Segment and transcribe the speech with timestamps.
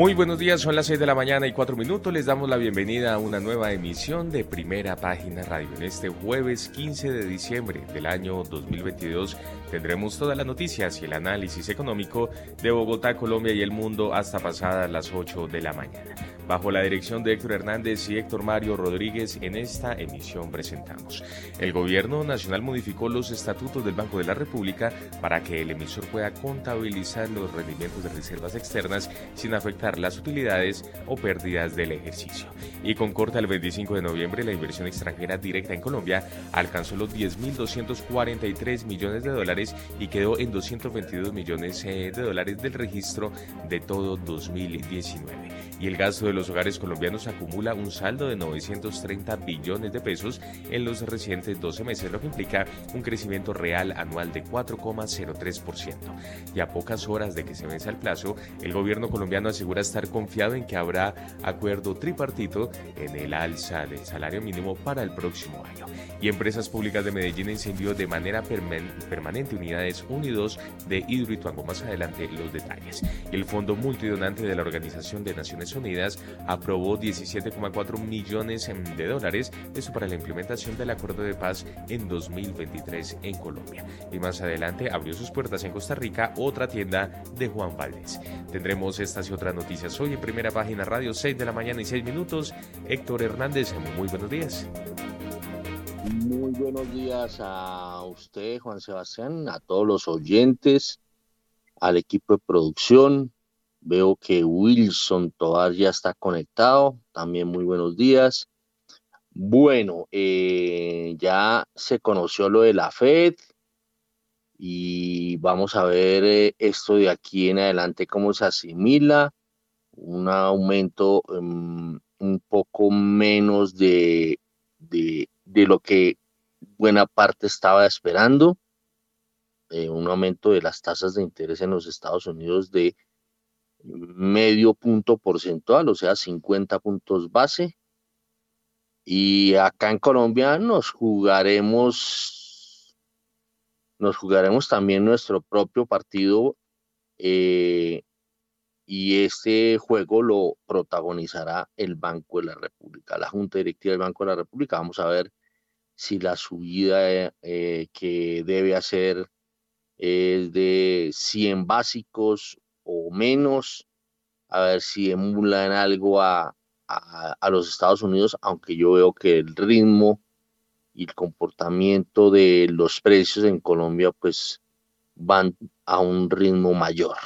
[0.00, 2.10] Muy buenos días, son las 6 de la mañana y 4 minutos.
[2.10, 5.68] Les damos la bienvenida a una nueva emisión de Primera Página Radio.
[5.76, 9.36] En este jueves 15 de diciembre del año 2022
[9.70, 12.30] tendremos todas las noticias y el análisis económico
[12.62, 16.29] de Bogotá, Colombia y el mundo hasta pasadas las 8 de la mañana.
[16.50, 21.22] Bajo la dirección de Héctor Hernández y Héctor Mario Rodríguez, en esta emisión presentamos.
[21.60, 26.04] El Gobierno Nacional modificó los estatutos del Banco de la República para que el emisor
[26.08, 32.48] pueda contabilizar los rendimientos de reservas externas sin afectar las utilidades o pérdidas del ejercicio.
[32.82, 37.14] Y con corta el 25 de noviembre, la inversión extranjera directa en Colombia alcanzó los
[37.14, 43.30] 10.243 millones de dólares y quedó en 222 millones eh, de dólares del registro
[43.68, 49.36] de todo 2019 y el gasto de los hogares colombianos acumula un saldo de 930
[49.36, 54.32] billones de pesos en los recientes 12 meses, lo que implica un crecimiento real anual
[54.32, 55.94] de 4,03%.
[56.54, 60.08] Y a pocas horas de que se vence el plazo, el gobierno colombiano asegura estar
[60.08, 65.64] confiado en que habrá acuerdo tripartito en el alza del salario mínimo para el próximo
[65.64, 65.86] año.
[66.20, 71.64] Y Empresas Públicas de Medellín incendió de manera permanente unidades 1 y 2 de Hidroituango.
[71.64, 73.02] Más adelante los detalles.
[73.32, 79.92] El Fondo Multidonante de la Organización de Naciones Unidas aprobó 17,4 millones de dólares, eso
[79.92, 83.86] para la implementación del acuerdo de paz en 2023 en Colombia.
[84.12, 88.20] Y más adelante abrió sus puertas en Costa Rica otra tienda de Juan Valdés.
[88.50, 91.84] Tendremos estas y otras noticias hoy en primera página radio 6 de la mañana y
[91.84, 92.54] 6 minutos.
[92.88, 94.68] Héctor Hernández, muy buenos días.
[96.12, 100.98] Muy buenos días a usted, Juan Sebastián, a todos los oyentes,
[101.80, 103.32] al equipo de producción,
[103.80, 106.98] Veo que Wilson Tovar ya está conectado.
[107.12, 108.48] También muy buenos días.
[109.32, 113.34] Bueno, eh, ya se conoció lo de la Fed
[114.58, 119.32] y vamos a ver eh, esto de aquí en adelante cómo se asimila.
[119.92, 124.38] Un aumento em, un poco menos de,
[124.78, 125.28] de,
[125.66, 126.18] lo que
[126.76, 128.58] buena parte estaba esperando.
[129.70, 132.96] Eh, un aumento de las tasas de interés en los Estados Unidos de
[133.84, 137.76] medio punto porcentual, o sea, 50 puntos base.
[139.04, 142.96] Y acá en Colombia nos jugaremos,
[143.98, 146.56] nos jugaremos también nuestro propio partido
[147.18, 148.02] eh,
[148.86, 154.24] y este juego lo protagonizará el Banco de la República, la Junta Directiva del Banco
[154.24, 154.78] de la República.
[154.78, 155.32] Vamos a ver
[155.94, 159.30] si la subida eh, que debe hacer
[159.98, 163.86] es de 100 básicos o menos,
[164.48, 166.54] a ver si emulan algo a,
[167.40, 170.20] a, los Estados Unidos, aunque yo veo que el ritmo
[170.92, 174.60] y el comportamiento de los precios en Colombia pues
[175.14, 177.16] van a un ritmo mayor.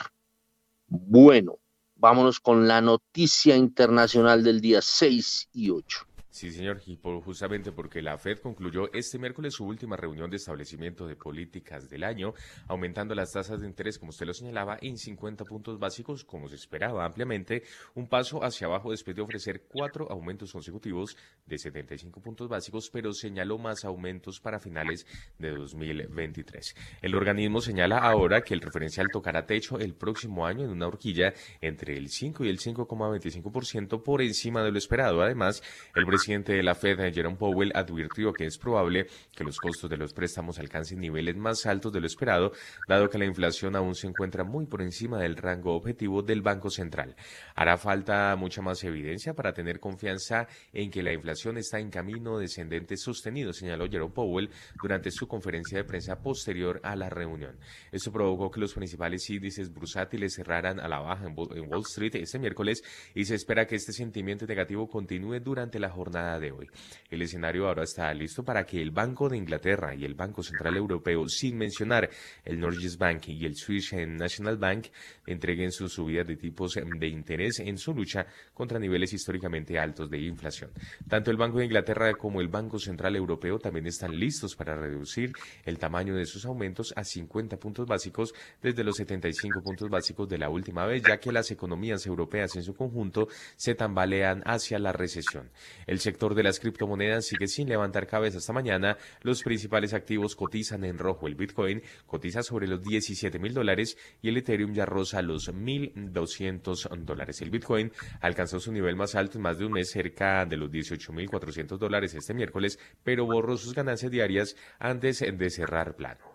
[0.87, 1.59] Bueno,
[1.97, 6.07] vámonos con la noticia internacional del día 6 y 8.
[6.35, 11.07] Sí, señor, y justamente porque la Fed concluyó este miércoles su última reunión de establecimiento
[11.07, 12.35] de políticas del año,
[12.67, 16.57] aumentando las tasas de interés, como usted lo señalaba, en 50 puntos básicos, como se
[16.57, 17.63] esperaba ampliamente,
[17.95, 23.13] un paso hacia abajo después de ofrecer cuatro aumentos consecutivos de 75 puntos básicos, pero
[23.13, 25.07] señaló más aumentos para finales
[25.39, 26.75] de 2023.
[27.01, 31.33] El organismo señala ahora que el referencial tocará techo el próximo año en una horquilla
[31.61, 35.23] entre el 5 y el 5,25% por encima de lo esperado.
[35.23, 35.63] Además,
[35.95, 39.99] el presidente de la Fed, Jerome Powell, advirtió que es probable que los costos de
[39.99, 42.53] los préstamos alcancen niveles más altos de lo esperado,
[42.89, 46.71] dado que la inflación aún se encuentra muy por encima del rango objetivo del Banco
[46.71, 47.15] Central.
[47.55, 52.39] Hará falta mucha más evidencia para tener confianza en que la inflación está en camino
[52.39, 54.49] descendente sostenido, señaló Jerome Powell
[54.81, 57.59] durante su conferencia de prensa posterior a la reunión.
[57.93, 62.39] Esto provocó que los principales índices bursátiles cerraran a la baja en Wall Street este
[62.39, 62.83] miércoles
[63.15, 66.69] y se espera que este sentimiento negativo continúe durante la jornada de hoy.
[67.11, 70.77] El escenario ahora está listo para que el Banco de Inglaterra y el Banco Central
[70.77, 72.09] Europeo, sin mencionar
[72.45, 74.87] el Norges Bank y el Swiss National Bank,
[75.27, 80.21] entreguen sus subidas de tipos de interés en su lucha contra niveles históricamente altos de
[80.21, 80.71] inflación.
[81.09, 85.33] Tanto el Banco de Inglaterra como el Banco Central Europeo también están listos para reducir
[85.65, 90.39] el tamaño de sus aumentos a 50 puntos básicos desde los 75 puntos básicos de
[90.39, 94.93] la última vez, ya que las economías europeas en su conjunto se tambalean hacia la
[94.93, 95.51] recesión.
[95.87, 98.99] El sector de las criptomonedas sigue sin levantar cabeza esta mañana.
[99.23, 101.27] Los principales activos cotizan en rojo.
[101.27, 106.97] El Bitcoin cotiza sobre los 17 mil dólares y el Ethereum ya roza los 1.200
[107.05, 107.41] dólares.
[107.41, 107.91] El Bitcoin
[108.21, 112.15] alcanzó su nivel más alto en más de un mes, cerca de los 18.400 dólares
[112.15, 116.35] este miércoles, pero borró sus ganancias diarias antes de cerrar plano.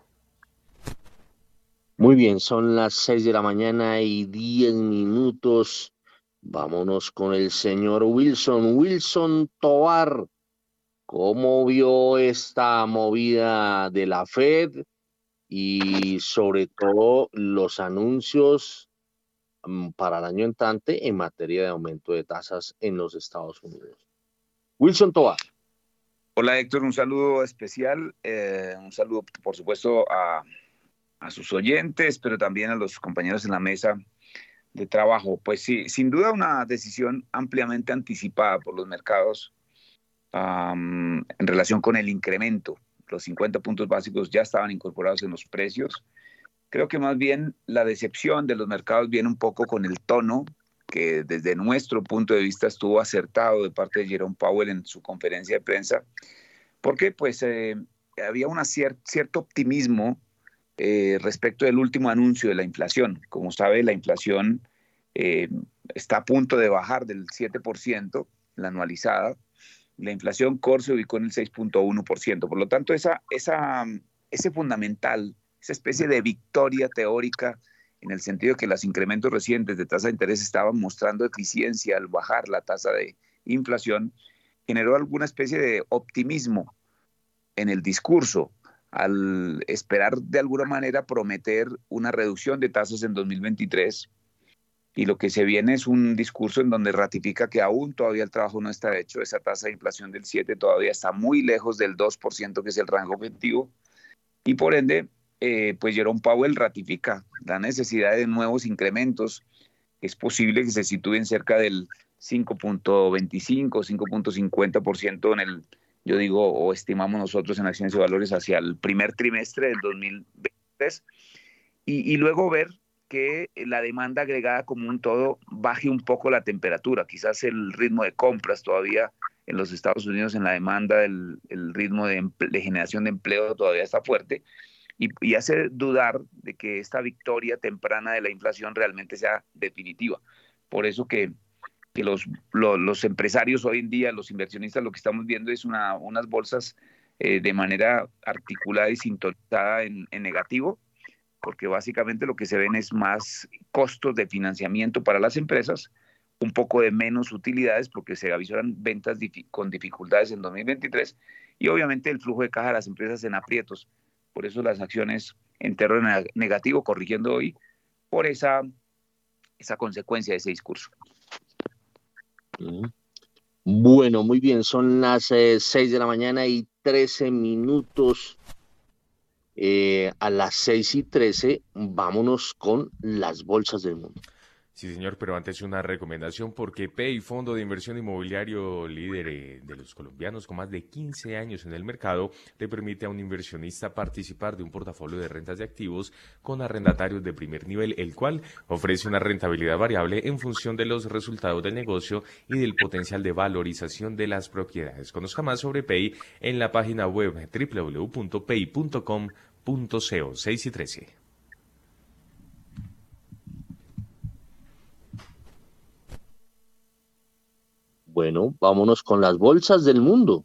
[1.96, 5.92] Muy bien, son las seis de la mañana y diez minutos.
[6.42, 8.76] Vámonos con el señor Wilson.
[8.76, 10.26] Wilson Tovar,
[11.06, 14.84] ¿cómo vio esta movida de la Fed
[15.48, 18.88] y sobre todo los anuncios
[19.64, 23.98] mm, para el año entrante en materia de aumento de tasas en los Estados Unidos?
[24.78, 25.38] Wilson Tovar.
[26.34, 30.42] Hola Héctor, un saludo especial, eh, un saludo por supuesto a
[31.20, 33.96] a sus oyentes, pero también a los compañeros en la mesa
[34.86, 35.40] trabajo.
[35.42, 39.52] Pues sí, sin duda una decisión ampliamente anticipada por los mercados
[40.32, 42.76] en relación con el incremento.
[43.08, 46.04] Los 50 puntos básicos ya estaban incorporados en los precios.
[46.68, 50.44] Creo que más bien la decepción de los mercados viene un poco con el tono
[50.86, 55.00] que desde nuestro punto de vista estuvo acertado de parte de Jerome Powell en su
[55.00, 56.04] conferencia de prensa,
[56.80, 57.76] porque pues eh,
[58.26, 60.20] había un cierto optimismo
[60.76, 63.20] eh, respecto del último anuncio de la inflación.
[63.28, 64.62] Como sabe, la inflación
[65.14, 65.48] eh,
[65.94, 68.26] está a punto de bajar del 7%,
[68.56, 69.36] la anualizada.
[69.96, 72.48] La inflación core se ubicó en el 6.1%.
[72.48, 73.84] Por lo tanto, esa, esa,
[74.30, 77.58] ese fundamental, esa especie de victoria teórica
[78.00, 81.96] en el sentido de que los incrementos recientes de tasa de interés estaban mostrando eficiencia
[81.96, 84.12] al bajar la tasa de inflación,
[84.66, 86.74] generó alguna especie de optimismo
[87.56, 88.52] en el discurso
[88.90, 94.08] al esperar de alguna manera prometer una reducción de tasas en 2023.
[94.94, 98.30] Y lo que se viene es un discurso en donde ratifica que aún todavía el
[98.30, 101.96] trabajo no está hecho, esa tasa de inflación del 7 todavía está muy lejos del
[101.96, 103.70] 2%, que es el rango objetivo.
[104.44, 105.08] Y por ende,
[105.40, 109.44] eh, pues Jerome Powell ratifica la necesidad de nuevos incrementos.
[110.00, 111.88] Es posible que se sitúen cerca del
[112.20, 115.64] 5.25, 5.50% en el
[116.04, 121.04] yo digo, o estimamos nosotros en acciones y valores hacia el primer trimestre del 2023,
[121.84, 122.79] y, y luego ver
[123.10, 128.04] que la demanda agregada como un todo baje un poco la temperatura, quizás el ritmo
[128.04, 129.12] de compras todavía
[129.46, 131.40] en los Estados Unidos en la demanda, el,
[131.74, 134.44] ritmo de, de, generación de empleo todavía está fuerte
[134.96, 140.20] y, y, hace dudar de que esta victoria temprana de la inflación realmente sea definitiva.
[140.68, 141.32] Por eso que
[141.92, 145.96] que los, los, empresarios hoy en día, los inversionistas, lo que estamos viendo es una,
[145.96, 146.76] unas bolsas
[147.18, 150.78] eh, de manera articulada y sintonizada en, en, negativo,
[151.40, 155.90] porque básicamente lo que se ven es más costos de financiamiento para las empresas,
[156.40, 159.18] un poco de menos utilidades, porque se avisoran ventas
[159.50, 161.16] con dificultades en 2023,
[161.58, 163.88] y obviamente el flujo de caja de las empresas en aprietos.
[164.32, 165.76] Por eso las acciones en
[166.34, 167.54] negativo, corrigiendo hoy,
[168.08, 168.62] por esa,
[169.58, 170.90] esa consecuencia de ese discurso.
[173.64, 178.38] Bueno, muy bien, son las eh, 6 de la mañana y 13 minutos.
[179.62, 184.18] Eh, a las 6 y 13, vámonos con las bolsas del mundo.
[184.72, 189.76] Sí, señor, pero antes una recomendación porque PEI, Fondo de Inversión Inmobiliario líder eh, de
[189.76, 193.92] los colombianos con más de 15 años en el mercado, le permite a un inversionista
[193.92, 198.40] participar de un portafolio de rentas de activos con arrendatarios de primer nivel, el cual
[198.68, 203.32] ofrece una rentabilidad variable en función de los resultados del negocio y del potencial de
[203.32, 205.12] valorización de las propiedades.
[205.12, 209.49] Conozca más sobre PEI en la página web www.pei.com.co
[210.34, 211.08] 6 y 13.
[218.06, 220.44] Bueno, vámonos con las bolsas del mundo.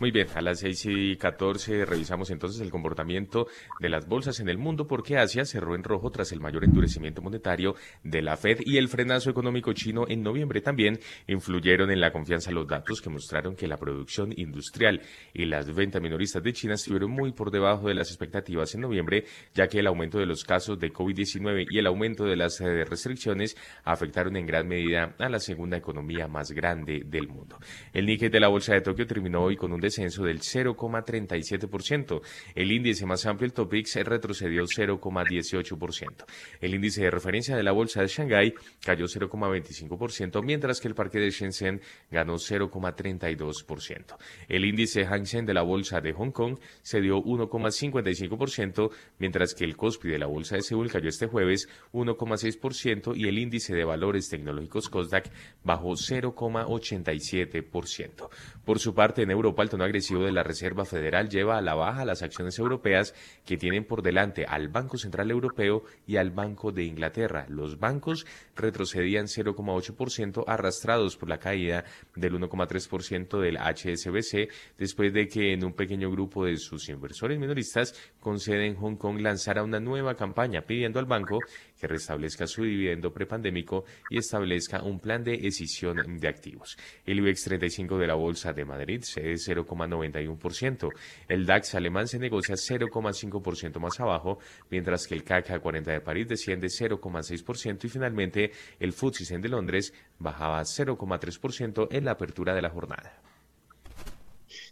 [0.00, 3.46] Muy bien, a las 6 y 14 revisamos entonces el comportamiento
[3.78, 7.22] de las bolsas en el mundo porque Asia cerró en rojo tras el mayor endurecimiento
[7.22, 10.98] monetario de la Fed y el frenazo económico chino en noviembre también
[11.28, 15.00] influyeron en la confianza los datos que mostraron que la producción industrial
[15.32, 19.24] y las ventas minoristas de China estuvieron muy por debajo de las expectativas en noviembre,
[19.54, 22.84] ya que el aumento de los casos de COVID-19 y el aumento de las eh,
[22.84, 27.60] restricciones afectaron en gran medida a la segunda economía más grande del mundo.
[27.92, 32.20] El Nikkei de la bolsa de Tokio terminó hoy con un descenso del 0,37%.
[32.54, 36.24] El índice más amplio, el Topix, retrocedió 0,18%.
[36.60, 41.18] El índice de referencia de la bolsa de Shanghái cayó 0,25%, mientras que el parque
[41.18, 44.16] de Shenzhen ganó 0,32%.
[44.48, 49.64] El índice Hang Seng de la bolsa de Hong Kong se dio 1,55%, mientras que
[49.64, 53.84] el Kospi de la bolsa de Seúl cayó este jueves 1,6% y el índice de
[53.84, 55.30] valores tecnológicos Kosdaq
[55.62, 58.28] bajó 0,87%.
[58.64, 62.04] Por su parte, en Europa, el agresivo de la Reserva Federal lleva a la baja
[62.04, 63.14] las acciones europeas
[63.44, 67.46] que tienen por delante al Banco Central Europeo y al Banco de Inglaterra.
[67.48, 68.26] Los bancos
[68.56, 75.72] retrocedían 0,8% arrastrados por la caída del 1,3% del HSBC después de que en un
[75.72, 80.62] pequeño grupo de sus inversores minoristas con sede en Hong Kong lanzara una nueva campaña
[80.62, 81.38] pidiendo al banco
[81.84, 86.78] que restablezca su dividendo prepandémico y establezca un plan de escisión de activos.
[87.04, 90.88] El IBEX 35 de la Bolsa de Madrid cede 0,91%.
[91.28, 94.38] El DAX alemán se negocia 0,5% más abajo,
[94.70, 98.50] mientras que el CAC 40 de París desciende 0,6% y finalmente
[98.80, 103.20] el FTSE de Londres bajaba 0,3% en la apertura de la jornada.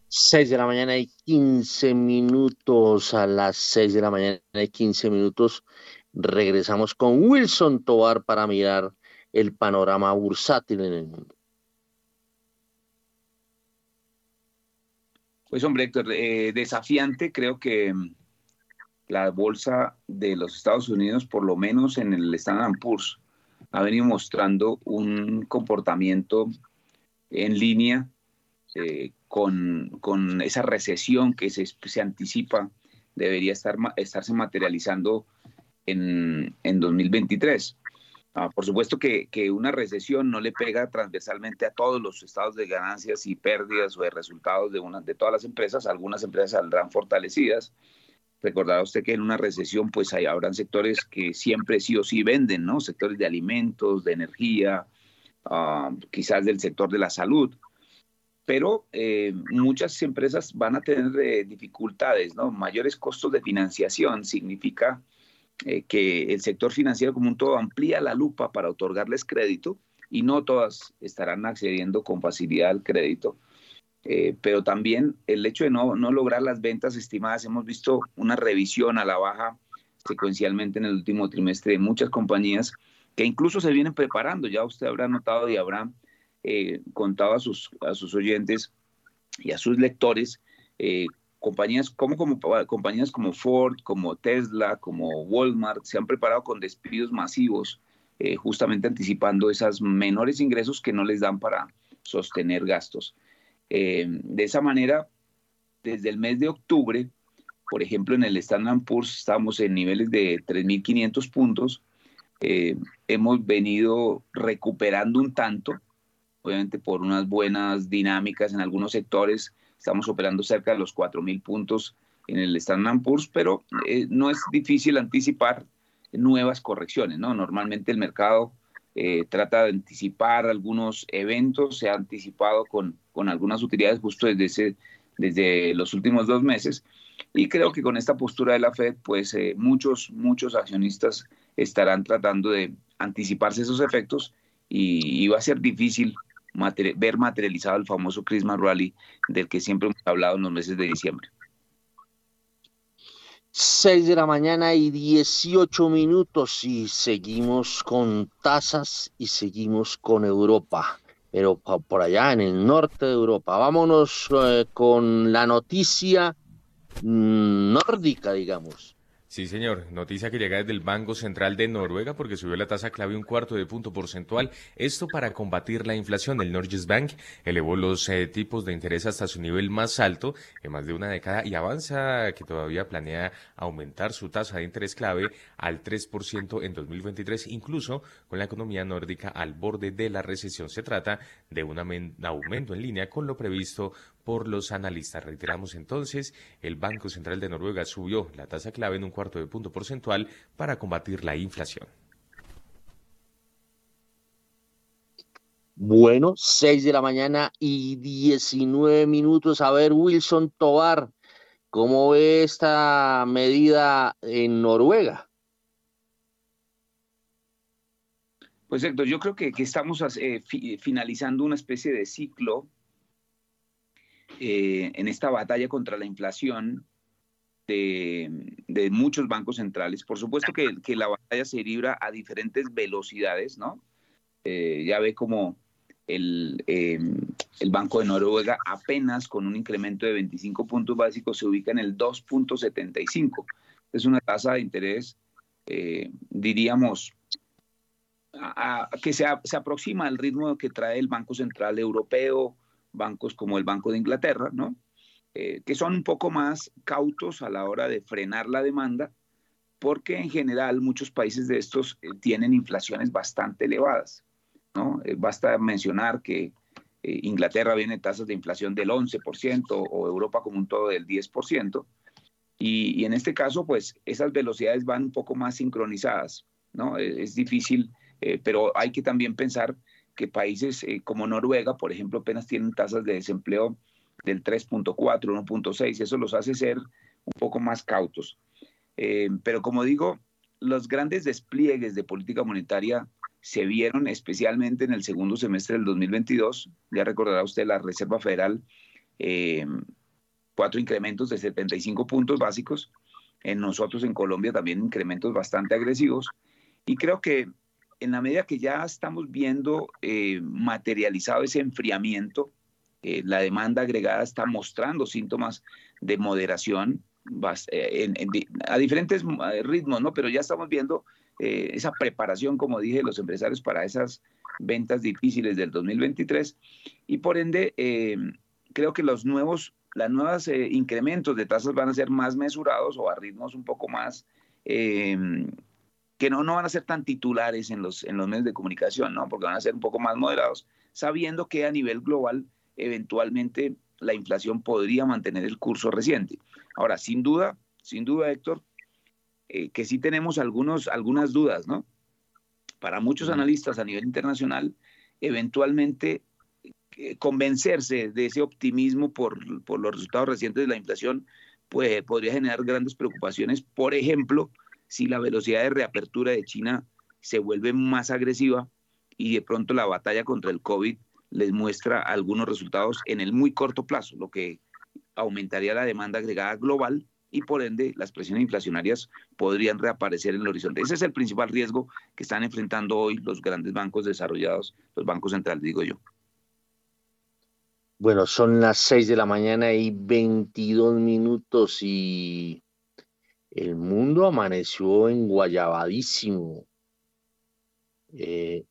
[0.08, 3.12] 6 de la mañana y 15 minutos.
[3.12, 5.62] A las 6 de la mañana y 15 minutos
[6.12, 8.92] regresamos con Wilson Tobar para mirar
[9.32, 11.34] el panorama bursátil en el mundo.
[15.48, 18.14] Pues hombre, Héctor, eh, desafiante creo que mm,
[19.08, 23.18] la bolsa de los Estados Unidos, por lo menos en el Standard Poor's,
[23.70, 26.48] ha venido mostrando un comportamiento
[27.30, 28.08] en línea
[28.74, 32.70] eh, con, con, esa recesión que se, se anticipa
[33.14, 35.26] debería estar, estarse materializando
[35.86, 37.76] en, en 2023.
[38.34, 42.54] Ah, por supuesto que, que, una recesión no le pega transversalmente a todos los estados
[42.54, 45.86] de ganancias y pérdidas o de resultados de, una, de todas las empresas.
[45.86, 47.74] Algunas empresas saldrán fortalecidas.
[48.40, 52.22] Recordará usted que en una recesión pues hay, habrán sectores que siempre sí o sí
[52.22, 52.80] venden, ¿no?
[52.80, 54.86] Sectores de alimentos, de energía,
[55.44, 57.54] ah, quizás del sector de la salud.
[58.46, 62.50] Pero eh, muchas empresas van a tener eh, dificultades, ¿no?
[62.50, 65.02] Mayores costos de financiación significa
[65.64, 69.78] eh, que el sector financiero como un todo amplía la lupa para otorgarles crédito
[70.10, 73.38] y no todas estarán accediendo con facilidad al crédito.
[74.04, 78.34] Eh, pero también el hecho de no, no lograr las ventas estimadas, hemos visto una
[78.34, 79.58] revisión a la baja
[80.04, 82.72] secuencialmente en el último trimestre de muchas compañías
[83.14, 84.48] que incluso se vienen preparando.
[84.48, 85.88] Ya usted habrá notado y habrá
[86.42, 88.72] eh, contado a sus, a sus oyentes
[89.38, 90.40] y a sus lectores
[91.42, 97.10] compañías como, como compañías como Ford, como Tesla, como Walmart se han preparado con despidos
[97.10, 97.80] masivos,
[98.20, 101.66] eh, justamente anticipando esos menores ingresos que no les dan para
[102.02, 103.16] sostener gastos.
[103.68, 105.08] Eh, de esa manera,
[105.82, 107.10] desde el mes de octubre,
[107.68, 111.82] por ejemplo, en el Standard Poor's estamos en niveles de 3.500 puntos.
[112.40, 112.76] Eh,
[113.08, 115.80] hemos venido recuperando un tanto,
[116.42, 121.96] obviamente por unas buenas dinámicas en algunos sectores Estamos operando cerca de los 4.000 puntos
[122.28, 125.66] en el Standard Poor's, pero eh, no es difícil anticipar
[126.12, 127.18] nuevas correcciones.
[127.18, 127.34] ¿no?
[127.34, 128.52] Normalmente el mercado
[128.94, 134.44] eh, trata de anticipar algunos eventos, se ha anticipado con, con algunas utilidades justo desde,
[134.44, 134.76] ese,
[135.18, 136.84] desde los últimos dos meses.
[137.34, 141.24] Y creo que con esta postura de la Fed, pues eh, muchos, muchos accionistas
[141.56, 144.32] estarán tratando de anticiparse esos efectos
[144.68, 146.14] y, y va a ser difícil
[146.96, 148.94] ver materializado el famoso Christmas Rally
[149.28, 151.28] del que siempre hemos hablado en los meses de diciembre.
[153.54, 160.98] 6 de la mañana y 18 minutos y seguimos con tasas y seguimos con Europa,
[161.30, 163.58] pero por allá en el norte de Europa.
[163.58, 166.34] Vámonos eh, con la noticia
[167.02, 168.96] mm, nórdica, digamos.
[169.32, 169.86] Sí, señor.
[169.90, 173.22] Noticia que llega desde el Banco Central de Noruega porque subió la tasa clave un
[173.22, 174.50] cuarto de punto porcentual.
[174.76, 176.42] Esto para combatir la inflación.
[176.42, 177.12] El Norges Bank
[177.42, 181.08] elevó los eh, tipos de interés hasta su nivel más alto en más de una
[181.08, 186.74] década y avanza que todavía planea aumentar su tasa de interés clave al 3% en
[186.74, 190.68] 2023, incluso con la economía nórdica al borde de la recesión.
[190.68, 193.94] Se trata de un aumento en línea con lo previsto
[194.24, 195.24] por los analistas.
[195.24, 199.46] Reiteramos entonces, el Banco Central de Noruega subió la tasa clave en un cuarto de
[199.46, 201.86] punto porcentual para combatir la inflación.
[205.74, 209.60] Bueno, 6 de la mañana y 19 minutos.
[209.60, 211.10] A ver, Wilson Tobar,
[211.70, 215.28] ¿cómo ve esta medida en Noruega?
[218.68, 220.42] Pues Héctor, yo creo que, estamos eh,
[220.78, 222.68] finalizando una especie de ciclo
[224.40, 226.86] eh, en esta batalla contra la inflación
[227.66, 230.04] de, muchos bancos centrales.
[230.04, 233.82] Por supuesto que, la batalla se libra a diferentes velocidades, ¿no?
[234.44, 235.56] Eh, ya ve como
[236.06, 237.16] el, em,
[237.60, 241.78] el, Banco de Noruega apenas con un incremento de 25 puntos básicos se ubica en
[241.78, 243.46] el 2.75.
[243.92, 245.16] Es una tasa de interés,
[245.66, 247.12] eh, diríamos,
[249.02, 252.56] que se, se, aproxima al ritmo que trae el Banco Central Europeo,
[252.92, 254.76] bancos como el Banco de Inglaterra, ¿no?
[255.34, 259.12] Eh, que son un poco más cautos a la hora de frenar la demanda,
[259.78, 264.24] porque en general muchos países de estos eh, tienen inflaciones bastante elevadas.
[264.74, 265.00] ¿no?
[265.04, 266.52] Eh, basta mencionar que
[267.04, 271.84] Inglaterra viene tasas de inflación del 11% o Europa como un todo del 10%.
[272.58, 276.46] Y, y, en este caso, pues esas velocidades van un poco más sincronizadas.
[276.72, 276.98] ¿no?
[276.98, 277.90] Es, difícil,
[278.44, 279.76] pero hay que también pensar
[280.14, 283.76] que países como Noruega, por ejemplo, apenas tienen tasas de desempleo
[284.24, 288.38] del 3.4, 1.6, eso los hace ser un poco más cautos.
[288.96, 290.20] Eh, pero como digo,
[290.60, 293.08] los grandes despliegues de política monetaria
[293.40, 296.70] se vieron especialmente en el segundo semestre del 2022.
[296.90, 298.62] Ya recordará usted la Reserva Federal,
[299.18, 299.66] eh,
[300.54, 302.92] cuatro incrementos de 75 puntos básicos.
[303.42, 306.28] En nosotros en Colombia también incrementos bastante agresivos.
[306.86, 307.48] Y creo que
[308.02, 312.50] en la medida que ya estamos viendo eh, materializado ese enfriamiento,
[313.02, 315.62] eh, la demanda agregada está mostrando síntomas
[316.00, 317.02] de moderación
[317.70, 318.12] eh,
[318.68, 319.24] a diferentes
[319.62, 320.12] ritmos, ¿no?
[320.12, 321.04] Pero ya estamos viendo
[321.38, 324.22] esa preparación, como dije, los empresarios para esas
[324.60, 326.56] ventas difíciles del 2023
[327.08, 327.74] y por ende
[328.72, 333.10] creo que los nuevos, las nuevas incrementos de tasas van a ser más mesurados o
[333.10, 334.24] a ritmos un poco más
[336.22, 339.12] que no, no van a ser tan titulares en los, en los medios de comunicación,
[339.12, 339.28] ¿no?
[339.28, 344.14] Porque van a ser un poco más moderados, sabiendo que a nivel global eventualmente la
[344.14, 346.38] inflación podría mantener el curso reciente.
[346.76, 348.62] Ahora, sin duda, sin duda, Héctor,
[349.48, 351.84] eh, que sí tenemos algunos, algunas dudas, ¿no?
[352.78, 354.76] Para muchos analistas a nivel internacional,
[355.20, 356.22] eventualmente
[356.98, 361.26] eh, convencerse de ese optimismo por, los resultados recientes de la inflación
[361.68, 363.60] pues, podría generar grandes preocupaciones.
[363.60, 364.52] Por ejemplo,
[364.92, 366.84] si la velocidad de reapertura de China
[367.22, 368.68] se vuelve más agresiva
[369.16, 370.98] y de pronto la batalla contra el COVID
[371.30, 374.60] les muestra algunos resultados en el muy corto plazo, lo que
[375.14, 380.48] aumentaría la demanda agregada global y por ende las presiones inflacionarias podrían reaparecer en el
[380.48, 380.82] horizonte.
[380.82, 385.32] Ese es el principal riesgo que están enfrentando hoy los grandes bancos desarrollados, los bancos
[385.32, 386.02] centrales, digo yo.
[387.98, 392.61] Bueno, son las 6 de la mañana y 22 minutos y
[393.54, 396.66] el mundo amaneció enguayabadísimo.
[398.14, 398.64] Eh,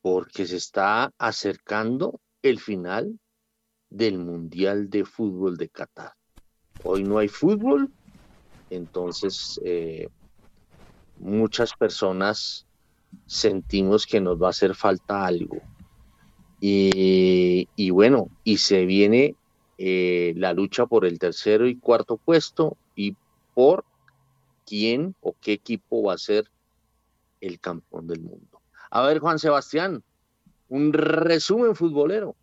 [0.00, 3.18] porque se está acercando el final
[3.90, 6.12] del Mundial de Fútbol de Qatar.
[6.84, 7.90] Hoy no hay fútbol,
[8.70, 10.08] entonces eh,
[11.18, 12.66] muchas personas
[13.26, 15.58] sentimos que nos va a hacer falta algo.
[16.60, 19.36] Y, bueno, y se viene
[19.78, 23.14] eh, la lucha por el tercero y cuarto puesto y
[23.54, 23.84] por
[24.68, 26.50] quién o qué equipo va a ser
[27.40, 28.60] el campeón del mundo.
[28.90, 30.02] A ver, Juan Sebastián,
[30.68, 32.36] un resumen futbolero.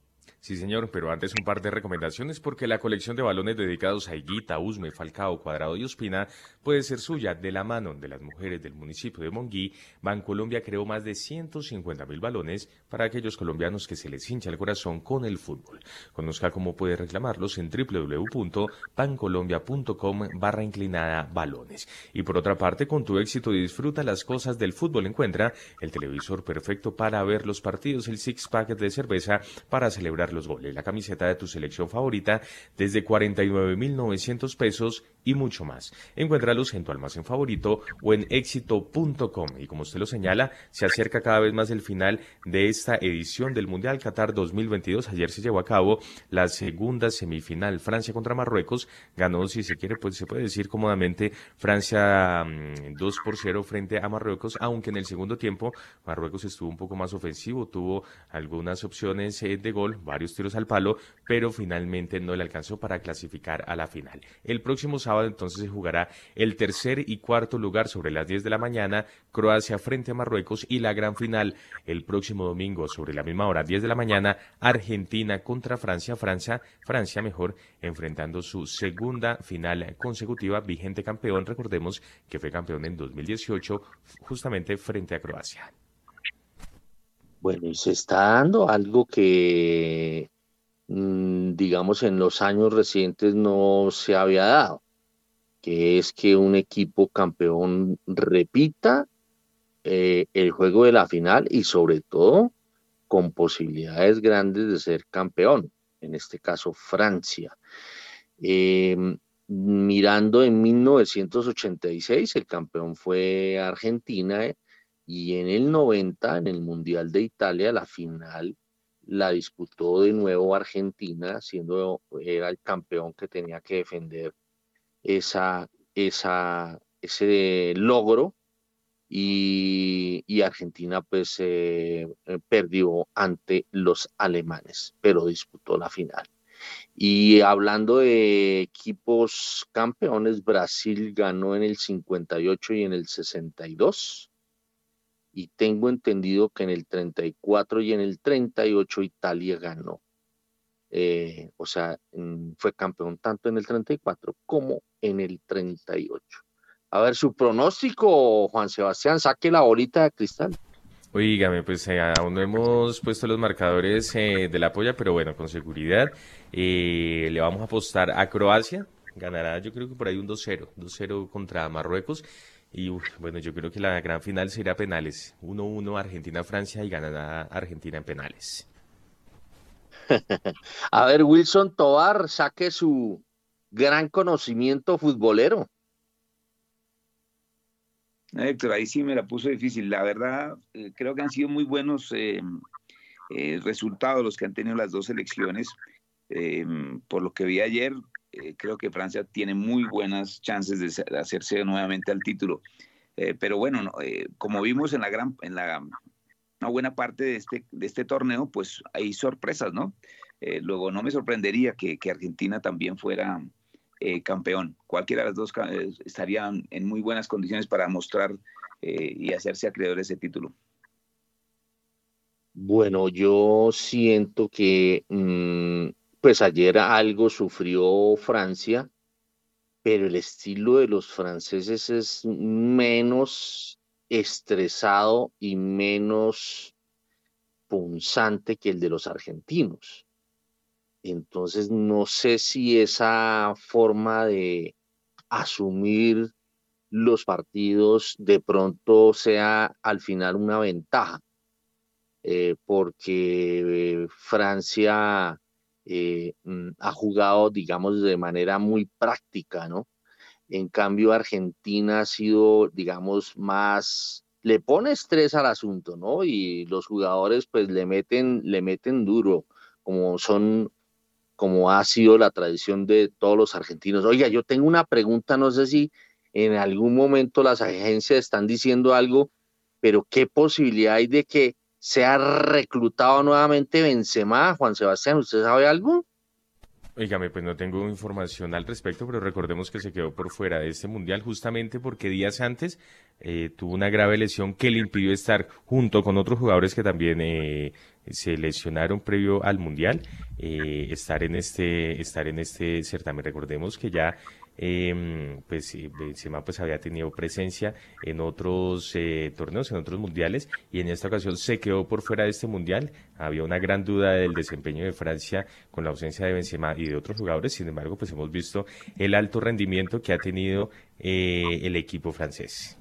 [0.45, 4.15] Sí, señor, pero antes un par de recomendaciones porque la colección de balones dedicados a
[4.15, 6.27] Higuita, Usme, Falcao, Cuadrado y Ospina
[6.61, 9.73] puede ser suya de la mano de las mujeres del municipio de Monguí.
[10.03, 14.59] Bancolombia creó más de 150 mil balones para aquellos colombianos que se les hincha el
[14.59, 15.79] corazón con el fútbol.
[16.13, 21.87] Conozca cómo puede reclamarlos en www.bancolombia.com barra inclinada balones.
[22.13, 25.07] Y por otra parte, con tu éxito disfruta las cosas del fútbol.
[25.07, 30.34] Encuentra el televisor perfecto para ver los partidos, el six pack de cerveza para celebrar
[30.35, 32.41] los goles, la camiseta de tu selección favorita
[32.77, 35.91] desde 49.900 pesos y mucho más.
[36.15, 39.47] Encuéntralos en tu almacén favorito o en éxito.com.
[39.59, 43.53] Y como usted lo señala, se acerca cada vez más el final de esta edición
[43.53, 45.09] del Mundial Qatar 2022.
[45.09, 48.87] Ayer se llevó a cabo la segunda semifinal, Francia contra Marruecos.
[49.17, 53.99] Ganó, si se quiere, pues se puede decir cómodamente Francia 2 mm, por 0 frente
[54.01, 55.73] a Marruecos, aunque en el segundo tiempo
[56.05, 60.67] Marruecos estuvo un poco más ofensivo, tuvo algunas opciones eh, de gol, varios tiros al
[60.67, 64.21] palo, pero finalmente no le alcanzó para clasificar a la final.
[64.43, 68.49] El próximo sábado entonces se jugará el tercer y cuarto lugar sobre las 10 de
[68.49, 73.23] la mañana, Croacia frente a Marruecos y la gran final el próximo domingo sobre la
[73.23, 79.37] misma hora, 10 de la mañana, Argentina contra Francia, Francia, Francia mejor, enfrentando su segunda
[79.37, 83.81] final consecutiva, vigente campeón, recordemos que fue campeón en 2018
[84.21, 85.71] justamente frente a Croacia.
[87.45, 90.31] Bueno, y se está dando algo que
[90.87, 94.81] mm, digamos, en los años recientes no se había dado,
[95.65, 99.07] que es que un equipo campeón repita
[99.83, 102.51] eh, el juego de la final y sobre todo
[103.07, 107.57] con posibilidades grandes de ser campeón, en este caso Francia.
[108.37, 114.57] Em, mirando en 1986, el campeón fue Argentina eh,
[115.07, 118.55] y en el 90, en el Mundial de Italia, la final
[119.07, 124.35] la disputó de nuevo Argentina, siendo era el campeón que tenía que defender
[125.05, 128.35] esa, ese logro
[129.07, 136.27] y, Argentina pues eh, eh, perdió ante los alemanes, pero disputó la final.
[136.95, 144.31] Y hablando de equipos campeones, Brasil ganó en el 58 y en el 62.
[145.33, 150.01] Y tengo entendido que en el 34 y en el 38 Italia ganó.
[150.89, 151.99] Eh, o sea,
[152.57, 156.23] fue campeón tanto en el 34 como en el 38.
[156.91, 160.57] A ver, su pronóstico, Juan Sebastián, saque la bolita de cristal.
[161.11, 165.35] Oígame, pues eh, aún no hemos puesto los marcadores eh, de la polla, pero bueno,
[165.35, 166.11] con seguridad.
[166.51, 168.85] Eh, le vamos a apostar a Croacia.
[169.15, 172.23] Ganará, yo creo que por ahí un 2-0, 2-0 contra Marruecos.
[172.71, 172.89] Y
[173.19, 175.35] bueno, yo creo que la gran final será penales.
[175.41, 178.67] 1-1 Argentina-Francia y ganará Argentina en penales.
[180.91, 183.23] a ver, Wilson Tobar, saque su
[183.75, 185.67] gran conocimiento futbolero.
[188.31, 189.89] Héctor, ahí sí me la puso difícil.
[189.89, 192.41] La verdad, eh, creo que han sido muy buenos eh,
[193.29, 195.67] eh, resultados los que han tenido las dos selecciones.
[197.07, 197.93] por lo que vi ayer,
[198.57, 202.61] creo que Francia tiene muy buenas chances de, hacerse nuevamente al título.
[203.39, 203.91] pero bueno,
[204.37, 205.83] como vimos en la gran, en la
[206.61, 209.93] buena parte de este, de este torneo, pues hay sorpresas, ¿no?
[210.61, 213.39] luego no me sorprendería que Argentina también fuera
[213.99, 214.75] eh, campeón.
[214.87, 218.35] Cualquiera de las dos eh, estarían en muy buenas condiciones para mostrar
[218.81, 220.53] eh, y hacerse acreedor de ese título.
[222.53, 225.89] Bueno, yo siento que mm,
[226.21, 228.89] pues ayer algo sufrió Francia,
[229.81, 233.79] pero el estilo de los franceses es menos
[234.09, 236.75] estresado y menos
[237.67, 240.04] punzante que el de los argentinos.
[241.07, 244.75] Entonces, no sé si esa forma de
[245.29, 246.31] asumir
[246.89, 251.19] los partidos de pronto sea al final una ventaja,
[252.23, 255.39] eh, porque Francia
[255.85, 259.87] eh, mm, ha jugado, digamos, de manera muy práctica, ¿no?
[260.49, 266.23] En cambio, Argentina ha sido, digamos, más, le pone estrés al asunto, ¿no?
[266.23, 269.45] Y los jugadores pues le meten, le meten duro,
[269.83, 270.71] como son
[271.35, 274.05] como ha sido la tradición de todos los argentinos.
[274.05, 275.91] Oiga, yo tengo una pregunta, no sé si
[276.33, 279.29] en algún momento las agencias están diciendo algo,
[279.79, 285.17] pero ¿qué posibilidad hay de que sea reclutado nuevamente Benzema, Juan Sebastián?
[285.17, 286.05] ¿Usted sabe algo?
[286.97, 290.69] Oígame, pues no tengo información al respecto, pero recordemos que se quedó por fuera de
[290.69, 292.79] este mundial justamente porque días antes
[293.19, 297.19] eh, tuvo una grave lesión que le impidió estar junto con otros jugadores que también
[297.19, 297.73] eh,
[298.09, 300.01] se lesionaron previo al mundial,
[300.37, 303.23] eh, estar en este estar en este certamen.
[303.23, 304.15] Recordemos que ya
[304.57, 310.79] eh, pues Benzema pues había tenido presencia en otros eh, torneos, en otros mundiales y
[310.79, 312.91] en esta ocasión se quedó por fuera de este mundial.
[313.17, 316.95] Había una gran duda del desempeño de Francia con la ausencia de Benzema y de
[316.95, 317.53] otros jugadores.
[317.53, 318.65] Sin embargo, pues hemos visto
[318.97, 322.77] el alto rendimiento que ha tenido eh, el equipo francés.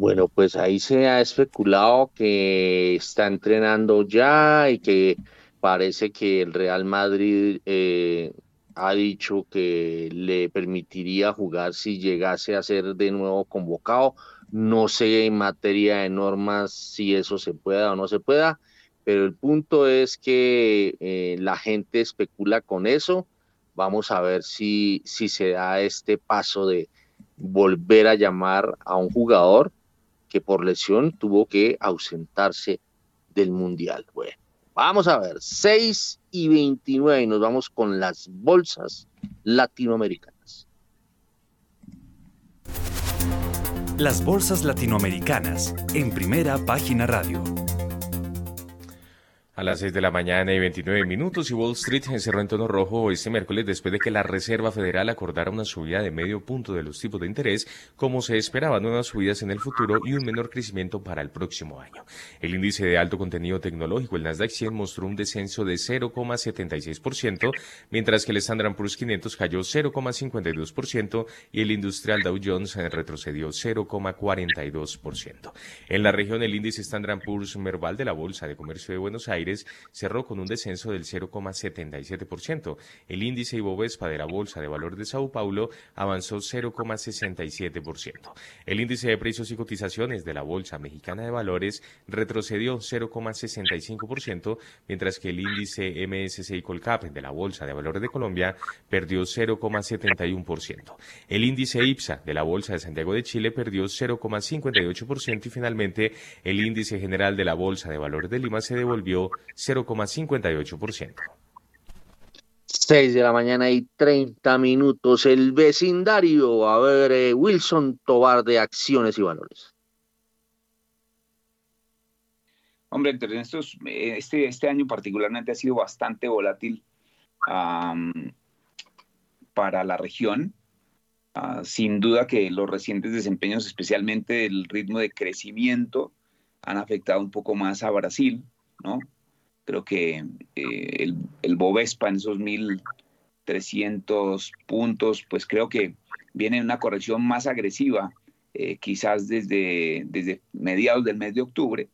[0.00, 5.16] Bueno, pues ahí se ha especulado que está entrenando ya y que
[5.58, 8.32] parece que el Real Madrid eh,
[8.76, 14.14] ha dicho que le permitiría jugar si llegase a ser de nuevo convocado.
[14.52, 18.60] No sé en materia de normas si eso se pueda o no se pueda,
[19.02, 23.26] pero el punto es que eh, la gente especula con eso.
[23.74, 26.88] Vamos a ver si, si se da este paso de
[27.36, 29.72] volver a llamar a un jugador
[30.28, 32.80] que por lesión tuvo que ausentarse
[33.34, 34.06] del Mundial.
[34.14, 34.36] Bueno,
[34.74, 39.08] vamos a ver, 6 y 29 y nos vamos con las bolsas
[39.44, 40.66] latinoamericanas.
[43.96, 47.42] Las bolsas latinoamericanas en primera página radio.
[49.58, 52.68] A las 6 de la mañana y 29 minutos y Wall Street cerró en tono
[52.68, 56.74] rojo este miércoles después de que la Reserva Federal acordara una subida de medio punto
[56.74, 57.66] de los tipos de interés,
[57.96, 61.80] como se esperaban nuevas subidas en el futuro y un menor crecimiento para el próximo
[61.80, 62.04] año.
[62.40, 67.50] El índice de alto contenido tecnológico, el Nasdaq 100, mostró un descenso de 0,76%,
[67.90, 75.52] mientras que el Standard Poor's 500 cayó 0,52% y el industrial Dow Jones retrocedió 0,42%.
[75.88, 79.28] En la región, el índice Standard Poor's Merval de la Bolsa de Comercio de Buenos
[79.28, 79.47] Aires
[79.90, 82.76] cerró con un descenso del 0,77%.
[83.08, 88.32] El índice Ibovespa de la Bolsa de Valores de Sao Paulo avanzó 0,67%.
[88.66, 95.18] El índice de precios y cotizaciones de la Bolsa Mexicana de Valores retrocedió 0,65%, mientras
[95.18, 98.56] que el índice MSCI Colcap de la Bolsa de Valores de Colombia
[98.88, 100.96] perdió 0,71%.
[101.28, 106.12] El índice IPSA de la Bolsa de Santiago de Chile perdió 0,58% y finalmente
[106.44, 111.14] el índice general de la Bolsa de Valores de Lima se devolvió 0,58%.
[112.66, 115.26] 6 de la mañana y 30 minutos.
[115.26, 116.68] El vecindario.
[116.68, 119.74] A ver, eh, Wilson Tobar de Acciones y Valores.
[122.90, 126.82] Hombre, entre estos, este, este año particularmente ha sido bastante volátil
[129.54, 130.54] para la región.
[131.34, 136.12] Ah, sin duda que los recientes desempeños, especialmente el ritmo de crecimiento,
[136.62, 138.42] han afectado un poco más a Brasil,
[138.82, 138.98] ¿no?
[139.68, 140.24] Creo que
[140.56, 145.94] eh, el, el, Bovespa en esos 1.300 puntos, pues creo que
[146.32, 148.10] viene una corrección más agresiva,
[148.54, 151.90] eh, quizás desde, desde mediados del mes de octubre.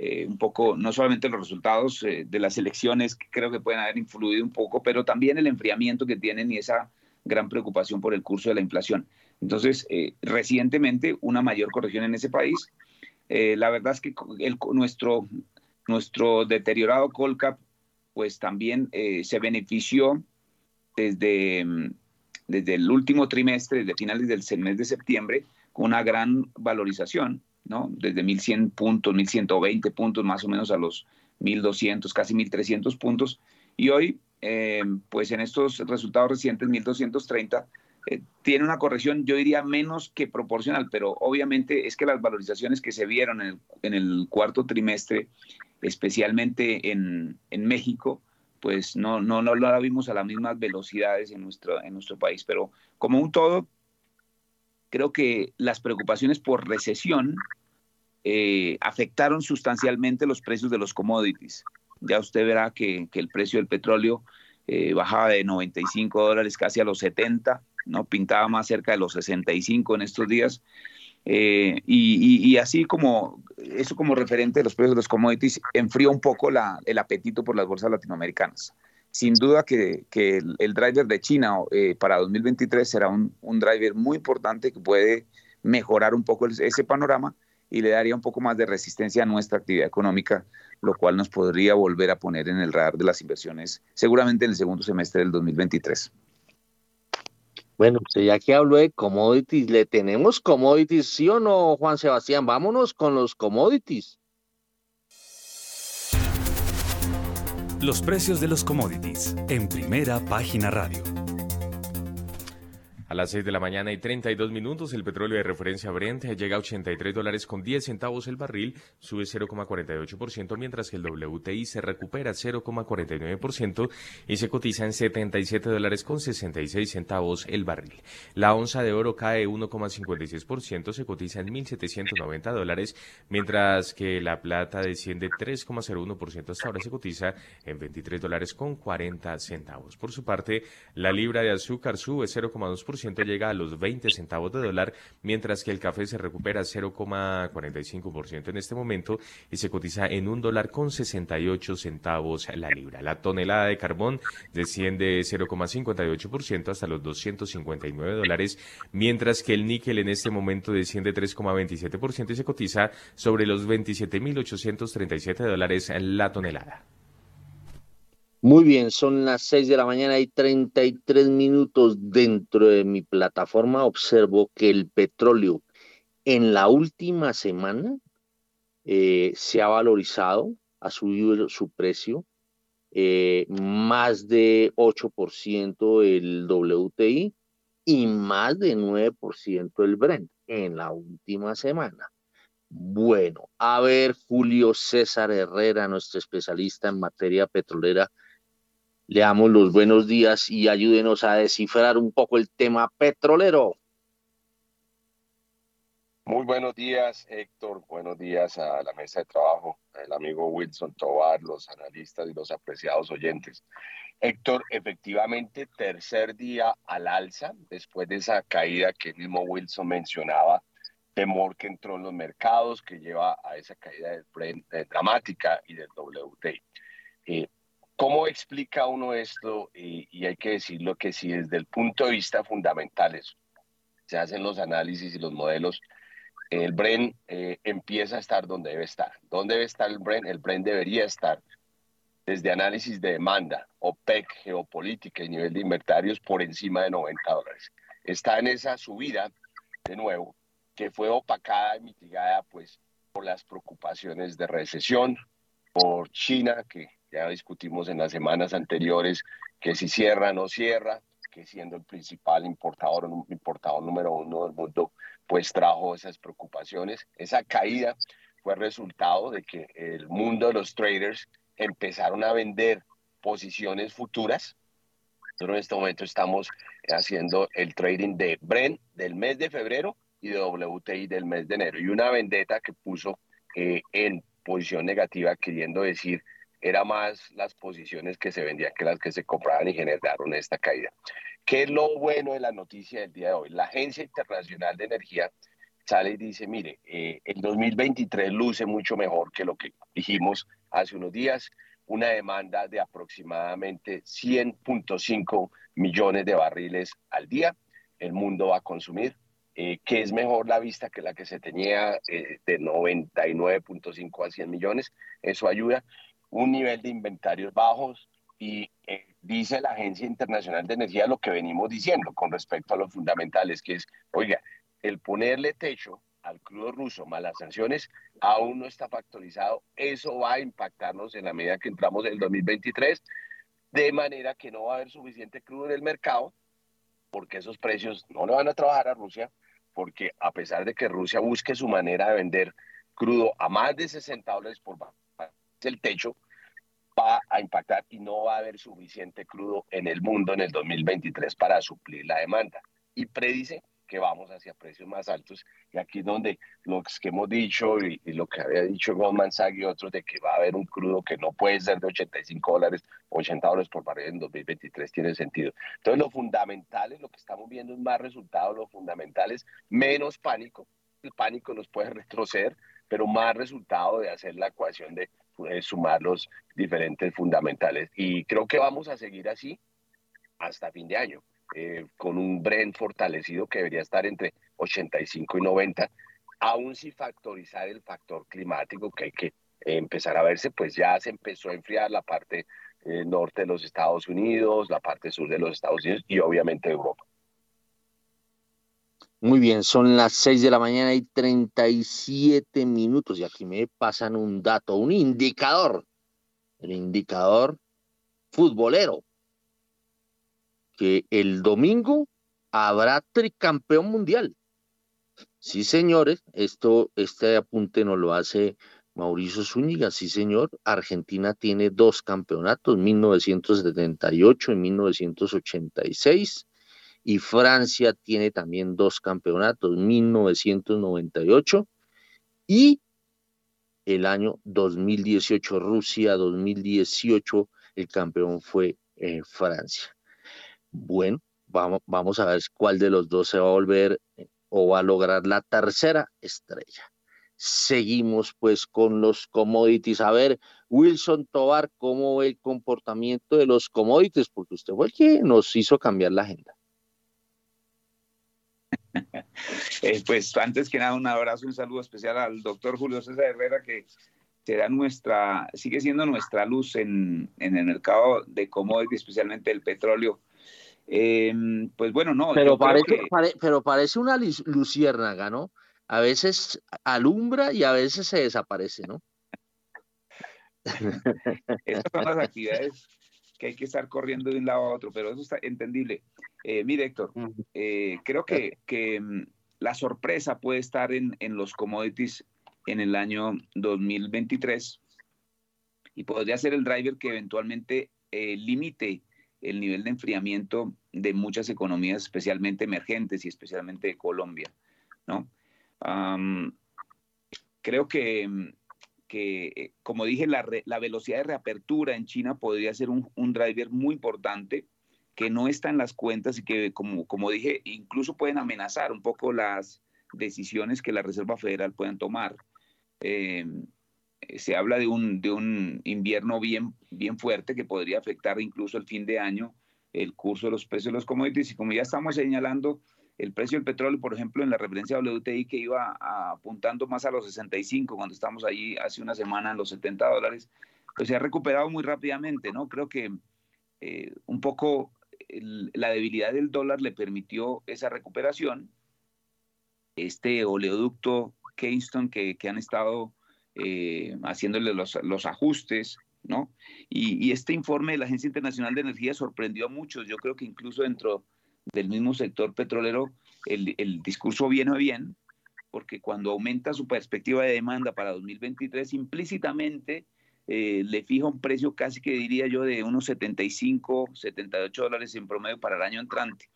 [0.00, 4.42] Eh, un poco, no solamente los resultados de las elecciones, creo que pueden haber influido
[4.42, 6.90] un poco, pero también el enfriamiento que tienen y esa
[7.24, 9.06] gran preocupación por el curso de la inflación.
[9.40, 9.86] Entonces,
[10.20, 12.72] recientemente una mayor corrección en ese país.
[13.28, 14.12] la verdad es que
[14.72, 15.28] nuestro
[15.88, 17.58] nuestro deteriorado Colcap,
[18.12, 20.22] pues también eh, se benefició
[20.96, 21.94] desde, mm,
[22.48, 27.90] desde el último trimestre, desde finales del mes de septiembre, con una gran valorización, ¿no?
[27.90, 31.06] Desde 1.100 puntos, 1.120 puntos, más o menos a los
[31.40, 33.40] 1.200, casi 1.300 puntos.
[33.76, 37.66] Y hoy, eh, pues en estos resultados recientes, 1.230,
[38.06, 42.80] eh, tiene una corrección, yo diría, menos que proporcional, pero obviamente es que las valorizaciones
[42.80, 45.28] que se vieron en el, en el cuarto trimestre
[45.84, 48.22] especialmente en, México,
[48.60, 52.44] pues no, no, no la vimos a las mismas velocidades en nuestro, en nuestro país.
[52.44, 53.68] Pero como un todo,
[54.90, 57.36] creo que las preocupaciones por recesión
[58.24, 61.64] eh, afectaron sustancialmente los precios de los commodities.
[62.00, 64.24] Ya usted verá que, el precio del petróleo
[64.66, 68.04] eh, bajaba de 95 dólares casi a los 70, ¿no?
[68.04, 70.62] pintaba más cerca de los 65 en estos días.
[71.26, 76.20] Eh, y, así como eso como referente de los precios de los commodities enfrió un
[76.20, 78.74] poco el apetito por las bolsas latinoamericanas.
[79.10, 84.72] Sin duda que, el, driver de China eh, para 2023 será un, driver muy importante
[84.72, 85.26] que puede
[85.62, 87.34] mejorar un poco ese panorama
[87.70, 90.44] y le daría un poco más de resistencia a nuestra actividad económica,
[90.80, 94.50] lo cual nos podría volver a poner en el radar de las inversiones seguramente en
[94.50, 96.12] el segundo semestre del 2023.
[97.76, 102.46] Bueno, ya que hablo de commodities, ¿le tenemos commodities, sí o no, Juan Sebastián?
[102.46, 104.18] Vámonos con los commodities.
[107.80, 111.02] Los precios de los commodities en primera página radio.
[113.06, 116.56] A las 6 de la mañana y 32 minutos, el petróleo de referencia Brent llega
[116.56, 121.82] a 83 dólares con 10 centavos el barril, sube 0,48%, mientras que el WTI se
[121.82, 123.90] recupera 0,49%
[124.26, 127.92] y se cotiza en 77 dólares con 66 centavos el barril.
[128.32, 132.96] La onza de oro cae 1,56%, se cotiza en 1.790 dólares,
[133.28, 137.34] mientras que la plata desciende 3,01% hasta ahora se cotiza
[137.66, 139.98] en 23 dólares con 40 centavos.
[139.98, 140.62] Por su parte,
[140.94, 142.93] la libra de azúcar sube 0,2%
[143.24, 148.56] llega a los 20 centavos de dólar, mientras que el café se recupera 0,45% en
[148.56, 149.18] este momento
[149.50, 153.02] y se cotiza en un dólar con 68 centavos la libra.
[153.02, 154.20] La tonelada de carbón
[154.52, 158.58] desciende 0,58% hasta los 259 dólares,
[158.92, 165.46] mientras que el níquel en este momento desciende 3,27% y se cotiza sobre los 27.837
[165.46, 166.93] dólares la tonelada.
[168.44, 171.96] Muy bien, son las 6 de la mañana y 33 minutos.
[171.98, 175.62] Dentro de mi plataforma observo que el petróleo
[176.26, 177.96] en la última semana
[178.84, 182.26] eh, se ha valorizado, ha subido su precio
[182.90, 187.34] eh, más de 8% el WTI
[187.86, 192.10] y más de 9% el Brent en la última semana.
[192.68, 198.10] Bueno, a ver, Julio César Herrera, nuestro especialista en materia petrolera,
[199.06, 203.76] le damos los buenos días y ayúdenos a descifrar un poco el tema petrolero.
[206.26, 207.84] Muy buenos días, Héctor.
[207.86, 212.50] Buenos días a la mesa de trabajo, el amigo Wilson Tobar, los analistas y los
[212.50, 213.62] apreciados oyentes.
[214.20, 220.62] Héctor, efectivamente, tercer día al alza, después de esa caída que el mismo Wilson mencionaba
[221.12, 225.60] temor que entró en los mercados, que lleva a esa caída del Brent eh, dramática
[225.66, 226.62] y del WTI.
[227.26, 227.48] Eh,
[227.96, 229.70] ¿Cómo explica uno esto?
[229.72, 233.20] Y, hay que decirlo que si desde el punto de vista fundamental
[234.06, 235.80] se hacen los análisis y los modelos,
[236.50, 239.12] el Brent eh, empieza a estar donde debe estar.
[239.30, 240.26] ¿Dónde debe estar el Brent?
[240.26, 241.40] El Brent debería estar
[242.26, 247.70] desde análisis de demanda, OPEC, geopolítica y nivel de inventarios por encima de 90 dólares.
[248.02, 249.30] Está en esa subida,
[249.84, 250.34] de nuevo,
[250.74, 252.80] que fue opacada y mitigada pues
[253.12, 255.16] por las preocupaciones de recesión,
[255.72, 259.22] por China, que ya discutimos en las semanas anteriores,
[259.60, 261.00] que si cierra no cierra,
[261.30, 264.92] que siendo el principal importador, importador número uno del mundo,
[265.26, 267.06] pues trajo esas preocupaciones.
[267.16, 267.96] Esa caída
[268.42, 272.82] fue resultado de que el mundo de los traders empezaron a vender
[273.20, 274.56] posiciones futuras.
[275.32, 276.48] Nosotros en este momento estamos
[276.88, 281.54] haciendo el trading de Brent del mes de febrero y de WTI del mes de
[281.54, 281.78] enero.
[281.78, 283.18] Y una vendetta que puso
[283.54, 286.22] eh, en posición negativa, queriendo decir,
[286.64, 290.56] era más las posiciones que se vendían que las que se compraban y generaron esta
[290.56, 290.90] caída.
[291.44, 293.50] ¿Qué es lo bueno de la noticia del día de hoy?
[293.50, 295.30] La Agencia Internacional de Energía
[295.84, 300.96] sale y dice, mire, eh, el 2023 luce mucho mejor que lo que dijimos hace
[300.96, 301.50] unos días,
[301.84, 307.54] una demanda de aproximadamente 100.5 millones de barriles al día.
[307.98, 309.14] El mundo va a consumir
[309.56, 314.30] eh, que es mejor la vista que la que se tenía eh, de 99.5 a
[314.30, 314.92] 100 millones.
[315.22, 315.84] Eso ayuda.
[316.34, 318.08] Un nivel de inventarios bajos
[318.40, 322.76] y eh, dice la Agencia Internacional de Energía lo que venimos diciendo con respecto a
[322.76, 324.40] los fundamentales, que es, oiga,
[324.82, 327.88] el ponerle techo al crudo ruso más las sanciones
[328.20, 329.62] aún no está factorizado.
[329.76, 333.00] Eso va a impactarnos en la medida que entramos en el 2023,
[333.70, 336.34] de manera que no va a haber suficiente crudo en el mercado,
[337.12, 339.30] porque esos precios no le van a trabajar a Rusia,
[339.72, 342.52] porque a pesar de que Rusia busque su manera de vender
[342.92, 344.98] crudo a más de 60 dólares por barril,
[345.62, 346.16] el techo
[347.04, 350.50] va a impactar y no va a haber suficiente crudo en el mundo en el
[350.50, 352.60] 2023 para suplir la demanda.
[352.94, 355.44] Y predice que vamos hacia precios más altos.
[355.72, 359.56] Y aquí es donde lo que hemos dicho y, lo que había dicho Goldman Sachs
[359.56, 362.52] y otros de que va a haber un crudo que no puede ser de 85
[362.52, 365.52] dólares, 80 dólares por barril en 2023 tiene sentido.
[365.76, 370.66] Entonces, lo fundamentales, lo que estamos viendo es más resultados, lo fundamentales, menos pánico.
[371.02, 372.56] El pánico nos puede retroceder,
[372.88, 375.10] pero más resultado de hacer la ecuación de
[375.60, 377.90] sumar los diferentes fundamentales.
[377.96, 379.58] Y creo que vamos a seguir así
[380.38, 381.22] hasta fin de año.
[381.54, 385.90] Eh, con un Brent fortalecido que debería estar entre 85 y 90,
[386.40, 391.10] aún si factorizar el factor climático que hay que empezar a verse, pues ya se
[391.10, 392.46] empezó a enfriar la parte
[392.84, 396.70] eh, norte de los Estados Unidos, la parte sur de los Estados Unidos y obviamente
[396.70, 397.04] Europa.
[399.24, 404.16] Muy bien, son las 6 de la mañana y 37 minutos y aquí me pasan
[404.16, 405.86] un dato, un indicador,
[406.58, 407.56] el indicador
[408.32, 409.02] futbolero
[410.76, 412.06] que el domingo
[412.52, 414.36] habrá tricampeón mundial.
[415.38, 418.58] Sí, señores, esto, este apunte nos lo hace
[418.94, 420.50] Mauricio Zúñiga, sí, señor.
[420.64, 426.46] Argentina tiene dos campeonatos, 1978 y 1986,
[427.04, 431.68] y Francia tiene también dos campeonatos, 1998
[432.46, 432.80] y
[433.84, 439.94] el año 2018, Rusia 2018, el campeón fue eh, Francia.
[440.70, 444.68] Bueno, vamos, vamos a ver cuál de los dos se va a volver eh, o
[444.68, 446.82] va a lograr la tercera estrella.
[447.36, 450.00] Seguimos pues con los commodities.
[450.00, 450.38] A ver,
[450.70, 454.28] Wilson Tobar, ¿cómo ve el comportamiento de los commodities?
[454.30, 456.56] Porque usted fue el que nos hizo cambiar la agenda.
[459.82, 463.62] Eh, pues antes que nada, un abrazo, un saludo especial al doctor Julio César Herrera,
[463.62, 463.86] que
[464.46, 470.20] será nuestra, sigue siendo nuestra luz en, en el mercado de commodities, especialmente el petróleo
[470.86, 472.32] Em, pues bueno, no.
[472.34, 473.06] Pero parece,
[473.40, 475.50] pero parece una luciérnaga, ¿no?
[475.88, 479.02] A veces alumbra y a veces se desaparece, ¿no?
[481.66, 482.86] Estas son las actividades
[483.38, 486.02] que hay que estar corriendo de un lado a otro, pero eso está entendible.
[486.44, 487.12] Eh, mire, Héctor,
[487.54, 489.26] eh, creo que, que, mm,
[489.60, 492.24] la sorpresa puede estar en, en los commodities
[492.66, 494.80] en el año 2023
[495.94, 499.02] y podría ser el driver que eventualmente eh, limite
[499.40, 504.52] el nivel de enfriamiento de muchas economías, especialmente emergentes y especialmente de Colombia,
[505.06, 505.28] ¿no?
[507.60, 508.54] creo que,
[509.08, 513.32] que, eh, como dije, la, la, velocidad de reapertura en China podría ser un, un,
[513.32, 514.66] driver muy importante
[515.14, 519.02] que no está en las cuentas y que, como, como dije, incluso pueden amenazar un
[519.02, 519.82] poco las
[520.12, 522.36] decisiones que la Reserva Federal puedan tomar.
[523.00, 523.46] Eh,
[524.36, 528.86] se habla de un, de un invierno bien, bien fuerte que podría afectar incluso el
[528.86, 529.54] fin de año
[529.94, 532.80] el curso de los precios de los commodities y como ya estamos señalando,
[533.18, 537.10] el precio del petróleo, por ejemplo, en la referencia WTI que iba apuntando más a
[537.10, 540.48] los 65 cuando estamos allí hace una semana en los 70 dólares,
[540.96, 542.68] pues se ha recuperado muy rápidamente, ¿no?
[542.68, 543.10] Creo que
[543.80, 544.92] eh, un poco
[545.28, 548.70] la debilidad del dólar le permitió esa recuperación.
[549.96, 553.12] Este oleoducto Keystone que, que han estado
[553.54, 556.52] eh, haciéndole los, los, ajustes, ¿no?
[556.88, 560.06] Y, este informe de la Agencia Internacional de Energía sorprendió a muchos.
[560.08, 561.24] Yo creo que incluso dentro
[561.72, 563.12] del mismo sector petrolero
[563.46, 565.16] el, el discurso viene bien,
[565.70, 570.06] porque cuando aumenta su perspectiva de demanda para 2023, implícitamente
[570.46, 575.26] eh, le fija un precio casi que diría yo de unos 75, 78 dólares en
[575.26, 576.46] promedio para el año entrante.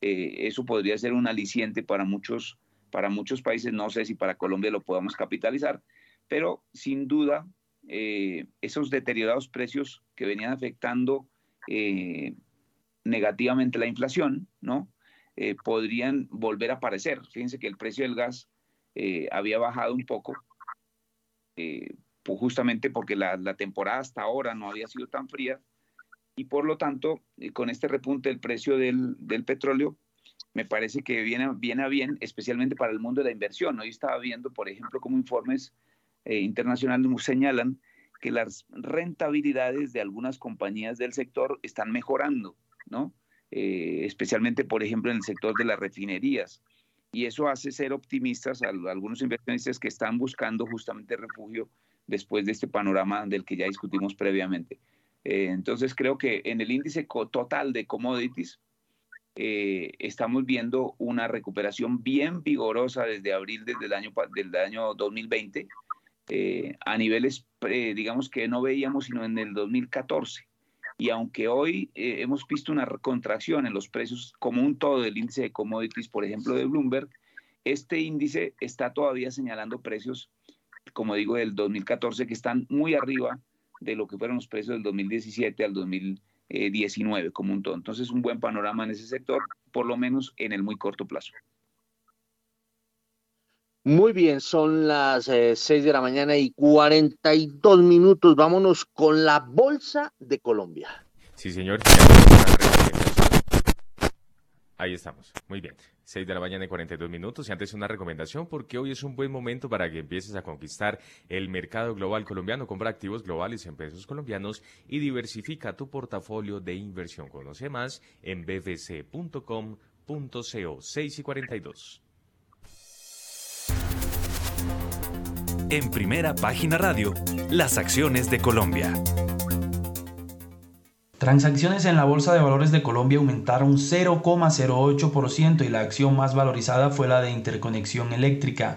[0.00, 2.58] Eh, eso podría ser un aliciente para muchos,
[2.90, 5.82] para muchos países, no sé si para Colombia lo podamos capitalizar,
[6.28, 7.46] pero sin duda
[7.88, 11.26] eh, esos deteriorados precios que venían afectando
[11.68, 12.34] eh,
[13.04, 14.88] negativamente la inflación, ¿no?
[15.36, 17.20] Eh, podrían volver a aparecer.
[17.26, 18.48] Fíjense que el precio del gas
[19.30, 20.34] había bajado un poco,
[21.54, 25.58] pues justamente porque la, temporada hasta ahora no había sido tan fría
[26.36, 27.20] y por lo tanto,
[27.52, 29.96] con este repunte del precio del, petróleo,
[30.54, 33.78] me parece que viene, viene a bien, especialmente para el mundo de la inversión.
[33.80, 35.74] Hoy estaba viendo, por ejemplo, como informes
[36.24, 37.80] eh, internacionales señalan
[38.20, 42.56] que las rentabilidades de algunas compañías del sector están mejorando,
[42.92, 43.12] ¿no?
[43.50, 46.62] Eh, especialmente, por ejemplo, en el sector de las refinerías.
[47.10, 51.68] Y eso hace ser optimistas a, algunos inversionistas que están buscando justamente refugio
[52.06, 54.78] después de este panorama del que ya discutimos previamente.
[55.24, 58.60] Eh, entonces, creo que en el índice total de commodities
[59.34, 65.66] estamos viendo una recuperación bien vigorosa desde abril desde el año, del año 2020
[66.28, 70.46] eh, a niveles, eh, digamos, que no veíamos sino en el 2014.
[71.02, 75.18] Y aunque hoy eh, hemos visto una contracción en los precios como un todo del
[75.18, 77.08] índice de commodities, por ejemplo, de Bloomberg,
[77.64, 80.30] este índice está todavía señalando precios,
[80.92, 83.40] como digo, del 2014 que están muy arriba
[83.80, 87.74] de lo que fueron los precios del 2017 al 2019 como un todo.
[87.74, 89.42] Entonces, un buen panorama en ese sector,
[89.72, 91.32] por lo menos en el muy corto plazo.
[93.84, 98.36] Muy bien, son las eh, seis 6 de la mañana y 42 minutos.
[98.36, 101.04] Vámonos con la Bolsa de Colombia.
[101.34, 101.80] Sí, señor.
[104.78, 105.32] Ahí estamos.
[105.48, 105.74] Muy bien.
[106.04, 107.48] 6 de la mañana y 42 minutos.
[107.48, 111.00] Y antes una recomendación porque hoy es un buen momento para que empieces a conquistar
[111.28, 112.68] el mercado global colombiano.
[112.68, 117.28] Compra activos globales en pesos colombianos y diversifica tu portafolio de inversión.
[117.28, 119.48] Conoce más en bbc.com.co.
[120.80, 122.02] 6 y 42.
[125.72, 127.14] En primera página radio,
[127.48, 128.92] las acciones de Colombia.
[131.16, 136.90] Transacciones en la Bolsa de Valores de Colombia aumentaron 0,08% y la acción más valorizada
[136.90, 138.76] fue la de interconexión eléctrica.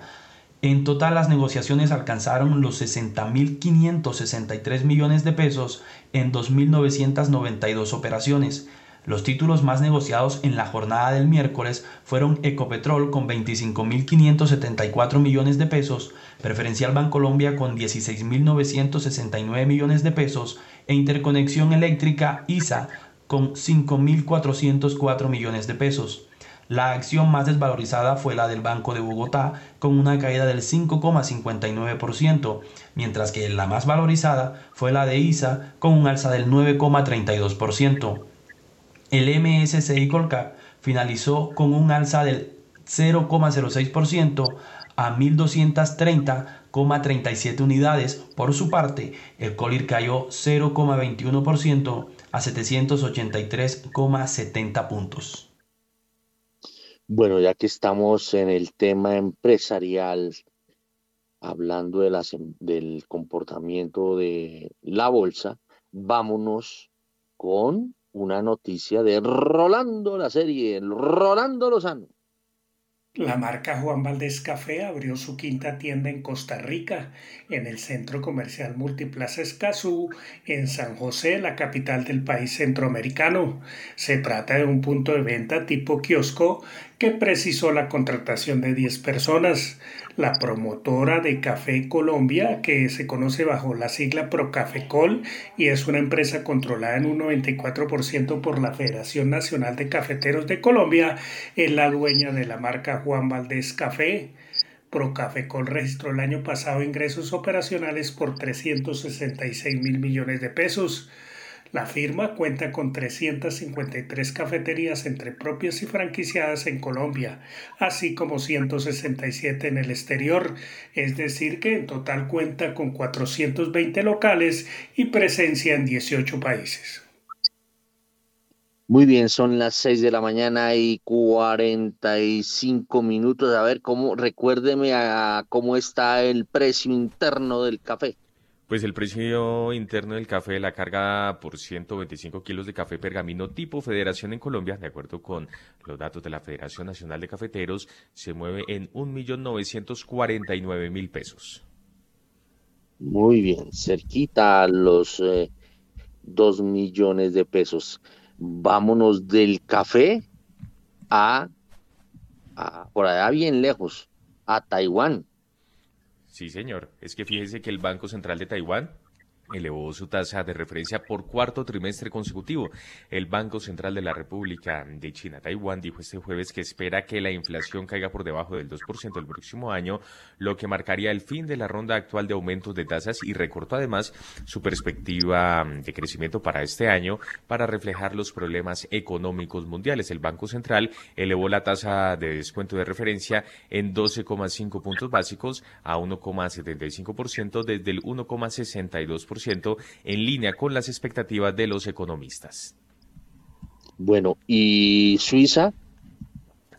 [0.61, 5.83] En total las negociaciones alcanzaron los 60.563 millones de pesos
[6.13, 8.69] en 2.992 operaciones.
[9.05, 15.67] Los títulos más negociados en la jornada del miércoles fueron Ecopetrol con 25.574 millones de
[15.67, 22.87] pesos, Preferencial Bancolombia con 16.969 millones de pesos e Interconexión Eléctrica ISA
[23.27, 26.25] con 5.404 millones de pesos.
[26.67, 32.61] La acción más desvalorizada fue la del Banco de Bogotá con una caída del 5,59%,
[32.95, 38.34] mientras que la más valorizada fue la de ISA con un alza del 9,32%.
[39.11, 44.55] El MSCI Colcap finalizó con un alza del 0,06%
[44.95, 48.15] a 1.230,37 unidades.
[48.35, 55.49] Por su parte, el Colir cayó 0,21% a 783,70 puntos.
[57.07, 60.33] Bueno, ya que estamos en el tema empresarial,
[61.39, 65.59] hablando de las, del comportamiento de la bolsa,
[65.91, 66.89] vámonos
[67.37, 72.07] con una noticia de Rolando la serie, Rolando Lozano.
[73.15, 77.11] La marca Juan Valdés Café abrió su quinta tienda en Costa Rica,
[77.49, 80.09] en el centro comercial Multiplaza Escazú,
[80.45, 83.61] en San José, la capital del país centroamericano.
[83.95, 86.63] Se trata de un punto de venta tipo kiosco
[86.97, 89.79] que precisó la contratación de 10 personas.
[90.17, 95.23] La promotora de Café Colombia, que se conoce bajo la sigla Procafecol
[95.57, 100.61] y es una empresa controlada en un 94% por la Federación Nacional de Cafeteros de
[100.61, 101.17] Colombia,
[101.57, 104.29] es la dueña de la marca Juan Valdés Café.
[104.89, 111.09] Procafecol registró el año pasado ingresos operacionales por 366 mil millones de pesos.
[111.71, 117.41] La firma cuenta con 353 cafeterías entre propias y franquiciadas en Colombia,
[117.79, 120.55] así como 167 en el exterior,
[120.93, 127.05] es decir que en total cuenta con 420 locales y presencia en 18 países.
[128.87, 133.55] Muy bien, son las 6 de la mañana y 45 minutos.
[133.55, 138.15] A ver, cómo, recuérdeme a cómo está el precio interno del café.
[138.67, 143.79] Pues el precio interno del café, la carga por 125 kilos de café pergamino tipo
[143.79, 145.47] Federación en Colombia, de acuerdo con
[145.85, 151.63] los datos de la Federación Nacional de Cafeteros, se mueve en 1.949.000 pesos.
[152.97, 155.51] Muy bien, cerquita a los eh,
[156.23, 158.01] 2 millones de pesos.
[158.39, 160.23] Vámonos del café
[161.11, 161.49] a,
[162.55, 164.09] a por allá bien lejos,
[164.47, 165.27] a Taiwán.
[166.35, 166.91] Sí, señor.
[166.99, 168.91] Es que fíjese que el Banco Central de Taiwán
[169.53, 172.69] elevó su tasa de referencia por cuarto trimestre consecutivo.
[173.09, 177.21] El Banco Central de la República de China, Taiwán, dijo este jueves que espera que
[177.21, 179.99] la inflación caiga por debajo del 2% el próximo año,
[180.37, 183.75] lo que marcaría el fin de la ronda actual de aumentos de tasas y recortó
[183.75, 184.13] además
[184.45, 190.11] su perspectiva de crecimiento para este año para reflejar los problemas económicos mundiales.
[190.11, 195.97] El Banco Central elevó la tasa de descuento de referencia en 12,5 puntos básicos a
[195.97, 199.34] 1,75% desde el 1,62%
[200.03, 202.75] en línea con las expectativas de los economistas.
[203.97, 205.73] Bueno, ¿y Suiza?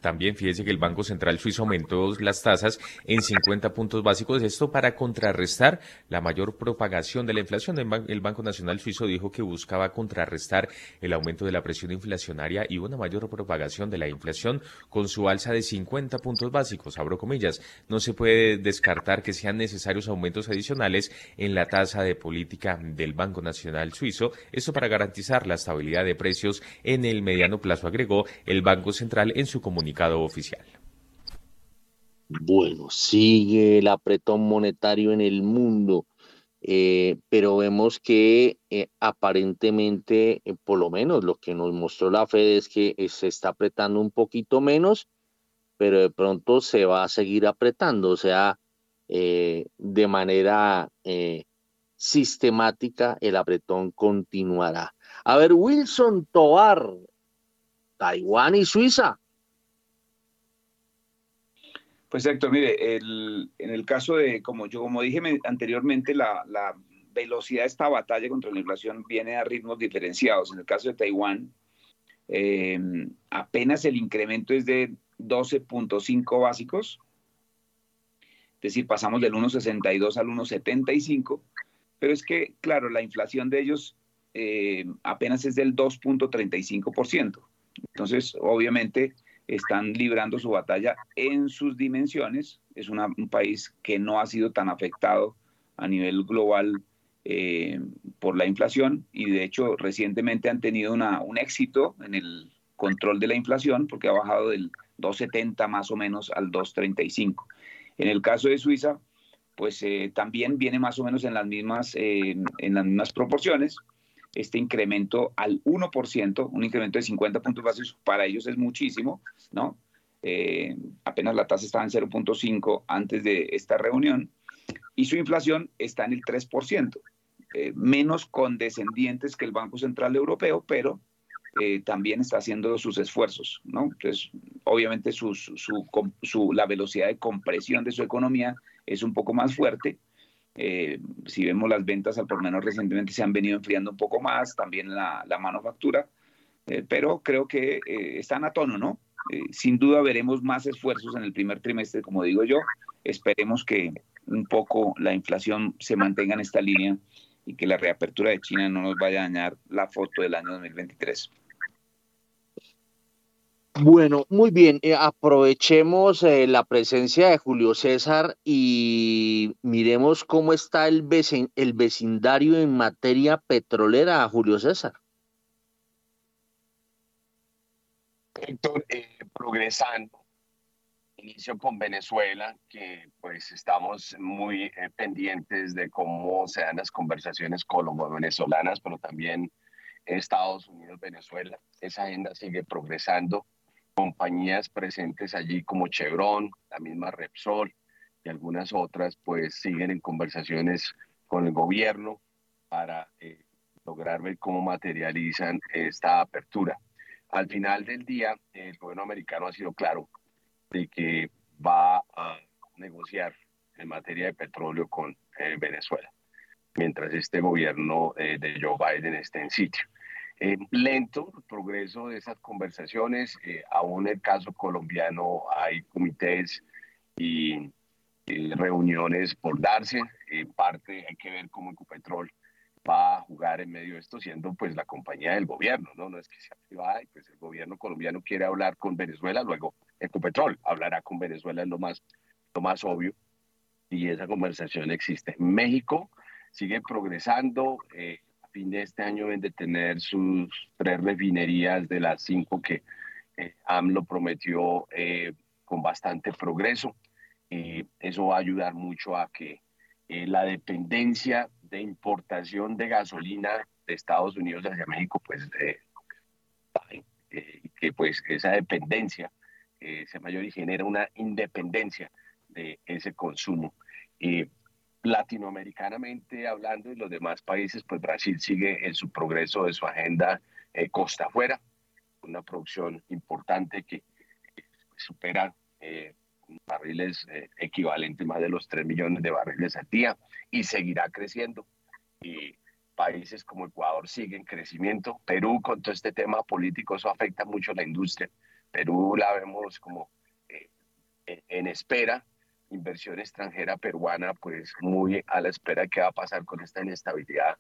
[0.01, 4.71] También fíjese que el Banco Central Suizo aumentó las tasas en 50 puntos básicos, esto
[4.71, 7.79] para contrarrestar la mayor propagación de la inflación.
[8.09, 10.69] El Banco Nacional Suizo dijo que buscaba contrarrestar
[11.01, 15.29] el aumento de la presión inflacionaria y una mayor propagación de la inflación con su
[15.29, 16.99] alza de 50 puntos básicos.
[16.99, 22.15] Abro comillas, no se puede descartar que sean necesarios aumentos adicionales en la tasa de
[22.15, 27.61] política del Banco Nacional Suizo, esto para garantizar la estabilidad de precios en el mediano
[27.61, 29.86] plazo, agregó el Banco Central en su comunicación
[30.25, 30.65] oficial.
[32.29, 36.07] Bueno, sigue el apretón monetario en el mundo,
[36.61, 42.27] eh, pero vemos que eh, aparentemente, eh, por lo menos lo que nos mostró la
[42.27, 45.07] Fed es que se está apretando un poquito menos,
[45.77, 48.59] pero de pronto se va a seguir apretando, o sea,
[49.09, 50.89] de manera
[51.97, 54.95] sistemática el apretón continuará.
[55.25, 56.93] A ver, Wilson Tovar,
[57.99, 59.21] Taiwán y Suiza
[62.25, 66.45] pues mire, en el caso de, como yo como dije anteriormente, la,
[67.13, 70.53] velocidad de esta batalla contra la inflación viene a ritmos diferenciados.
[70.53, 71.51] En el caso de Taiwán,
[72.29, 72.79] eh,
[73.31, 76.99] apenas el incremento es de 12.5 básicos,
[78.57, 81.41] es decir, pasamos del 1.62 al 1.75,
[81.99, 83.97] pero es que, claro, la inflación de ellos
[84.35, 87.41] eh, apenas es del 2.35%.
[87.95, 89.15] Entonces, obviamente,
[89.49, 92.61] están librando su batalla en sus dimensiones.
[92.75, 95.37] Es un país que no ha sido tan afectado
[95.77, 96.83] a nivel global
[97.25, 97.81] eh,
[98.19, 103.27] por la inflación y de hecho recientemente han tenido un éxito en el control de
[103.27, 107.45] la inflación porque ha bajado del 2,70 más o menos al 2,35.
[107.99, 108.99] En el caso de Suiza,
[109.55, 113.77] pues eh, también viene más o menos en las mismas, eh, en las mismas proporciones
[114.35, 119.21] este incremento al 1%, un incremento de 50 puntos básicos, para ellos es muchísimo,
[119.51, 119.79] ¿no?
[120.23, 124.31] Eh, apenas la tasa estaba en 0.5 antes de esta reunión,
[124.95, 126.99] y su inflación está en el 3%,
[127.55, 131.01] eh, menos condescendientes que el Banco Central Europeo, pero
[131.59, 133.85] eh, también está haciendo sus esfuerzos, ¿no?
[133.85, 134.31] Entonces,
[134.65, 139.99] obviamente su, su, la velocidad de compresión de su economía es un poco más fuerte,
[140.57, 144.21] eh, si vemos las ventas al por menos recientemente se han venido enfriando un poco
[144.21, 146.07] más, también la, manufactura,
[146.67, 148.99] eh, pero creo que eh, están a tono, ¿no?
[149.51, 152.59] sin duda veremos más esfuerzos en el primer trimestre, como digo yo.
[153.03, 153.93] Esperemos que
[154.27, 156.97] un poco la inflación se mantenga en esta línea
[157.45, 160.53] y que la reapertura de China no nos vaya a dañar la foto del año
[160.53, 161.31] 2023.
[163.79, 164.79] Bueno, muy bien.
[164.81, 171.07] Eh, aprovechemos eh, la presencia de Julio César y miremos cómo está el,
[171.55, 174.95] el vecindario en materia petrolera, Julio César.
[178.41, 180.25] Héctor, eh, progresando.
[181.19, 188.81] Inicio con Venezuela, que pues estamos muy pendientes de cómo se dan las conversaciones colombo-venezolanas,
[188.81, 189.51] pero también
[190.07, 191.59] Estados Unidos-Venezuela.
[191.81, 193.45] Esa agenda sigue progresando
[193.97, 197.75] compañías presentes allí como Chevron, la misma Repsol
[198.23, 200.95] y algunas otras, pues siguen en conversaciones
[201.27, 202.21] con el gobierno
[202.69, 203.43] para eh,
[203.87, 206.77] lograr ver cómo materializan esta apertura.
[207.31, 210.11] Al final del día, el gobierno americano ha sido claro
[210.71, 211.31] de que
[211.65, 212.39] va a
[212.77, 213.35] negociar
[213.79, 216.11] en materia de petróleo con eh, Venezuela,
[216.75, 219.85] mientras este gobierno eh, de Joe Biden esté en sitio.
[220.39, 223.39] Eh, lento el progreso de esas conversaciones.
[223.45, 226.63] Eh, aún en el caso colombiano hay comités
[227.17, 227.71] y,
[228.27, 230.01] reuniones por darse.
[230.29, 232.31] En parte hay que ver cómo Ecopetrol
[232.89, 236.09] va a jugar en medio de esto, siendo pues la compañía del gobierno, ¿no?
[236.09, 239.75] No es que sea privada y pues el gobierno colombiano quiere hablar con Venezuela, luego
[240.01, 242.03] Ecopetrol hablará con Venezuela, es lo más,
[242.55, 243.13] lo más obvio.
[243.91, 245.37] Y esa conversación existe.
[245.39, 246.11] México
[246.51, 247.79] sigue progresando.
[247.95, 248.21] Eh,
[248.57, 250.49] fin de este año deben de tener sus
[250.79, 252.83] tres refinerías de las cinco que
[253.37, 256.97] eh, AMLO prometió eh, con bastante progreso.
[257.51, 259.61] Eh, eso va a ayudar mucho a que
[260.09, 263.51] la dependencia de importación de gasolina
[263.87, 265.51] de Estados Unidos hacia México, pues,
[267.79, 269.31] que pues esa dependencia
[269.81, 272.11] se mayor y genera una independencia
[272.49, 273.75] de ese consumo
[275.07, 280.41] latinoamericanamente hablando y los demás países, pues Brasil sigue en su progreso de su agenda
[280.73, 281.61] eh, costa afuera,
[282.23, 284.03] una producción importante que
[284.97, 286.15] supera eh,
[286.67, 287.49] barriles eh,
[288.25, 290.17] más de los 3 millones de barriles al día
[290.51, 291.67] y seguirá creciendo.
[292.21, 292.57] Y
[292.95, 295.21] países como Ecuador siguen crecimiento.
[295.25, 298.31] Perú, con todo este tema político, eso afecta mucho a la industria.
[298.71, 300.11] Perú la vemos como
[301.27, 302.25] en espera
[302.71, 306.83] inversión extranjera peruana, pues muy a la espera de qué va a pasar con esta
[306.83, 307.57] inestabilidad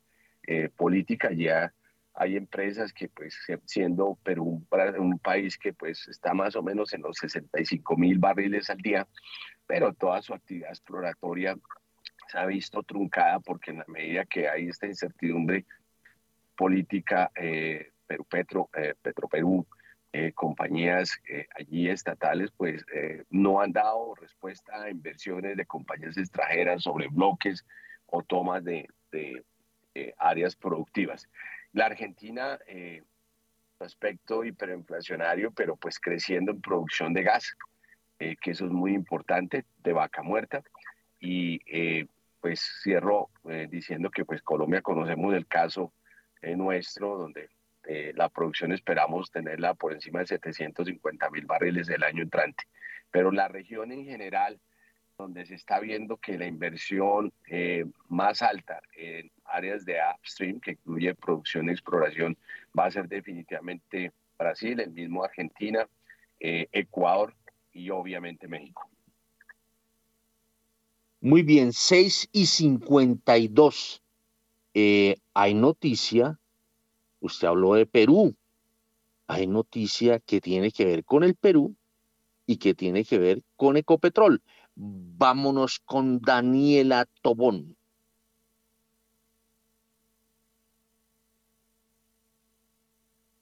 [0.46, 1.30] eh, política.
[1.32, 1.72] Ya
[2.14, 4.64] hay empresas que, pues, siendo Perú
[4.98, 9.06] un, país que pues está más o menos en los 65 mil barriles al día,
[9.66, 11.56] pero toda su actividad exploratoria
[12.28, 15.66] se ha visto truncada porque en la medida que hay esta incertidumbre
[16.56, 19.66] política, eh, Perú Petro, eh, Petro Perú,
[20.18, 26.16] eh, compañías eh, allí estatales pues eh, no han dado respuesta a inversiones de compañías
[26.16, 27.66] extranjeras sobre bloques
[28.06, 28.88] o tomas de,
[30.16, 31.28] áreas productivas.
[31.72, 32.58] La Argentina,
[33.78, 37.54] aspecto hiperinflacionario, pero pues creciendo en producción de gas,
[38.18, 40.62] que eso es muy importante, de vaca muerta.
[41.18, 41.60] Y
[42.40, 43.30] pues cierro
[43.70, 45.92] diciendo que pues Colombia conocemos el caso
[46.42, 47.48] nuestro, donde
[47.88, 52.64] eh, la producción esperamos tenerla por encima de 750 mil barriles el año entrante.
[53.10, 54.58] Pero la región en general,
[55.16, 60.72] donde se está viendo que la inversión eh, más alta en áreas de upstream, que
[60.72, 62.36] incluye producción y exploración,
[62.76, 65.88] va a ser definitivamente Brasil, el mismo Argentina,
[66.40, 67.34] eh, Ecuador
[67.72, 68.88] y obviamente México.
[71.20, 74.02] Muy bien, 6 y 52.
[75.34, 76.38] hay noticia
[77.20, 78.34] Usted habló de Perú.
[79.26, 81.74] Hay noticia que tiene que ver con el Perú
[82.46, 84.42] y que tiene que ver con Ecopetrol.
[84.74, 87.76] Vámonos con Daniela Tobón.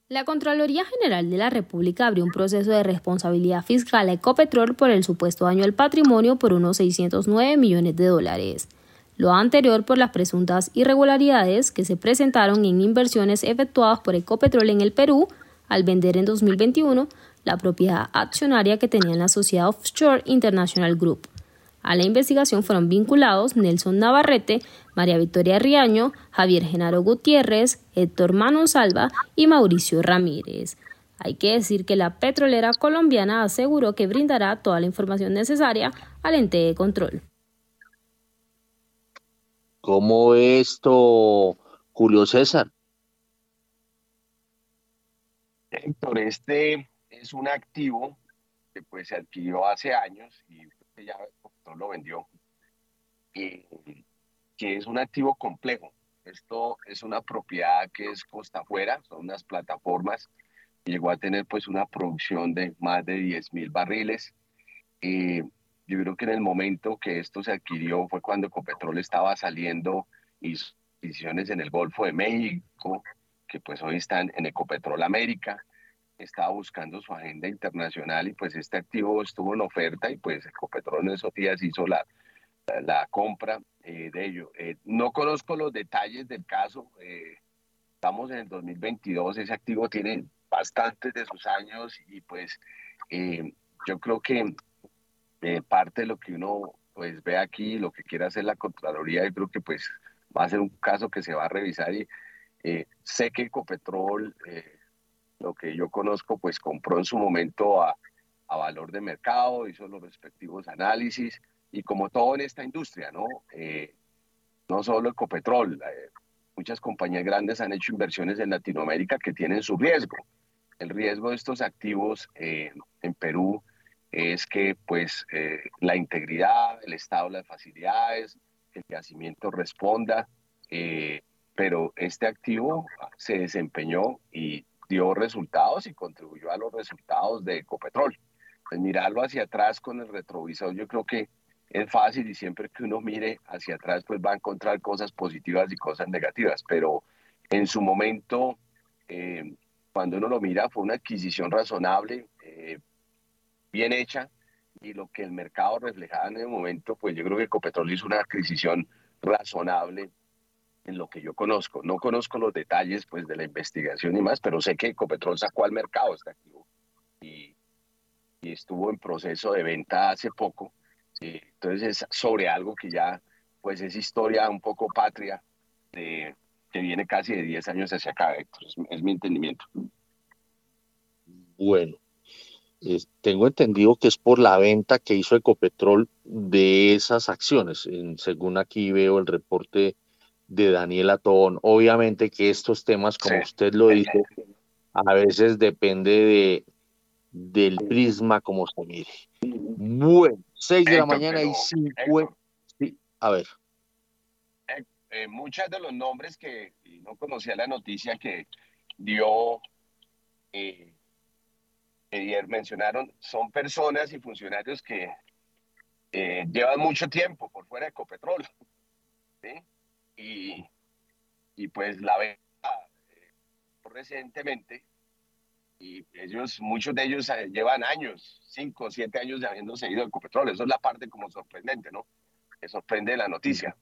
[0.07, 4.91] La Contraloría General de la República abrió un proceso de responsabilidad fiscal a Ecopetrol por
[4.91, 8.69] el supuesto daño al patrimonio por unos 609 millones de dólares
[9.17, 14.81] lo anterior por las presuntas irregularidades que se presentaron en inversiones efectuadas por Ecopetrol en
[14.81, 15.27] el Perú
[15.67, 17.07] al vender en 2021
[17.43, 21.27] la propiedad accionaria que tenía la sociedad Offshore International Group.
[21.81, 24.59] A la investigación fueron vinculados Nelson Navarrete,
[24.95, 30.77] María Victoria Riaño, Javier Genaro Gutiérrez, Héctor Mano Salva y Mauricio Ramírez.
[31.19, 35.91] Hay que decir que la petrolera colombiana aseguró que brindará toda la información necesaria
[36.23, 37.21] al ente de control.
[39.85, 41.59] ¿Cómo esto,
[41.91, 42.71] Julio César?
[45.69, 48.17] Héctor, este es un activo
[48.73, 50.63] que pues se adquirió hace años y
[51.05, 51.15] ya
[51.75, 52.27] lo vendió,
[53.31, 53.67] que
[54.57, 55.93] es un activo complejo.
[56.23, 60.31] Esto es una propiedad que es costa afuera, son unas plataformas
[60.83, 64.33] llegó a tener pues una producción de más de 10 mil barriles.
[65.01, 65.43] Eh,
[65.87, 70.07] yo creo que en el momento que esto se adquirió fue cuando Ecopetrol estaba saliendo
[70.41, 70.55] y
[71.01, 73.03] decisiones en el Golfo de México,
[73.47, 75.63] que pues hoy están en Ecopetrol América,
[76.17, 81.07] estaba buscando su agenda internacional y pues este activo estuvo en oferta y pues Ecopetrol
[81.07, 82.05] en esos días hizo la,
[82.81, 84.51] la, compra eh, de ello.
[84.57, 87.37] Eh, no conozco los detalles del caso, eh,
[87.93, 92.59] estamos en el 2022, ese activo tiene bastantes de sus años y pues
[93.87, 94.55] yo creo que
[95.67, 99.33] parte de lo que uno pues ve aquí, lo que quiere hacer la Contraloría, yo
[99.33, 99.89] creo que pues
[100.35, 102.07] va a ser un caso que se va a revisar y
[103.03, 104.35] sé que Ecopetrol
[105.39, 107.95] lo que yo conozco, pues compró en su momento a,
[108.47, 111.41] a valor de mercado, hizo los respectivos análisis
[111.71, 113.25] y como todo en esta industria, ¿no?
[113.53, 113.95] Eh,
[114.69, 116.09] no solo Ecopetrol, eh,
[116.55, 120.17] muchas compañías grandes han hecho inversiones en Latinoamérica que tienen su riesgo.
[120.79, 122.71] El riesgo de estos activos eh,
[123.01, 123.63] en Perú
[124.15, 125.25] es que pues
[125.81, 128.37] la integridad, el estado de las facilidades,
[128.73, 130.27] el yacimiento responda,
[131.55, 132.85] pero este activo
[133.17, 138.17] se desempeñó y dio resultados y contribuyó a los resultados de Ecopetrol.
[138.69, 141.29] Pues mirarlo hacia atrás con el retrovisor, yo creo que
[141.69, 145.71] es fácil y siempre que uno mire hacia atrás, pues va a encontrar cosas positivas
[145.71, 147.03] y cosas negativas, pero
[147.49, 148.57] en su momento,
[149.07, 149.55] eh,
[149.91, 152.79] cuando uno lo mira, fue una adquisición razonable, eh,
[153.75, 154.29] bien hecha,
[154.81, 158.05] y lo que el mercado reflejaba en el momento, pues yo creo que Ecopetrol hizo
[158.05, 158.87] una adquisición
[159.21, 160.11] razonable
[160.85, 161.81] en lo que yo conozco.
[161.83, 165.65] No conozco los detalles pues, de la investigación y más, pero sé que Ecopetrol sacó
[165.65, 166.65] al mercado este activo
[167.21, 167.53] y,
[168.41, 170.71] estuvo en proceso de venta hace poco.
[171.19, 173.19] entonces es sobre algo que ya
[173.59, 175.41] pues es historia un poco patria
[175.91, 176.35] de,
[176.71, 178.63] que viene casi de 10 años hacia acá, Héctor.
[178.91, 179.65] Es, mi entendimiento.
[181.57, 181.97] Bueno,
[183.21, 187.87] tengo entendido que es por la venta que hizo Ecopetrol de esas acciones.
[188.17, 189.95] según aquí veo el reporte
[190.47, 191.59] de Daniel Tobón.
[191.61, 194.23] Obviamente que estos temas, como usted lo dice,
[194.93, 196.65] a veces depende de
[197.35, 199.11] del prisma como se mire.
[199.41, 202.37] Bueno, 6 de la mañana y 5.
[202.79, 203.45] Sí, a ver.
[205.09, 208.47] Eh, muchos de los nombres que no conocía la noticia que
[208.97, 209.59] dio
[210.53, 210.94] eh,
[212.17, 215.11] ayer mencionaron son personas y funcionarios que
[216.11, 218.45] eh, llevan mucho tiempo por fuera de Ecopetrol.
[220.17, 220.65] y,
[221.55, 222.39] y pues la venta
[223.09, 223.33] eh,
[223.83, 224.85] recientemente
[225.79, 230.03] y ellos, muchos de ellos eh, llevan años, cinco o siete años de habiendo seguido
[230.03, 230.49] el Ecopetrol.
[230.49, 232.07] Eso es la parte como sorprendente, ¿no?
[232.59, 233.75] Que sorprende la noticia,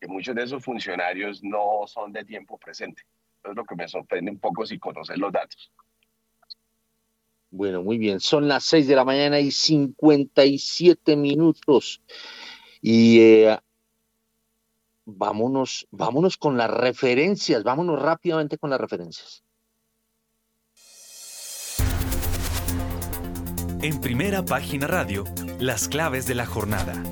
[0.00, 3.02] que muchos de esos funcionarios no son de tiempo presente.
[3.40, 5.72] Eso es lo que me sorprende un poco si conocer los datos.
[7.52, 8.18] Bueno, muy bien.
[8.18, 12.00] Son las seis de la mañana y 57 minutos.
[12.80, 13.58] Y eh,
[15.04, 19.44] vámonos, vámonos con las referencias, vámonos rápidamente con las referencias.
[23.82, 25.24] En primera página radio,
[25.60, 27.02] las claves de la jornada.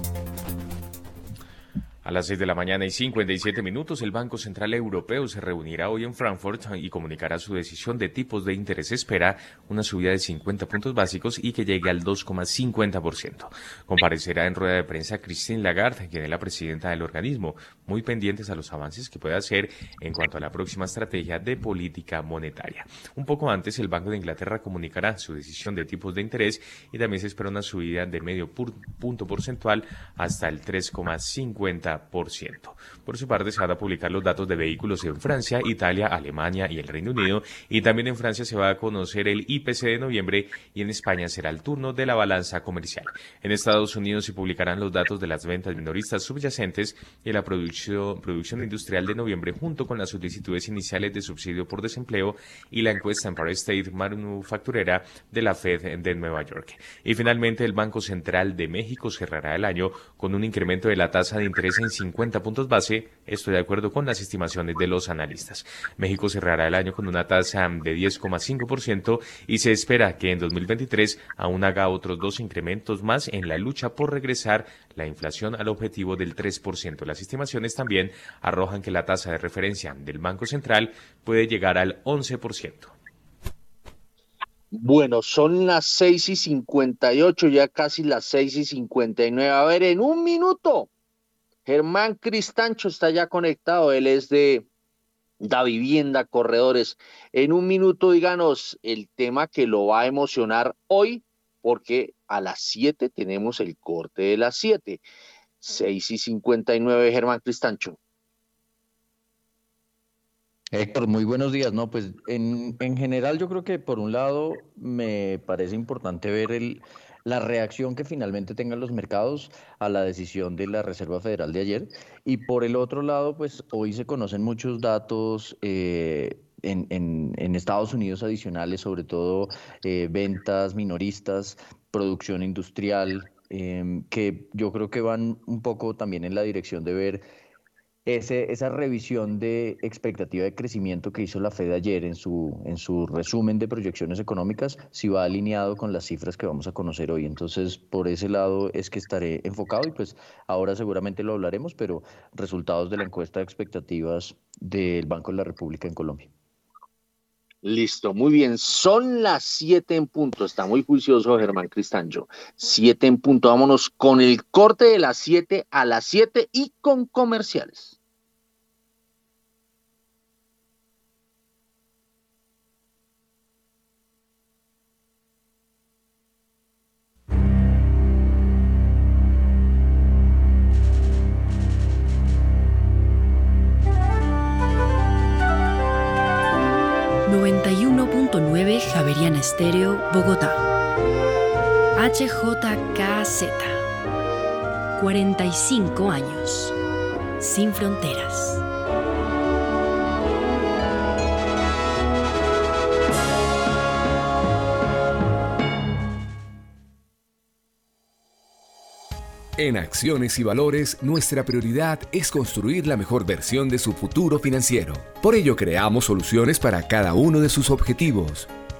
[2.11, 5.91] A las 6 de la mañana y 57 minutos, el Banco Central Europeo se reunirá
[5.91, 8.91] hoy en Frankfurt y comunicará su decisión de tipos de interés.
[8.91, 9.37] Espera
[9.69, 13.49] una subida de 50 puntos básicos y que llegue al 2,50%.
[13.87, 17.55] Comparecerá en rueda de prensa Christine Lagarde, quien es la presidenta del organismo,
[17.87, 21.59] muy pendientes a los avances que puede hacer en cuanto a la próxima estrategia de
[21.59, 22.85] política monetaria.
[23.15, 26.61] Un poco antes, el Banco de Inglaterra comunicará su decisión de tipos de interés
[26.93, 29.85] y también se espera una subida de medio punto porcentual
[30.17, 32.00] hasta el 3,50%.
[32.11, 36.67] Por su parte, se van a publicar los datos de vehículos en Francia, Italia, Alemania
[36.71, 37.43] y el Reino Unido.
[37.69, 41.29] Y también en Francia se va a conocer el IPC de noviembre y en España
[41.29, 43.05] será el turno de la balanza comercial.
[43.43, 48.21] En Estados Unidos se publicarán los datos de las ventas minoristas subyacentes y la producción,
[48.63, 52.37] industrial de noviembre junto con las solicitudes iniciales de subsidio por desempleo
[52.71, 56.77] y la encuesta Empire State manufacturera de la Fed de Nueva York.
[57.05, 61.11] Y finalmente, el Banco Central de México cerrará el año con un incremento de la
[61.11, 65.09] tasa de interés en 50 puntos base, estoy de acuerdo con las estimaciones de los
[65.09, 65.67] analistas.
[65.97, 71.19] México cerrará el año con una tasa de 10,5% y se espera que en 2023
[71.37, 76.17] aún haga otros dos incrementos más en la lucha por regresar la inflación al objetivo
[76.17, 77.05] del 3%.
[77.05, 78.11] Las estimaciones también
[78.41, 80.93] arrojan que la tasa de referencia del Banco Central
[81.25, 82.73] puede llegar al 11%.
[84.73, 89.51] Bueno, son las 6 y 58, ya casi las 6 y 59.
[89.51, 90.89] A ver, en un minuto
[91.71, 94.67] Germán Cristancho está ya conectado, él es de
[95.39, 96.99] da vivienda, corredores.
[97.33, 101.23] En un minuto, díganos el tema que lo va a emocionar hoy,
[101.63, 105.01] porque a las 7 tenemos el corte de las 7.
[105.61, 107.97] 6 y 59, Germán Cristancho.
[110.73, 111.73] Héctor, muy buenos días.
[111.73, 116.51] No, pues en, en, general yo creo que por un lado me parece importante ver
[116.51, 116.83] el,
[117.25, 121.61] la reacción que finalmente tengan los mercados a la decisión de la Reserva Federal de
[121.61, 121.89] ayer.
[122.25, 125.57] Y por el otro lado, pues hoy se conocen muchos datos.
[125.63, 129.49] Eh, en, en, Estados Unidos adicionales, sobre todo
[129.83, 131.57] eh, ventas minoristas,
[131.91, 136.93] producción industrial, em, que yo creo que van un poco también en la dirección de
[136.93, 137.21] ver
[138.17, 143.07] esa revisión de expectativa de crecimiento que hizo la Fed ayer en su, en su
[143.07, 147.27] resumen de proyecciones económicas, si va alineado con las cifras que vamos a conocer hoy.
[147.27, 152.03] Entonces, por ese lado es que estaré enfocado y pues ahora seguramente lo hablaremos, pero
[152.33, 156.31] resultados de la encuesta de expectativas del Banco de la República en Colombia.
[157.63, 158.57] Listo, muy bien.
[158.57, 160.47] Son las siete en punto.
[160.47, 162.27] Está muy juicioso Germán Cristancho.
[162.57, 163.51] Siete en punto.
[163.51, 168.00] Vámonos con el corte de las siete a las siete y con comerciales.
[188.81, 190.55] 91.9 Javeriana Estéreo, Bogotá.
[191.99, 193.45] HJKZ.
[195.01, 196.73] 45 años.
[197.39, 198.59] Sin fronteras.
[209.57, 214.95] En Acciones y Valores, nuestra prioridad es construir la mejor versión de su futuro financiero.
[215.23, 218.49] Por ello, creamos soluciones para cada uno de sus objetivos.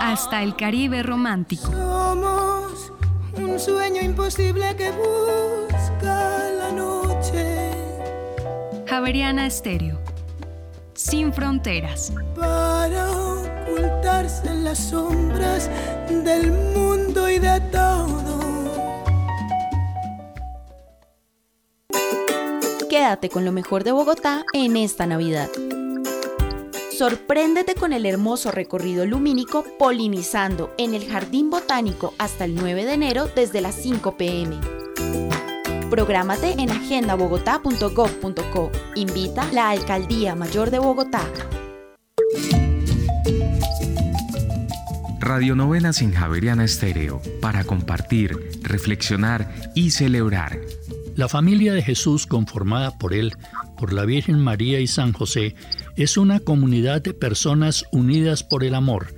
[0.00, 1.70] hasta el Caribe romántico.
[1.70, 2.92] Somos
[3.36, 7.72] un sueño imposible que busca la noche.
[8.86, 9.98] Javeriana Estéreo.
[10.94, 12.12] Sin fronteras.
[12.36, 15.68] Para ocultarse en las sombras
[16.08, 18.24] del mundo y de todo
[22.88, 25.48] Quédate con lo mejor de Bogotá en esta Navidad.
[26.96, 32.92] Sorpréndete con el hermoso recorrido lumínico polinizando en el Jardín Botánico hasta el 9 de
[32.92, 34.60] enero desde las 5 pm.
[35.90, 38.70] Prográmate en agendabogotá.gov.co.
[38.94, 41.28] Invita la Alcaldía Mayor de Bogotá.
[45.18, 50.60] Radio Novenas en Javeriana Estéreo para compartir, reflexionar y celebrar
[51.16, 53.34] la familia de Jesús, conformada por él,
[53.78, 55.54] por la Virgen María y San José,
[55.96, 59.14] es una comunidad de personas unidas por el amor.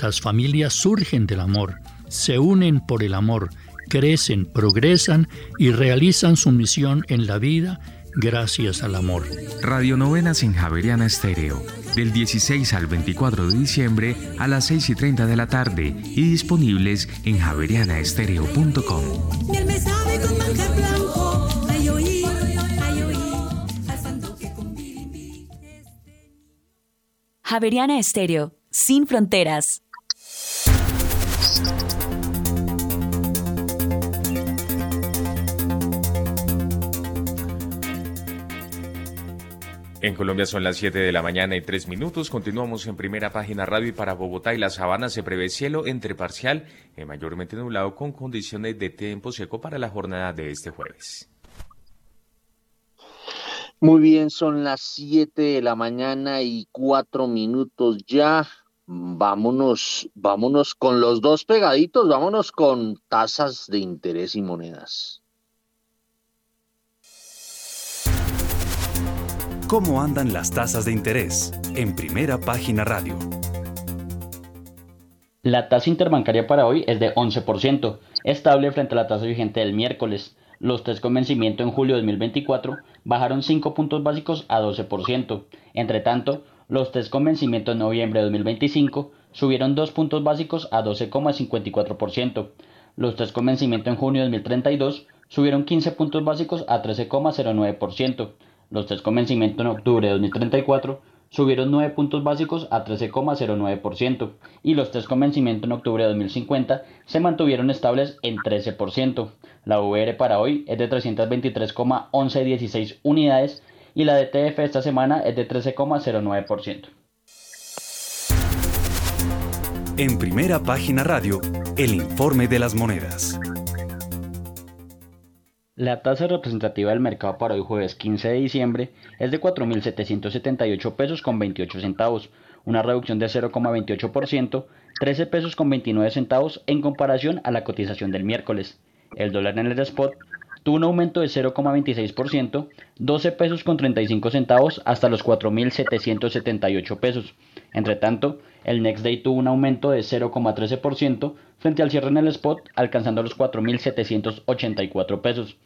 [0.00, 1.76] Las familias surgen del amor,
[2.08, 3.50] se unen por el amor,
[3.88, 7.80] crecen, progresan y realizan su misión en la vida
[8.14, 9.24] gracias al amor.
[9.62, 11.62] Radio Novenas en Javeriana Estéreo,
[11.94, 16.22] del 16 al 24 de diciembre a las 6 y 30 de la tarde y
[16.22, 19.04] disponibles en javerianaestereo.com.
[27.50, 29.82] Javeriana Estéreo, sin fronteras.
[40.00, 42.30] En Colombia son las 7 de la mañana y 3 minutos.
[42.30, 46.14] Continuamos en primera página radio y para Bogotá y la Sabana se prevé cielo entre
[46.14, 51.29] parcial y mayormente nublado con condiciones de tiempo seco para la jornada de este jueves.
[53.82, 58.46] Muy bien, son las 7 de la mañana y 4 minutos ya.
[58.86, 65.22] vámonos, vámonos con los dos pegaditos, vámonos con tasas de interés y monedas.
[69.66, 71.52] ¿Cómo andan las tasas de interés?
[71.74, 73.16] En primera página radio.
[75.42, 79.72] La tasa interbancaria para hoy es de 11%, estable frente a la tasa vigente del
[79.72, 80.36] miércoles.
[80.62, 85.44] Los test con vencimiento en julio de 2024 bajaron 5 puntos básicos a 12%.
[85.72, 90.84] Entre tanto, los test con vencimiento en noviembre de 2025 subieron 2 puntos básicos a
[90.84, 92.48] 12,54%.
[92.96, 98.28] Los test con vencimiento en junio de 2032 subieron 15 puntos básicos a 13,09%.
[98.68, 101.00] Los test con vencimiento en octubre de 2034
[101.30, 104.32] subieron 9 puntos básicos a 13,09%
[104.62, 109.30] y los test con vencimiento en octubre de 2050 se mantuvieron estables en 13%.
[109.64, 113.62] La VR para hoy es de 323,1116 unidades
[113.94, 116.88] y la DTF esta semana es de 13,09%.
[119.98, 121.42] En primera página radio,
[121.76, 123.38] el informe de las monedas.
[125.76, 131.20] La tasa representativa del mercado para hoy jueves 15 de diciembre es de 4.778 pesos
[131.20, 132.30] con 28 centavos,
[132.64, 134.64] una reducción de 0,28%,
[134.98, 138.78] 13 pesos con 29 centavos en comparación a la cotización del miércoles.
[139.16, 140.16] El dólar en el spot
[140.62, 147.34] tuvo un aumento de 0,26%, 12 pesos con 35 centavos hasta los 4.778 pesos.
[147.72, 152.28] Entre tanto, el Next Day tuvo un aumento de 0,13% frente al cierre en el
[152.28, 155.56] spot, alcanzando los 4.784 pesos.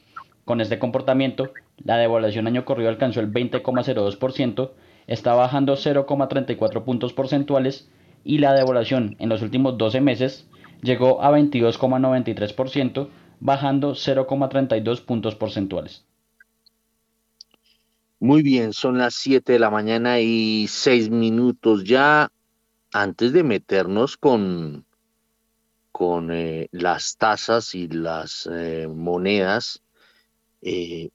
[0.45, 4.71] Con este comportamiento, la devaluación año corrido alcanzó el 20,02%,
[5.07, 7.89] está bajando 0,34 puntos porcentuales
[8.25, 10.49] y la devaluación en los últimos 12 meses
[10.83, 13.09] llegó a 22,93%,
[13.41, 16.05] bajando 0,32 puntos porcentuales.
[18.21, 22.31] Muy bien, son las 7 de la mañana y 6 minutos ya.
[22.93, 24.87] Antes de meternos con,
[25.91, 29.83] con eh, las tasas y las eh, monedas,
[30.63, 31.11] eh,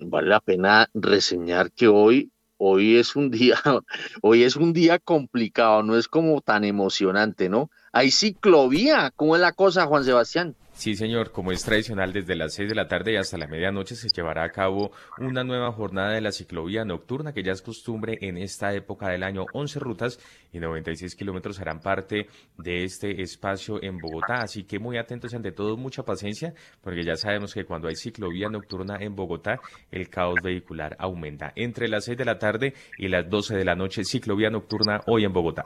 [0.00, 3.56] vale la pena reseñar que hoy, hoy es un día,
[4.22, 7.70] hoy es un día complicado, no es como tan emocionante, ¿no?
[7.92, 10.56] Hay ciclovía, ¿cómo es la cosa, Juan Sebastián?
[10.82, 14.08] Sí, señor, como es tradicional, desde las 6 de la tarde hasta la medianoche se
[14.08, 18.36] llevará a cabo una nueva jornada de la ciclovía nocturna, que ya es costumbre en
[18.36, 19.44] esta época del año.
[19.52, 20.18] 11 rutas
[20.52, 22.26] y 96 kilómetros harán parte
[22.58, 27.14] de este espacio en Bogotá, así que muy atentos, ante todo, mucha paciencia, porque ya
[27.14, 29.60] sabemos que cuando hay ciclovía nocturna en Bogotá,
[29.92, 31.52] el caos vehicular aumenta.
[31.54, 35.22] Entre las 6 de la tarde y las 12 de la noche, ciclovía nocturna hoy
[35.22, 35.62] en Bogotá.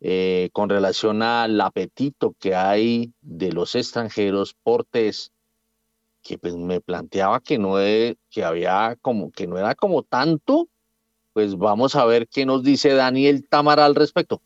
[0.00, 5.32] eh, con relación al apetito que hay de los extranjeros por TES,
[6.22, 10.68] que pues me planteaba que no que había como que no era como tanto,
[11.32, 14.40] pues vamos a ver qué nos dice Daniel Tamara al respecto.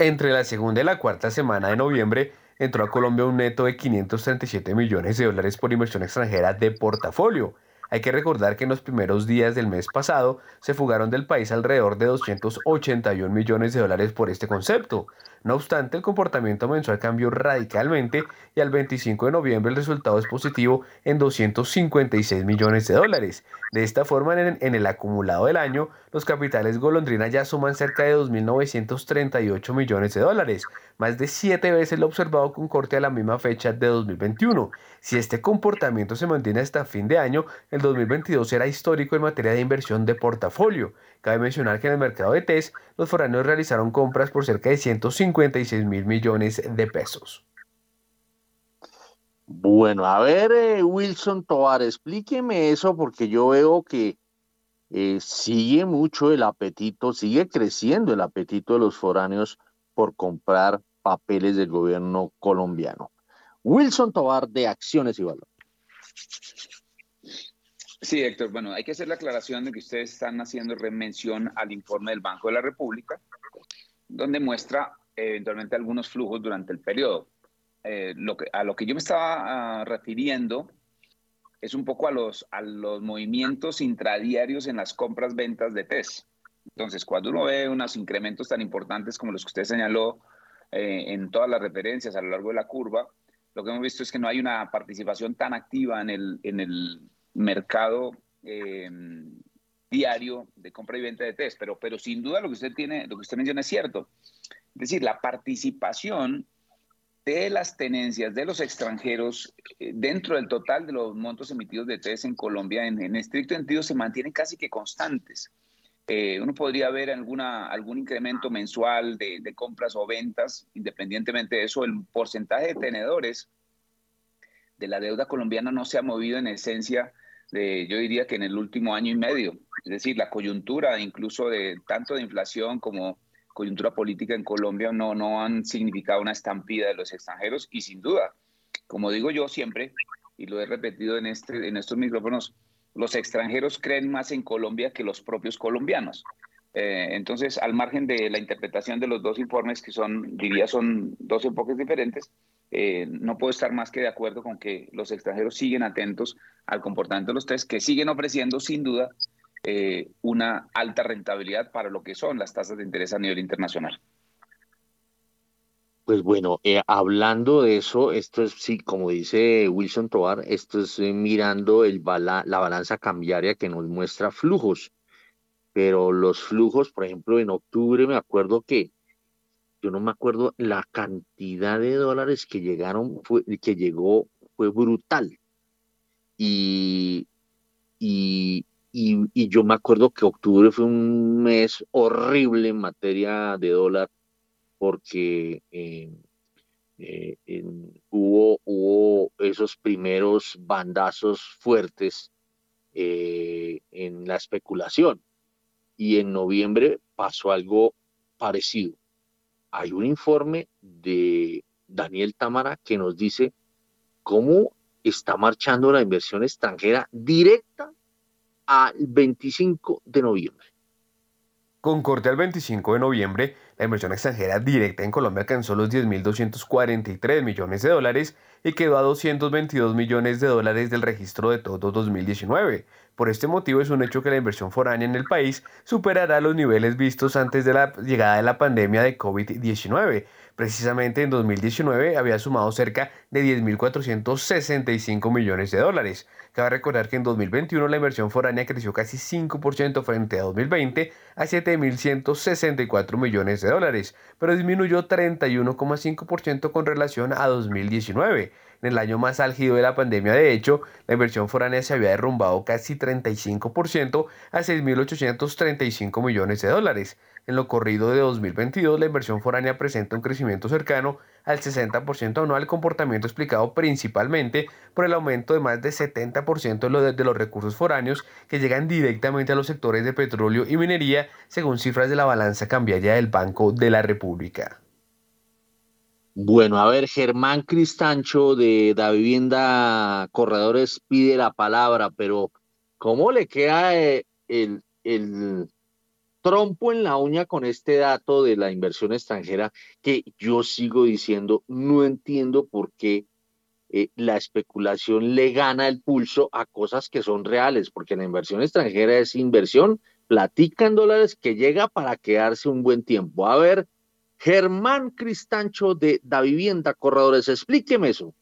[0.00, 3.76] Entre la segunda y la cuarta semana de noviembre entró a Colombia un neto de
[3.76, 7.54] 537 millones de dólares por inversión extranjera de portafolio.
[7.90, 11.50] Hay que recordar que en los primeros días del mes pasado se fugaron del país
[11.50, 15.08] alrededor de 281 millones de dólares por este concepto.
[15.44, 18.24] No obstante, el comportamiento mensual cambió radicalmente
[18.54, 23.44] y al 25 de noviembre el resultado es positivo en 256 millones de dólares.
[23.72, 28.16] De esta forma, en, el acumulado del año, los capitales golondrina ya suman cerca de
[28.16, 30.64] 2.938 millones de dólares,
[30.96, 34.70] más de siete veces lo observado con corte a la misma fecha de 2021.
[35.00, 39.52] Si este comportamiento se mantiene hasta fin de año, el 2022 será histórico en materia
[39.52, 40.92] de inversión de portafolio.
[41.20, 44.76] Cabe mencionar que en el mercado de TES, los foráneos realizaron compras por cerca de
[44.76, 47.44] 156 mil millones de pesos.
[49.46, 54.18] Bueno, a ver, eh, Wilson Tovar, explíqueme eso porque yo veo que
[54.90, 59.58] eh, sigue mucho el apetito, sigue creciendo el apetito de los foráneos
[59.94, 63.10] por comprar papeles del gobierno colombiano.
[63.64, 65.24] Wilson Tovar de Acciones y.
[68.00, 68.50] Sí, Héctor.
[68.50, 72.20] Bueno, hay que hacer la aclaración de que ustedes están haciendo mención al informe del
[72.20, 73.20] Banco de la República,
[74.06, 77.28] donde muestra eventualmente algunos flujos durante el periodo.
[77.82, 80.70] Eh, lo que, a lo que yo me estaba ah, refiriendo
[81.60, 86.28] es un poco a los, a los movimientos intradiarios en las compras-ventas de TES.
[86.66, 90.20] Entonces, cuando uno ve unos incrementos tan importantes como los que usted señaló
[90.70, 93.08] eh, en todas las referencias a lo largo de la curva,
[93.54, 96.60] lo que hemos visto es que no hay una participación tan activa en el, en
[96.60, 97.00] el
[97.38, 98.12] mercado
[98.42, 98.90] eh,
[99.90, 103.06] diario de compra y venta de test, pero, pero sin duda lo que usted tiene,
[103.06, 104.08] lo que usted menciona es cierto.
[104.74, 106.46] Es decir, la participación
[107.24, 111.98] de las tenencias de los extranjeros eh, dentro del total de los montos emitidos de
[111.98, 115.50] test en Colombia, en, estricto sentido, se mantienen casi que constantes.
[116.06, 121.84] Eh, uno podría ver alguna, algún incremento mensual de, compras o ventas, independientemente de eso,
[121.84, 123.50] el porcentaje de tenedores
[124.78, 127.12] de la deuda colombiana no se ha movido en esencia
[127.52, 129.52] yo diría que en el último año y medio.
[129.84, 133.18] Es decir, la coyuntura incluso de tanto de inflación como
[133.54, 138.00] coyuntura política en Colombia no, no han significado una estampida de los extranjeros y sin
[138.00, 138.34] duda,
[138.86, 139.94] como digo yo siempre,
[140.36, 142.54] y lo he repetido en, este, en estos micrófonos,
[142.94, 146.24] los extranjeros creen más en Colombia que los propios colombianos.
[146.74, 151.16] Eh, entonces, al margen de la interpretación de los dos informes, que son, diría, son
[151.18, 152.30] dos enfoques diferentes,
[152.70, 156.36] eh, no puedo estar más que de acuerdo con que los extranjeros siguen atentos
[156.66, 159.08] al comportamiento de los test, que siguen ofreciendo sin duda
[159.62, 164.00] eh, una alta rentabilidad para lo que son las tasas de interés a nivel internacional.
[166.04, 170.98] Pues bueno, eh, hablando de eso, esto es, sí, como dice Wilson Tovar, esto es
[170.98, 174.90] mirando la balanza cambiaria que nos muestra flujos,
[175.74, 178.90] pero los flujos, por ejemplo, en octubre me acuerdo que
[179.80, 185.38] yo no me acuerdo la cantidad de dólares que llegaron, fue, que llegó, fue brutal.
[186.36, 187.26] Y,
[187.98, 194.10] y, y, yo me acuerdo que octubre fue un mes horrible en materia de dólar
[194.78, 196.10] porque eh,
[196.98, 197.36] eh,
[198.10, 202.32] hubo, hubo esos primeros bandazos fuertes
[202.92, 205.22] eh, en la especulación.
[205.96, 207.94] Y en noviembre pasó algo
[208.36, 208.97] parecido
[209.70, 213.52] hay un informe de Daniel Tamara que nos dice
[214.22, 214.72] cómo
[215.02, 217.90] está marchando la inversión extranjera directa
[218.66, 220.66] al 25 de noviembre.
[221.80, 227.42] Con corte al 25 de noviembre, la inversión extranjera directa en Colombia alcanzó los 10.243
[227.42, 232.84] millones de dólares y quedó a 222 millones de dólares del registro de todo 2019.
[233.14, 236.56] Por este motivo es un hecho que la inversión foránea en el país superará los
[236.56, 240.24] niveles vistos antes de la llegada de la pandemia de COVID-19.
[240.58, 246.26] Precisamente en 2019 había sumado cerca de 10.465 millones de dólares.
[246.50, 251.44] Cabe recordar que en 2021 la inversión foránea creció casi 5% frente a 2020 a
[251.44, 258.50] 7.164 millones de dólares, pero disminuyó 31,5% con relación a 2019.
[258.82, 262.10] En el año más álgido de la pandemia, de hecho, la inversión foránea se había
[262.10, 267.16] derrumbado casi 35% a 6.835 millones de dólares.
[267.48, 272.66] En lo corrido de 2022, la inversión foránea presenta un crecimiento cercano al 60% anual,
[272.66, 278.58] comportamiento explicado principalmente por el aumento de más de 70% de los recursos foráneos que
[278.58, 283.14] llegan directamente a los sectores de petróleo y minería, según cifras de la balanza cambiaria
[283.14, 284.82] del Banco de la República.
[286.34, 292.52] Bueno, a ver, Germán Cristancho de la vivienda Corredores pide la palabra, pero
[292.98, 295.70] ¿cómo le queda eh, el, el
[296.40, 301.64] trompo en la uña con este dato de la inversión extranjera que yo sigo diciendo,
[301.66, 303.26] no entiendo por qué
[303.90, 308.62] eh, la especulación le gana el pulso a cosas que son reales, porque la inversión
[308.62, 313.46] extranjera es inversión, platica en dólares que llega para quedarse un buen tiempo.
[313.46, 313.88] A ver,
[314.38, 318.34] Germán Cristancho de Da Vivienda Corredores, explíqueme eso.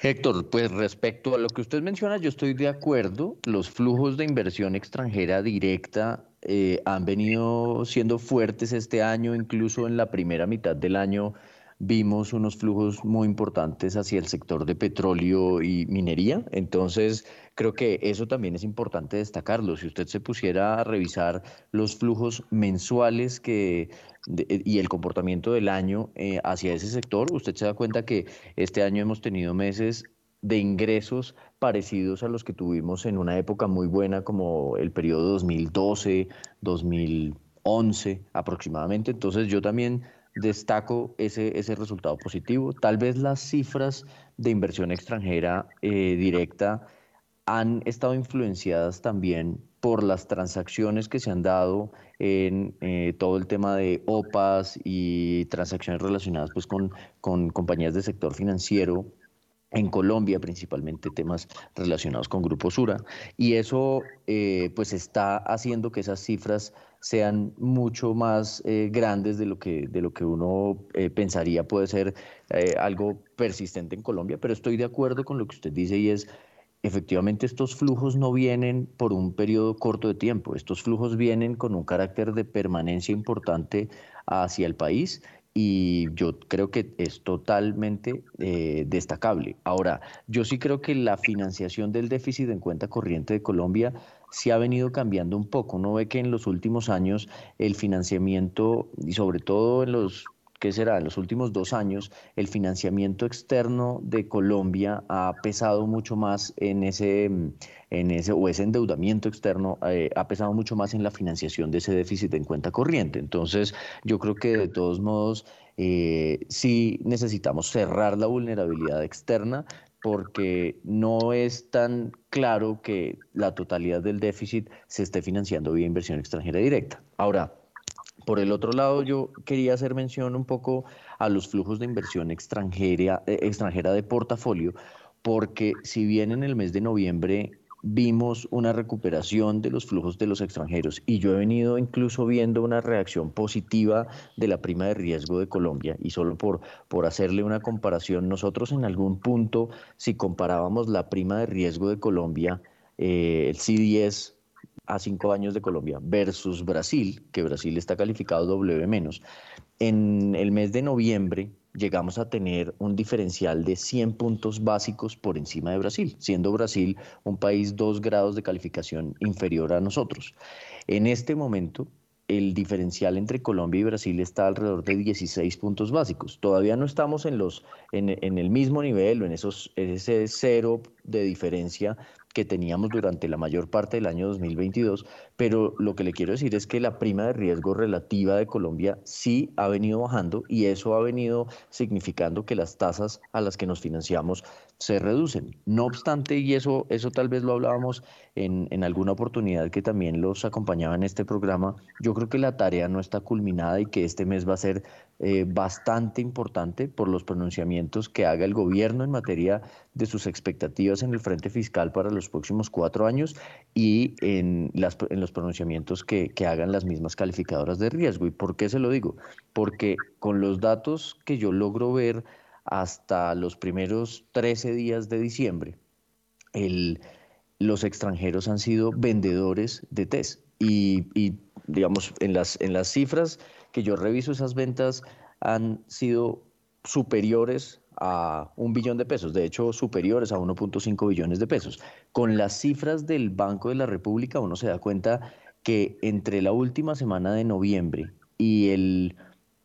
[0.00, 3.36] Héctor, pues respecto a lo que usted menciona, yo estoy de acuerdo.
[3.44, 9.96] Los flujos de inversión extranjera directa eh, han venido siendo fuertes este año, incluso en
[9.96, 11.34] la primera mitad del año
[11.78, 16.44] vimos unos flujos muy importantes hacia el sector de petróleo y minería.
[16.50, 17.24] Entonces,
[17.54, 19.76] creo que eso también es importante destacarlo.
[19.76, 23.90] Si usted se pusiera a revisar los flujos mensuales que,
[24.26, 28.26] y el comportamiento del año eh, hacia ese sector, usted se da cuenta que
[28.56, 30.04] este año hemos tenido meses
[30.40, 35.30] de ingresos parecidos a los que tuvimos en una época muy buena como el periodo
[35.30, 36.28] 2012,
[36.60, 39.10] 2011 aproximadamente.
[39.10, 40.04] Entonces yo también
[40.40, 42.72] destaco ese, ese resultado positivo.
[42.72, 44.04] Tal vez las cifras
[44.36, 46.86] de inversión extranjera eh, directa
[47.46, 53.46] han estado influenciadas también por las transacciones que se han dado en eh, todo el
[53.46, 56.90] tema de OPAs y transacciones relacionadas pues, con,
[57.20, 59.06] con compañías del sector financiero
[59.70, 62.96] en Colombia, principalmente temas relacionados con Grupo Sura,
[63.36, 69.46] y eso eh, pues está haciendo que esas cifras sean mucho más eh, grandes de
[69.46, 72.14] lo que, de lo que uno eh, pensaría puede ser
[72.50, 76.10] eh, algo persistente en Colombia, pero estoy de acuerdo con lo que usted dice y
[76.10, 76.28] es,
[76.82, 81.74] efectivamente estos flujos no vienen por un periodo corto de tiempo, estos flujos vienen con
[81.74, 83.88] un carácter de permanencia importante
[84.26, 85.22] hacia el país
[85.54, 88.22] y yo creo que es totalmente
[88.86, 89.56] destacable.
[89.64, 93.92] Ahora, yo sí creo que la financiación del déficit en cuenta corriente de Colombia
[94.30, 95.76] sí ha venido cambiando un poco.
[95.76, 97.28] Uno ve que en los últimos años
[97.58, 100.24] el financiamiento, y sobre todo en los
[100.58, 100.98] ¿qué será?
[100.98, 106.82] En los últimos dos años, el financiamiento externo de Colombia ha pesado mucho más en
[106.82, 107.24] ese,
[107.90, 111.78] en ese o ese endeudamiento externo eh, ha pesado mucho más en la financiación de
[111.78, 113.18] ese déficit en cuenta corriente.
[113.18, 113.74] Entonces,
[114.04, 115.46] yo creo que de todos modos,
[115.76, 119.64] eh, sí necesitamos cerrar la vulnerabilidad externa,
[120.08, 126.18] porque no es tan claro que la totalidad del déficit se esté financiando vía inversión
[126.18, 127.02] extranjera directa.
[127.18, 127.52] Ahora,
[128.24, 130.86] por el otro lado, yo quería hacer mención un poco
[131.18, 134.72] a los flujos de inversión extranjera, eh, extranjera de portafolio,
[135.20, 140.26] porque si bien en el mes de noviembre vimos una recuperación de los flujos de
[140.26, 144.94] los extranjeros y yo he venido incluso viendo una reacción positiva de la prima de
[144.94, 150.14] riesgo de Colombia y solo por, por hacerle una comparación, nosotros en algún punto, si
[150.14, 152.60] comparábamos la prima de riesgo de Colombia,
[152.98, 154.34] eh, el C10
[154.86, 159.22] a cinco años de Colombia versus Brasil, que Brasil está calificado W menos,
[159.78, 165.38] en el mes de noviembre llegamos a tener un diferencial de 100 puntos básicos por
[165.38, 170.34] encima de Brasil, siendo Brasil un país dos grados de calificación inferior a nosotros.
[170.86, 171.88] En este momento,
[172.28, 176.38] el diferencial entre Colombia y Brasil está alrededor de 16 puntos básicos.
[176.40, 180.82] Todavía no estamos en, los, en, en el mismo nivel o en esos, ese cero
[181.04, 181.96] de diferencia
[182.38, 185.04] que teníamos durante la mayor parte del año 2022,
[185.36, 188.96] pero lo que le quiero decir es que la prima de riesgo relativa de Colombia
[189.02, 193.66] sí ha venido bajando y eso ha venido significando que las tasas a las que
[193.66, 194.44] nos financiamos
[194.78, 195.56] se reducen.
[195.66, 198.04] No obstante, y eso, eso tal vez lo hablábamos
[198.36, 202.56] en, en alguna oportunidad que también los acompañaba en este programa, yo creo que la
[202.56, 204.84] tarea no está culminada y que este mes va a ser
[205.20, 209.62] eh, bastante importante por los pronunciamientos que haga el gobierno en materia
[209.94, 213.34] de sus expectativas en el frente fiscal para los próximos cuatro años
[213.74, 218.26] y en, las, en los pronunciamientos que, que hagan las mismas calificadoras de riesgo.
[218.28, 219.16] ¿Y por qué se lo digo?
[219.52, 222.22] Porque con los datos que yo logro ver
[222.64, 225.78] hasta los primeros 13 días de diciembre,
[226.52, 227.00] el,
[227.58, 230.44] los extranjeros han sido vendedores de test.
[230.60, 233.40] Y, y, digamos, en las, en las cifras
[233.72, 235.02] que yo reviso, esas ventas
[235.40, 236.42] han sido
[236.84, 241.80] superiores a un billón de pesos, de hecho superiores a 1.5 billones de pesos.
[242.12, 245.32] Con las cifras del Banco de la República uno se da cuenta
[245.62, 249.16] que entre la última semana de noviembre y el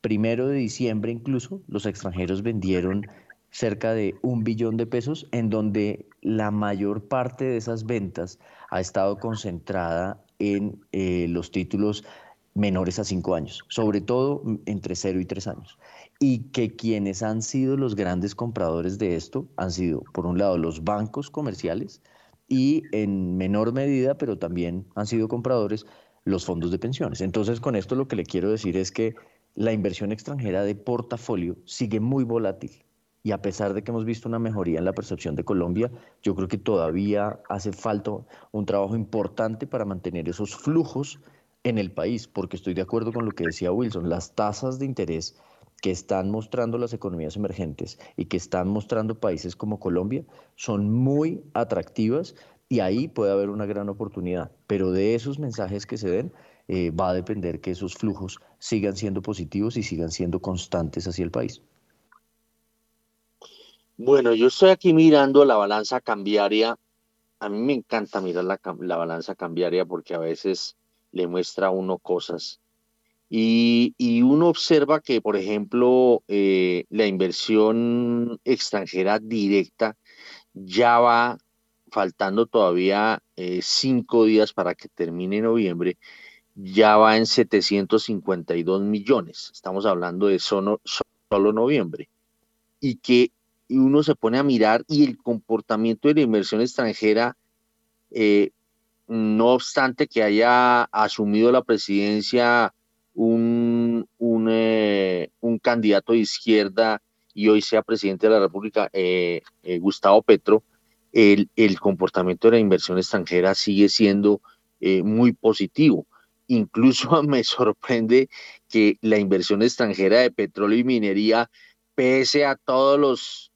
[0.01, 3.05] primero de diciembre incluso, los extranjeros vendieron
[3.51, 8.39] cerca de un billón de pesos, en donde la mayor parte de esas ventas
[8.71, 12.03] ha estado concentrada en eh, los títulos
[12.55, 15.77] menores a cinco años, sobre todo entre cero y tres años.
[16.19, 20.57] Y que quienes han sido los grandes compradores de esto han sido, por un lado,
[20.57, 22.01] los bancos comerciales
[22.47, 25.85] y en menor medida, pero también han sido compradores
[26.25, 27.21] los fondos de pensiones.
[27.21, 29.15] Entonces, con esto lo que le quiero decir es que
[29.55, 32.83] la inversión extranjera de portafolio sigue muy volátil
[33.23, 35.89] y a pesar de que hemos visto una mejoría en la percepción de Colombia,
[36.21, 38.11] yo creo que todavía hace falta
[38.51, 41.21] un trabajo importante para mantener esos flujos
[41.63, 44.85] en el país, porque estoy de acuerdo con lo que decía Wilson, las tasas de
[44.85, 45.35] interés
[45.81, 50.23] que están mostrando las economías emergentes y que están mostrando países como Colombia
[50.55, 52.35] son muy atractivas
[52.69, 56.33] y ahí puede haber una gran oportunidad, pero de esos mensajes que se den
[56.69, 61.25] eh, va a depender que esos flujos sigan siendo positivos y sigan siendo constantes hacia
[61.25, 61.61] el país.
[63.97, 66.77] Bueno, yo estoy aquí mirando la balanza cambiaria.
[67.39, 70.77] A mí me encanta mirar la, balanza cambiaria porque a veces
[71.13, 72.59] le muestra a uno cosas.
[73.29, 79.95] Y, uno observa que, por ejemplo, eh, la inversión extranjera directa
[80.53, 81.39] ya va
[81.89, 85.97] faltando todavía eh, cinco días para que termine noviembre,
[86.55, 89.49] ya va en 752 millones.
[89.53, 92.09] Estamos hablando de solo, solo noviembre.
[92.79, 93.31] Y que
[93.67, 97.35] y uno se pone a mirar y el comportamiento de la inversión extranjera,
[98.11, 98.51] eh,
[99.13, 102.73] no obstante que haya asumido la presidencia
[103.13, 105.29] un, un, eh,
[105.61, 107.01] candidato de izquierda
[107.33, 109.41] y hoy sea presidente de la República, eh,
[109.79, 110.63] Gustavo Petro,
[111.11, 114.41] el, el, comportamiento de la inversión extranjera sigue siendo
[115.03, 116.07] muy positivo.
[116.47, 118.29] Incluso me sorprende
[118.67, 121.49] que la inversión extranjera de petróleo y minería,
[121.95, 123.53] pese a todos los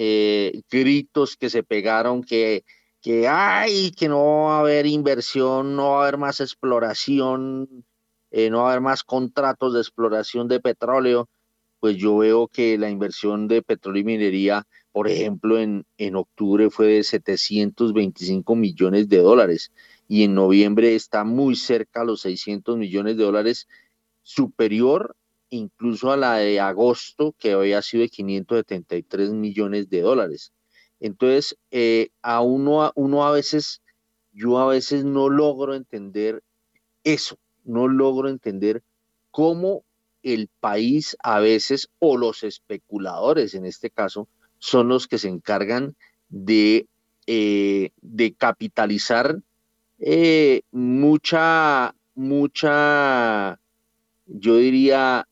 [0.00, 2.64] eh, gritos que se pegaron que,
[3.00, 7.84] que hay, que no va a haber inversión, no va a haber más exploración,
[8.30, 11.28] eh, no va a haber más contratos de exploración de petróleo,
[11.80, 16.70] pues yo veo que la inversión de petróleo y minería, por ejemplo, en, en octubre
[16.70, 19.72] fue de 725 millones de dólares
[20.08, 23.68] y en noviembre está muy cerca a los 600 millones de dólares,
[24.22, 25.14] superior
[25.50, 30.52] incluso a la de agosto, que había sido de 573 millones de dólares.
[31.00, 33.82] Entonces, eh, a uno, uno a veces,
[34.32, 36.42] yo a veces no logro entender
[37.04, 38.82] eso, no logro entender
[39.30, 39.84] cómo
[40.22, 45.94] el país a veces, o los especuladores en este caso, son los que se encargan
[46.28, 46.86] de,
[47.26, 49.40] eh, de capitalizar
[50.00, 53.58] eh, mucha, mucha,
[54.26, 55.26] yo diría,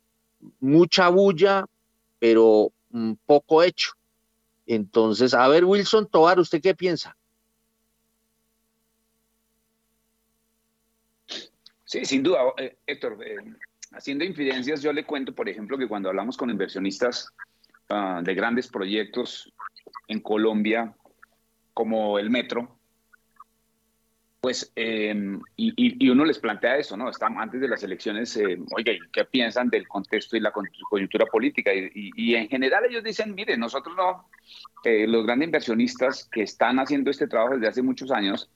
[0.61, 1.67] mucha bulla,
[2.19, 3.93] pero mm, poco hecho.
[4.67, 7.17] Entonces, a ver, Wilson Tovar, ¿usted qué piensa?
[11.85, 13.19] Sí, sin duda, eh, Héctor.
[13.25, 13.37] Eh,
[13.93, 17.33] haciendo infidencias, yo le cuento, por ejemplo, que cuando hablamos con inversionistas
[17.89, 19.53] ah, de grandes proyectos
[20.09, 20.95] en Colombia,
[21.73, 22.77] como el metro,
[24.47, 27.10] pues, em, y, uno les plantea eso, ¿no?
[27.10, 30.52] Están antes de las elecciones, eh, oye, ¿qué piensan del contexto y la
[30.89, 31.73] coyuntura política?
[31.74, 34.28] Y, en general ellos dicen, mire, nosotros no,
[34.85, 38.48] eh, los grandes inversionistas que están haciendo este trabajo desde hace muchos años,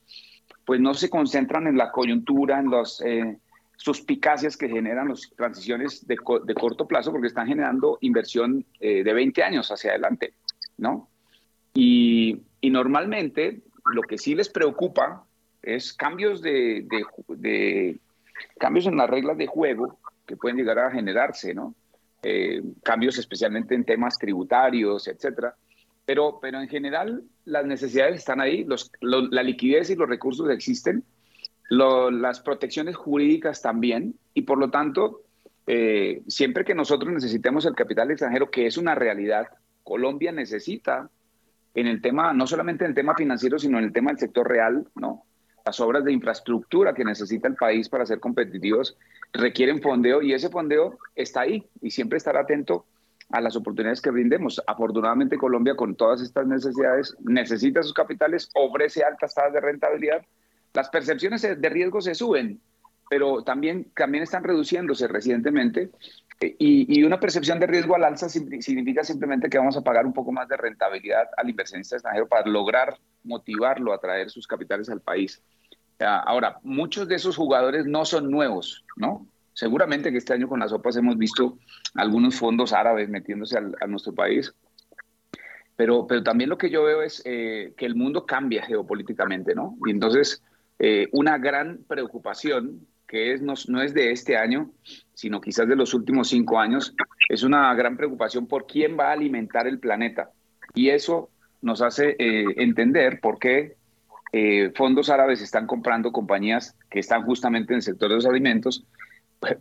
[0.64, 3.36] pues no se concentran en la coyuntura, en las eh,
[3.76, 6.14] suspicacias que generan las transiciones de,
[6.44, 10.34] de, corto plazo, porque están generando inversión de 20 años hacia adelante,
[10.76, 11.08] ¿no?
[11.74, 15.26] Y, y normalmente lo que sí les preocupa
[15.62, 16.86] es cambios de,
[18.58, 21.74] cambios en las reglas de juego que pueden llegar a generarse, ¿no?
[22.22, 25.54] Eh, cambios especialmente en temas tributarios, etcétera.
[26.04, 31.04] Pero, pero en general las necesidades están ahí, los, la liquidez y los recursos existen,
[31.70, 35.22] las protecciones jurídicas también, y por lo tanto,
[35.66, 39.46] eh, siempre que nosotros necesitemos el capital extranjero, que es una realidad,
[39.84, 41.08] Colombia necesita
[41.74, 44.48] en el tema, no solamente en el tema financiero, sino en el tema del sector
[44.48, 45.24] real, ¿no?
[45.64, 48.96] Las obras de infraestructura que necesita el país para ser competitivos
[49.32, 52.86] requieren fondeo y ese fondeo está ahí y siempre estar atento
[53.30, 54.60] a las oportunidades que brindemos.
[54.66, 60.24] Afortunadamente Colombia con todas estas necesidades necesita sus capitales, ofrece altas tasas de rentabilidad.
[60.72, 62.60] Las percepciones de riesgo se suben,
[63.08, 65.90] pero también, también están reduciéndose recientemente
[66.40, 70.14] y, y, una percepción de riesgo al alza significa simplemente que vamos a pagar un
[70.14, 75.00] poco más de rentabilidad al inversionista extranjero para lograr motivarlo a traer sus capitales al
[75.00, 75.42] país.
[75.98, 79.26] Ahora, muchos de esos jugadores no son nuevos, ¿no?
[79.52, 81.58] Seguramente que este año con las OPAs hemos visto
[81.94, 84.54] algunos fondos árabes metiéndose a nuestro país,
[85.80, 89.78] pero, pero también lo que yo veo es eh, que el mundo cambia geopolíticamente, ¿no?
[89.86, 90.42] Y entonces,
[90.78, 94.70] eh, una gran preocupación que es, no, no, es de este año,
[95.20, 96.94] sino quizás de los últimos cinco años,
[97.28, 100.30] es una gran preocupación por quién va a alimentar el planeta.
[100.72, 101.28] Y eso
[101.60, 103.76] nos hace eh, entender por qué
[104.32, 108.86] eh, fondos árabes están comprando compañías que están justamente en el sector de los alimentos,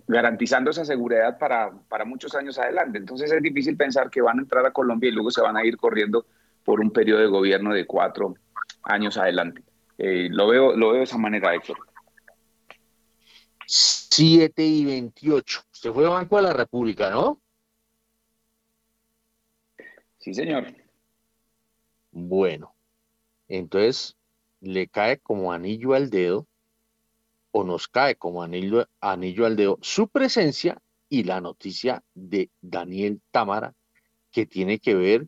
[0.07, 2.98] garantizando esa seguridad para, para muchos años adelante.
[2.98, 5.65] Entonces es difícil pensar que van a entrar a Colombia y luego se van a
[5.65, 6.26] ir corriendo
[6.64, 8.36] por un periodo de gobierno de cuatro
[8.84, 9.61] años adelante.
[9.98, 11.76] Eh, lo, veo, lo veo de esa manera, Héctor.
[14.10, 15.61] 7 y 28.
[15.72, 17.40] Usted fue Banco de la República, ¿no?
[20.18, 20.73] Sí, señor.
[22.11, 22.73] Bueno,
[23.48, 24.18] entonces
[24.61, 26.48] le cae como anillo al dedo
[27.52, 33.22] o nos cae como anillo, anillo al dedo su presencia y la noticia de Daniel
[33.31, 33.73] Támara
[34.31, 35.27] que tiene que ver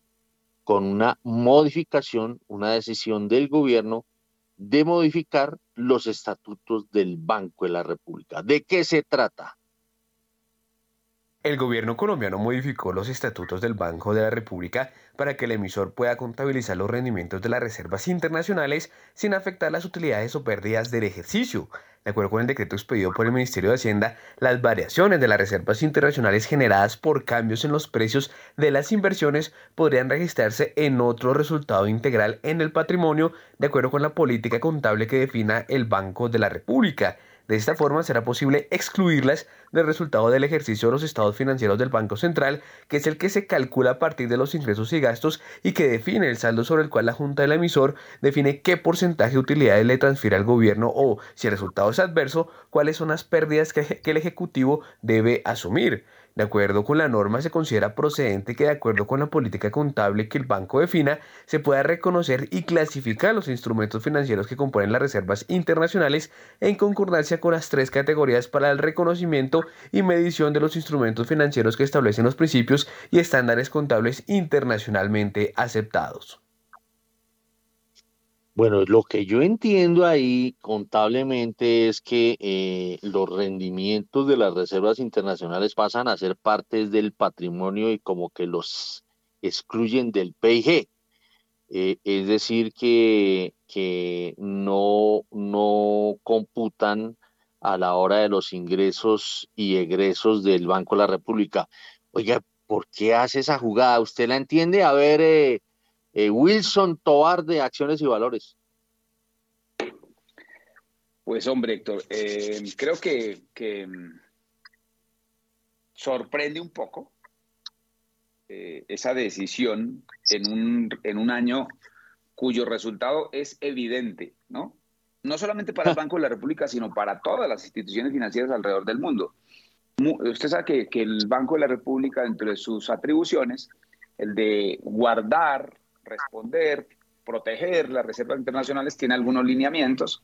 [0.64, 4.06] con una modificación, una decisión del gobierno
[4.58, 8.42] de modificar los estatutos del Banco de la República.
[8.42, 9.58] ¿De qué se trata?
[11.44, 15.96] El gobierno colombiano modificó los estatutos del Banco de la República para que el emisor
[15.96, 21.04] pueda contabilizar los rendimientos de las reservas internacionales sin afectar las utilidades o pérdidas del
[21.04, 21.68] ejercicio.
[22.04, 25.38] De acuerdo con el decreto expedido por el Ministerio de Hacienda, las variaciones de las
[25.38, 31.36] reservas internacionales generadas por cambios en los precios de las inversiones podrían registrarse en otro
[31.36, 36.28] resultado integral en el patrimonio, de acuerdo con la política contable que defina el Banco
[36.28, 37.20] de la República.
[37.52, 41.90] De esta forma será posible excluirlas del resultado del ejercicio de los estados financieros del
[41.90, 45.42] Banco Central, que es el que se calcula a partir de los ingresos y gastos
[45.62, 49.34] y que define el saldo sobre el cual la Junta del emisor define qué porcentaje
[49.34, 53.26] de utilidades le transfiere al gobierno o, si el resultado es adverso, cuáles son las
[53.26, 56.06] pérdidas que, el Ejecutivo debe asumir.
[56.36, 60.30] De acuerdo con la norma, se considera procedente que, de acuerdo con la política contable
[60.30, 65.02] que el banco defina, se pueda reconocer y clasificar los instrumentos financieros que componen las
[65.02, 66.32] reservas internacionales
[66.62, 71.76] en concordancia con las tres categorías para el reconocimiento y medición de los instrumentos financieros
[71.76, 76.42] que establecen los principios y estándares contables internacionalmente aceptados.
[78.62, 85.00] Bueno, lo que yo entiendo ahí contablemente es que eh, los rendimientos de las reservas
[85.00, 89.04] internacionales pasan a ser partes del patrimonio y como que los
[89.42, 90.88] excluyen del PIG.
[91.70, 97.18] Eh, es decir, que, que no, no computan
[97.62, 101.68] a la hora de los ingresos y egresos del Banco de la República.
[102.12, 104.00] Oiga, ¿por qué hace esa jugada?
[104.00, 104.84] ¿Usted la entiende?
[104.84, 105.62] A ver, eh,
[106.14, 108.58] eh, Wilson Tobar de Acciones y Valores.
[111.24, 114.20] Pues hombre, Héctor, eh, creo que, mm,
[115.94, 117.12] sorprende un poco
[118.50, 121.68] eh, esa decisión en un, en un año
[122.36, 124.76] cuyo resultado es evidente, ¿no?
[125.24, 128.84] No solamente para el Banco de la República, sino para todas las instituciones financieras alrededor
[128.84, 129.36] del mundo.
[130.00, 133.70] Usted sabe que, que el Banco de la República, dentro de sus atribuciones,
[134.18, 135.81] el de guardar
[136.12, 136.88] responder,
[137.26, 140.24] proteger las reservas internacionales, tiene algunos lineamientos.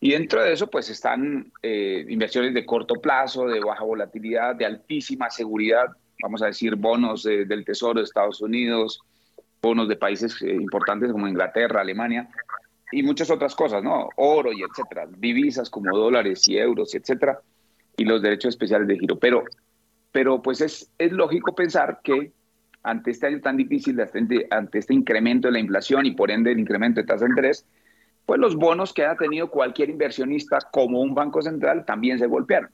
[0.00, 4.64] Y dentro de eso, pues están eh, inversiones de corto plazo, de baja volatilidad, de
[4.64, 5.88] altísima seguridad,
[6.22, 9.00] vamos a decir, bonos del Tesoro de Estados Unidos,
[9.60, 12.28] bonos de países eh, importantes como Inglaterra, Alemania,
[12.92, 14.08] y muchas otras cosas, ¿no?
[14.16, 17.40] Oro y etcétera, divisas como dólares y euros y etcétera,
[17.96, 19.18] y los derechos especiales de giro.
[19.18, 19.44] Pero,
[20.12, 22.32] pero pues es, es lógico pensar que
[22.82, 23.98] ante este año tan difícil,
[24.50, 27.66] ante este incremento de la inflación y por ende el incremento de tasa de interés,
[28.26, 32.70] pues los bonos que ha tenido cualquier inversionista como un banco central también se golpearon.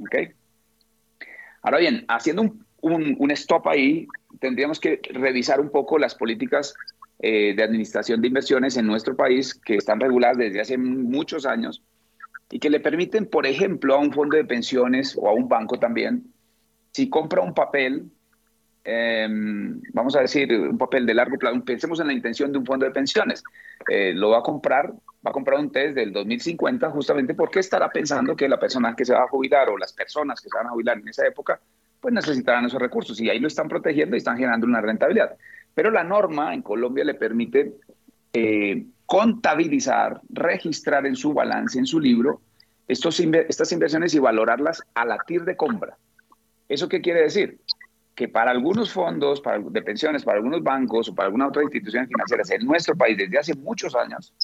[0.00, 0.30] ¿okay?
[1.62, 4.06] Ahora bien, haciendo un, stop ahí,
[4.40, 6.74] tendríamos que revisar un poco las políticas
[7.20, 11.82] eh, de administración de inversiones en nuestro país que están reguladas desde hace muchos años
[12.50, 15.78] y que le permiten, por ejemplo, a un fondo de pensiones o a un banco
[15.78, 16.24] también,
[16.90, 18.10] si compra un papel
[18.84, 22.66] Em, vamos a decir, un papel de largo plazo, pensemos en la intención de un
[22.66, 23.44] fondo de pensiones,
[23.88, 27.90] eh, lo va a comprar, va a comprar un test del 2050 justamente porque estará
[27.90, 30.66] pensando que la persona que se va a jubilar o las personas que se van
[30.66, 31.60] a jubilar en esa época,
[32.00, 35.36] pues necesitarán esos recursos y ahí lo están protegiendo y están generando una rentabilidad.
[35.74, 37.74] Pero la norma en Colombia le permite
[38.32, 42.40] eh, contabilizar, registrar en su balance, en su libro,
[42.88, 45.96] estos, estas inversiones y valorarlas a la TIR de compra.
[46.68, 47.60] ¿Eso qué quiere decir?
[48.14, 52.06] Que para algunos fondos para, de pensiones, para algunos bancos o para alguna otra institución
[52.06, 54.34] financiera en nuestro país desde hace muchos años,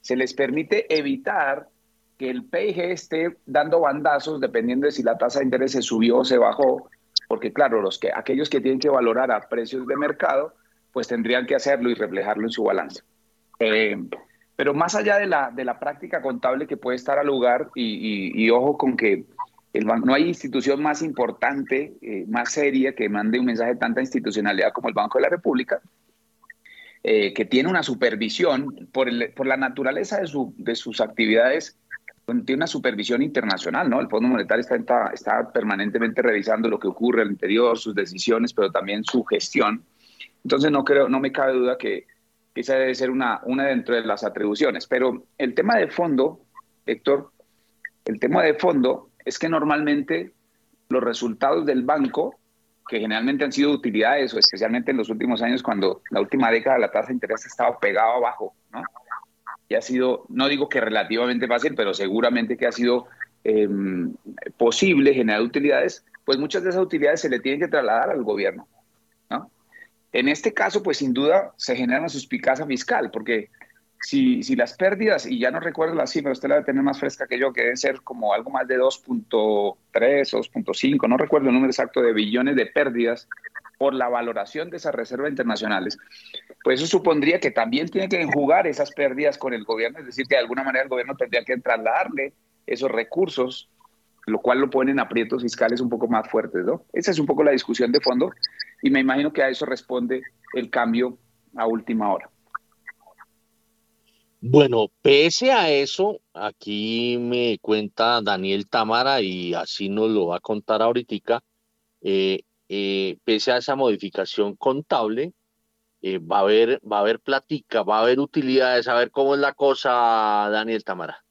[0.00, 1.68] se les permite evitar
[2.16, 6.18] que el PIG esté dando bandazos dependiendo de si la tasa de interés se subió
[6.18, 6.88] o se bajó,
[7.28, 10.54] porque claro, los que, aquellos que tienen que valorar a precios de mercado,
[10.92, 13.02] pues tendrían que hacerlo y reflejarlo en su balance.
[13.58, 13.96] Eh,
[14.54, 18.32] pero más allá de la, de la práctica contable que puede estar al lugar, y,
[18.34, 19.26] y ojo con que
[19.80, 24.72] no hay institución más importante, eh, más seria, que mande un mensaje de tanta institucionalidad
[24.72, 25.80] como el Banco de la República,
[27.02, 31.78] eh, que tiene una supervisión por, la naturaleza de, sus actividades,
[32.26, 34.00] tiene una supervisión internacional, ¿no?
[34.00, 39.04] El Fondo Monetario está, permanentemente revisando lo que ocurre al interior, sus decisiones, pero también
[39.04, 39.84] su gestión.
[40.42, 42.06] Entonces no creo, no me cabe duda que,
[42.52, 44.86] que esa debe ser una, una dentro de las atribuciones.
[44.86, 46.40] Pero el tema de fondo,
[46.86, 47.30] Héctor,
[48.04, 50.32] el tema de fondo es que normalmente
[50.88, 52.36] los resultados del banco,
[52.88, 56.78] que generalmente han sido utilidades, o especialmente en los últimos años, cuando la última década
[56.78, 58.82] la tasa de interés ha estado pegado abajo, ¿no?
[59.68, 63.06] y ha sido, no digo que relativamente fácil, pero seguramente que ha sido
[63.42, 64.14] em,
[64.56, 68.68] posible generar utilidades, pues muchas de esas utilidades se le tienen que trasladar al gobierno.
[69.28, 69.50] ¿no?
[70.12, 73.50] En este caso, pues sin duda se genera una suspicacia fiscal, porque
[74.00, 77.00] si, si las pérdidas, y ya no recuerdo la cifra, usted la debe tener más
[77.00, 81.48] fresca que yo, que deben ser como algo más de 2.3 o 2.5, no recuerdo
[81.48, 83.28] el número exacto de billones de pérdidas
[83.78, 85.98] por la valoración de esas reservas internacionales,
[86.62, 90.26] pues eso supondría que también tiene que enjugar esas pérdidas con el gobierno, es decir,
[90.26, 92.32] que de alguna manera el gobierno tendría que trasladarle
[92.66, 93.68] esos recursos,
[94.26, 96.84] lo cual lo pone en aprietos fiscales un poco más fuertes, ¿no?
[96.92, 98.32] Esa es un poco la discusión de fondo
[98.82, 100.22] y me imagino que a eso responde
[100.54, 101.18] el cambio
[101.56, 102.28] a última hora.
[104.48, 110.40] Bueno, pese a eso, aquí me cuenta Daniel Támara y así nos lo va a
[110.40, 111.42] contar ahorita,
[112.00, 115.32] eh, eh, pese a esa modificación contable,
[116.00, 119.34] eh, va a haber, va a haber platica, va a haber utilidades, a ver cómo
[119.34, 119.90] es la cosa,
[120.52, 121.24] Daniel Tamara.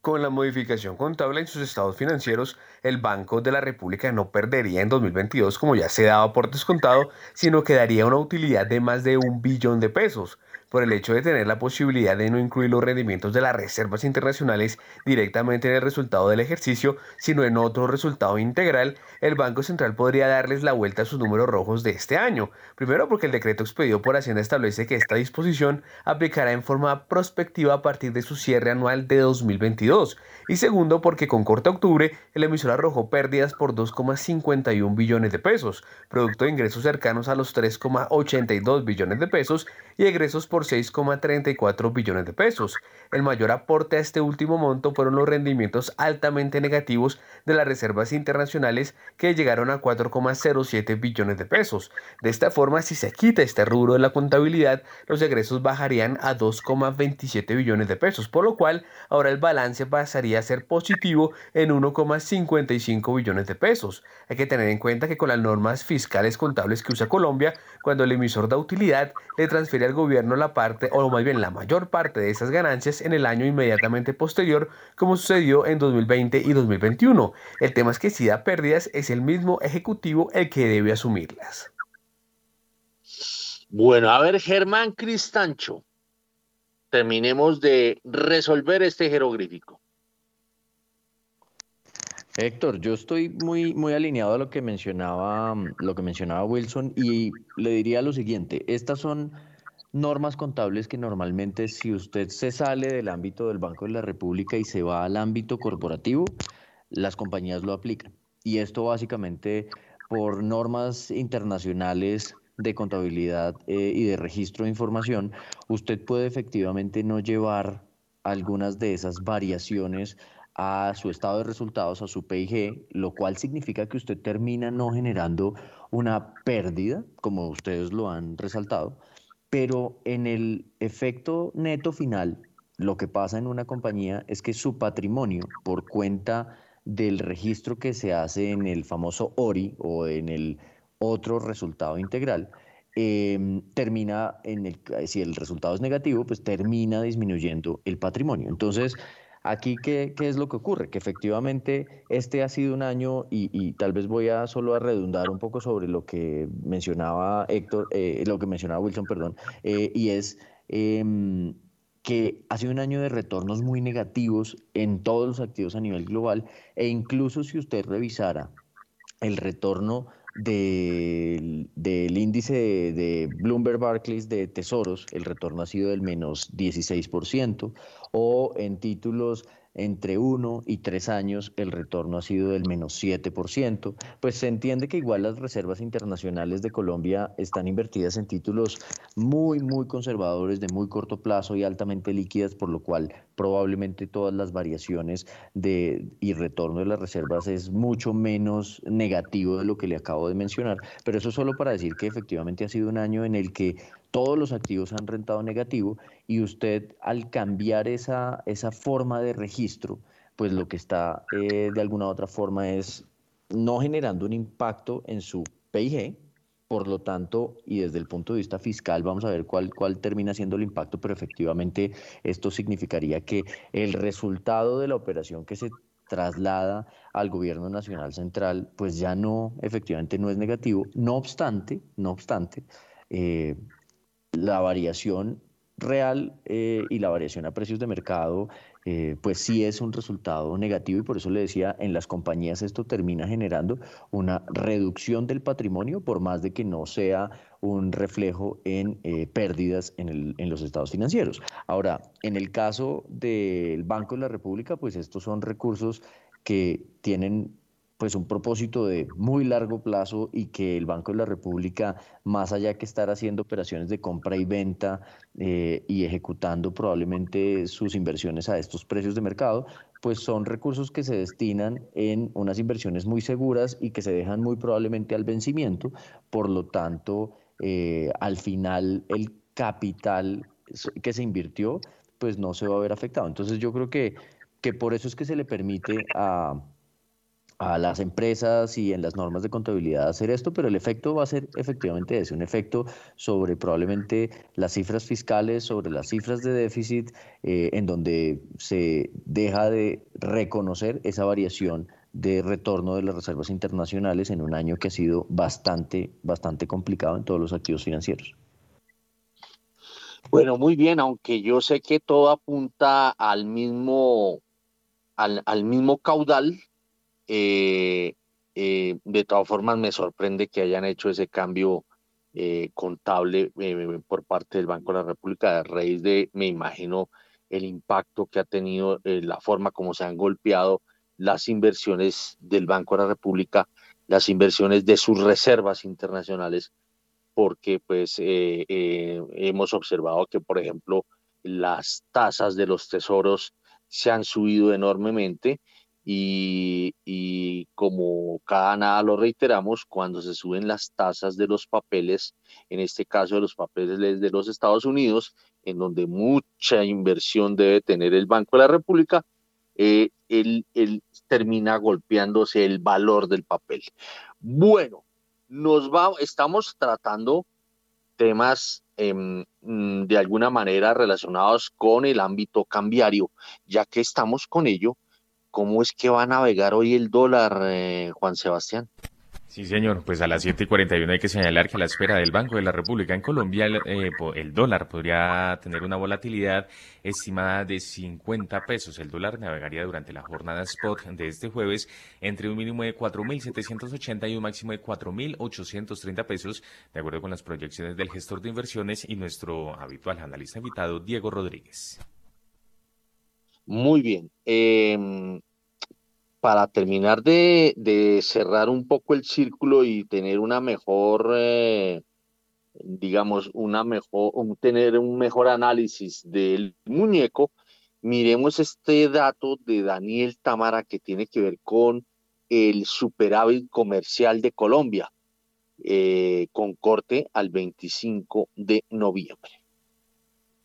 [0.00, 4.80] Con la modificación contable en sus estados financieros, el Banco de la República no perdería
[4.80, 9.04] en 2022 como ya se daba por descontado, sino que daría una utilidad de más
[9.04, 10.38] de un billón de pesos
[10.70, 14.04] por el hecho de tener la posibilidad de no incluir los rendimientos de las reservas
[14.04, 19.94] internacionales directamente en el resultado del ejercicio, sino en otro resultado integral, el Banco Central
[19.94, 22.50] podría darles la vuelta a sus números rojos de este año.
[22.76, 27.74] Primero porque el decreto expedido por Hacienda establece que esta disposición aplicará en forma prospectiva
[27.74, 30.16] a partir de su cierre anual de 2022.
[30.48, 35.84] Y segundo porque con corte octubre el emisor arrojó pérdidas por 2,51 billones de pesos,
[36.08, 39.66] producto de ingresos cercanos a los 3,82 billones de pesos
[39.96, 42.76] y egresos por 6,34 billones de pesos.
[43.12, 48.12] El mayor aporte a este último monto fueron los rendimientos altamente negativos de las reservas
[48.12, 51.90] internacionales que llegaron a 4,07 billones de pesos.
[52.22, 56.36] De esta forma, si se quita este rubro de la contabilidad, los egresos bajarían a
[56.36, 61.70] 2,27 billones de pesos, por lo cual ahora el balance pasaría a ser positivo en
[61.70, 64.04] 1,55 billones de pesos.
[64.28, 68.04] Hay que tener en cuenta que con las normas fiscales contables que usa Colombia, cuando
[68.04, 71.90] el emisor da utilidad, le transfiere al gobierno la parte, o más bien la mayor
[71.90, 77.32] parte de esas ganancias en el año inmediatamente posterior, como sucedió en 2020 y 2021.
[77.60, 81.72] El tema es que si da pérdidas, es el mismo ejecutivo el que debe asumirlas.
[83.68, 85.84] Bueno, a ver, Germán Cristancho,
[86.90, 89.80] terminemos de resolver este jeroglífico.
[92.36, 97.32] Héctor, yo estoy muy, muy alineado a lo que mencionaba, lo que mencionaba Wilson y
[97.56, 99.32] le diría lo siguiente: estas son
[99.92, 104.56] normas contables que normalmente si usted se sale del ámbito del Banco de la República
[104.56, 106.24] y se va al ámbito corporativo,
[106.90, 108.14] las compañías lo aplican.
[108.44, 109.68] Y esto básicamente
[110.08, 115.32] por normas internacionales de contabilidad eh, y de registro de información,
[115.68, 117.84] usted puede efectivamente no llevar
[118.22, 120.18] algunas de esas variaciones
[120.54, 124.90] a su estado de resultados, a su PIG, lo cual significa que usted termina no
[124.90, 125.54] generando
[125.90, 128.98] una pérdida, como ustedes lo han resaltado,
[129.50, 132.48] pero en el efecto neto final,
[132.78, 137.92] lo que pasa en una compañía es que su patrimonio, por cuenta del registro que
[137.92, 140.58] se hace en el famoso ORI o en el
[140.98, 142.50] otro resultado integral,
[142.94, 148.48] em, termina en el, si el resultado es negativo, pues termina disminuyendo el patrimonio.
[148.48, 148.96] Entonces,
[149.42, 150.90] Aquí, ¿qué, ¿qué, es lo que ocurre?
[150.90, 155.30] Que efectivamente este ha sido un año, y, tal vez voy a solo a redundar
[155.30, 160.10] un poco sobre lo que mencionaba Héctor, eh, lo que mencionaba Wilson, perdón, eh, y
[160.10, 160.38] es
[160.68, 161.54] em,
[162.02, 166.04] que ha sido un año de retornos muy negativos en todos los activos a nivel
[166.04, 166.44] global,
[166.76, 168.50] e incluso si usted revisara
[169.20, 172.54] el retorno del, índice
[172.92, 177.72] de, Bloomberg Barclays de tesoros, el retorno ha sido del menos 16%,
[178.12, 179.44] o en títulos
[179.74, 184.88] entre uno y tres años el retorno ha sido del menos 7%, pues se entiende
[184.88, 188.78] que igual las reservas internacionales de Colombia están invertidas en títulos
[189.16, 194.34] muy, muy conservadores de muy corto plazo y altamente líquidas, por lo cual probablemente todas
[194.34, 199.86] las variaciones de, y retorno de las reservas es mucho menos negativo de lo que
[199.86, 203.24] le acabo de mencionar, pero eso solo para decir que efectivamente ha sido un año
[203.24, 203.76] en el que
[204.10, 210.00] todos los activos han rentado negativo y usted al cambiar esa, esa forma de registro,
[210.36, 213.04] pues lo que está eh, de alguna u otra forma es
[213.50, 216.16] no generando un impacto en su PIG,
[216.68, 219.98] por lo tanto, y desde el punto de vista fiscal, vamos a ver cuál, cuál
[219.98, 221.92] termina siendo el impacto, pero efectivamente
[222.22, 225.74] esto significaría que el resultado de la operación que se
[226.06, 230.90] traslada al gobierno nacional central, pues ya no, efectivamente no es negativo.
[230.94, 232.64] No obstante, no obstante,
[233.10, 233.56] eh,
[234.32, 235.42] la variación
[235.76, 238.48] real eh, y la variación a precios de mercado,
[238.84, 242.62] eh, pues sí es un resultado negativo y por eso le decía, en las compañías
[242.62, 243.78] esto termina generando
[244.10, 247.30] una reducción del patrimonio, por más de que no sea
[247.60, 251.42] un reflejo en eh, pérdidas en, en los estados financieros.
[251.66, 256.02] Ahora, en el caso del Banco de la República, pues estos son recursos
[256.44, 257.59] que tienen
[258.00, 262.50] pues un propósito de muy largo plazo y que el Banco de la República, más
[262.50, 265.02] allá que estar haciendo operaciones de compra y venta
[265.38, 269.66] eh, y ejecutando probablemente sus inversiones a estos precios de mercado,
[270.00, 274.40] pues son recursos que se destinan en unas inversiones muy seguras y que se dejan
[274.40, 275.92] muy probablemente al vencimiento.
[276.30, 280.48] Por lo tanto, eh, al final el capital
[281.02, 281.82] que se invirtió,
[282.16, 283.26] pues no se va a ver afectado.
[283.26, 284.14] Entonces yo creo que,
[284.62, 286.62] que por eso es que se le permite a
[287.60, 291.24] a las empresas y en las normas de contabilidad hacer esto, pero el efecto va
[291.24, 296.54] a ser efectivamente ese, un efecto sobre probablemente las cifras fiscales, sobre las cifras de
[296.54, 297.10] déficit,
[297.42, 304.30] eh, en donde se deja de reconocer esa variación de retorno de las reservas internacionales
[304.30, 308.34] en un año que ha sido bastante, bastante complicado en todos los activos financieros.
[310.30, 314.40] Bueno, muy bien, aunque yo sé que todo apunta al mismo,
[315.16, 316.58] al, al mismo caudal,
[317.32, 318.14] eh,
[318.56, 321.84] eh, de todas formas, me sorprende que hayan hecho ese cambio
[322.32, 323.52] eh, contable
[324.08, 327.08] por parte del Banco de la República a raíz de, me imagino,
[327.48, 330.82] el impacto que ha tenido, la forma como se han golpeado
[331.18, 333.68] las inversiones del Banco de la República,
[334.08, 336.72] las inversiones de sus reservas internacionales,
[337.32, 341.06] porque pues hemos observado que, por ejemplo,
[341.44, 343.54] las tasas de los tesoros
[343.86, 345.60] se han subido enormemente
[346.12, 352.34] y, como cada nada lo reiteramos, cuando se suben las tasas de los papeles,
[352.68, 355.34] en este caso de los papeles de los Estados Unidos,
[355.64, 359.24] en donde mucha inversión debe tener el Banco de la República,
[359.76, 360.64] eh, él,
[361.28, 363.82] termina golpeándose el valor del papel.
[364.40, 365.04] Bueno,
[365.48, 367.46] nos va, estamos tratando
[368.16, 373.30] temas em, mm, de alguna manera relacionados con el ámbito cambiario,
[373.64, 374.96] ya que estamos con ello
[375.50, 378.88] ¿Cómo es que va a navegar hoy el dólar, eh, Juan Sebastián?
[379.50, 380.04] Sí, señor.
[380.04, 382.54] Pues a las 7 y 41 hay que señalar que a la espera del Banco
[382.54, 386.68] de la República en Colombia, el, eh, el, dólar podría tener una volatilidad
[387.02, 388.96] estimada de 50 pesos.
[389.00, 391.88] El dólar navegaría durante la jornada spot de este jueves
[392.20, 396.62] entre un mínimo de 4.780 y un máximo de 4.830 pesos,
[396.94, 401.28] de acuerdo con las proyecciones del gestor de inversiones y nuestro habitual analista invitado, Diego
[401.28, 401.98] Rodríguez.
[403.70, 404.32] Muy bien.
[404.46, 405.40] Em,
[406.40, 412.02] para terminar de, cerrar un poco el círculo y tener una mejor, eh,
[412.74, 417.52] digamos, una mejor, tener un mejor análisis del muñeco,
[418.02, 422.04] miremos este dato de Daniel Tamara que tiene que ver con
[422.48, 425.12] el superávit comercial de Colombia,
[425.84, 429.59] eh, con corte al 25 de noviembre.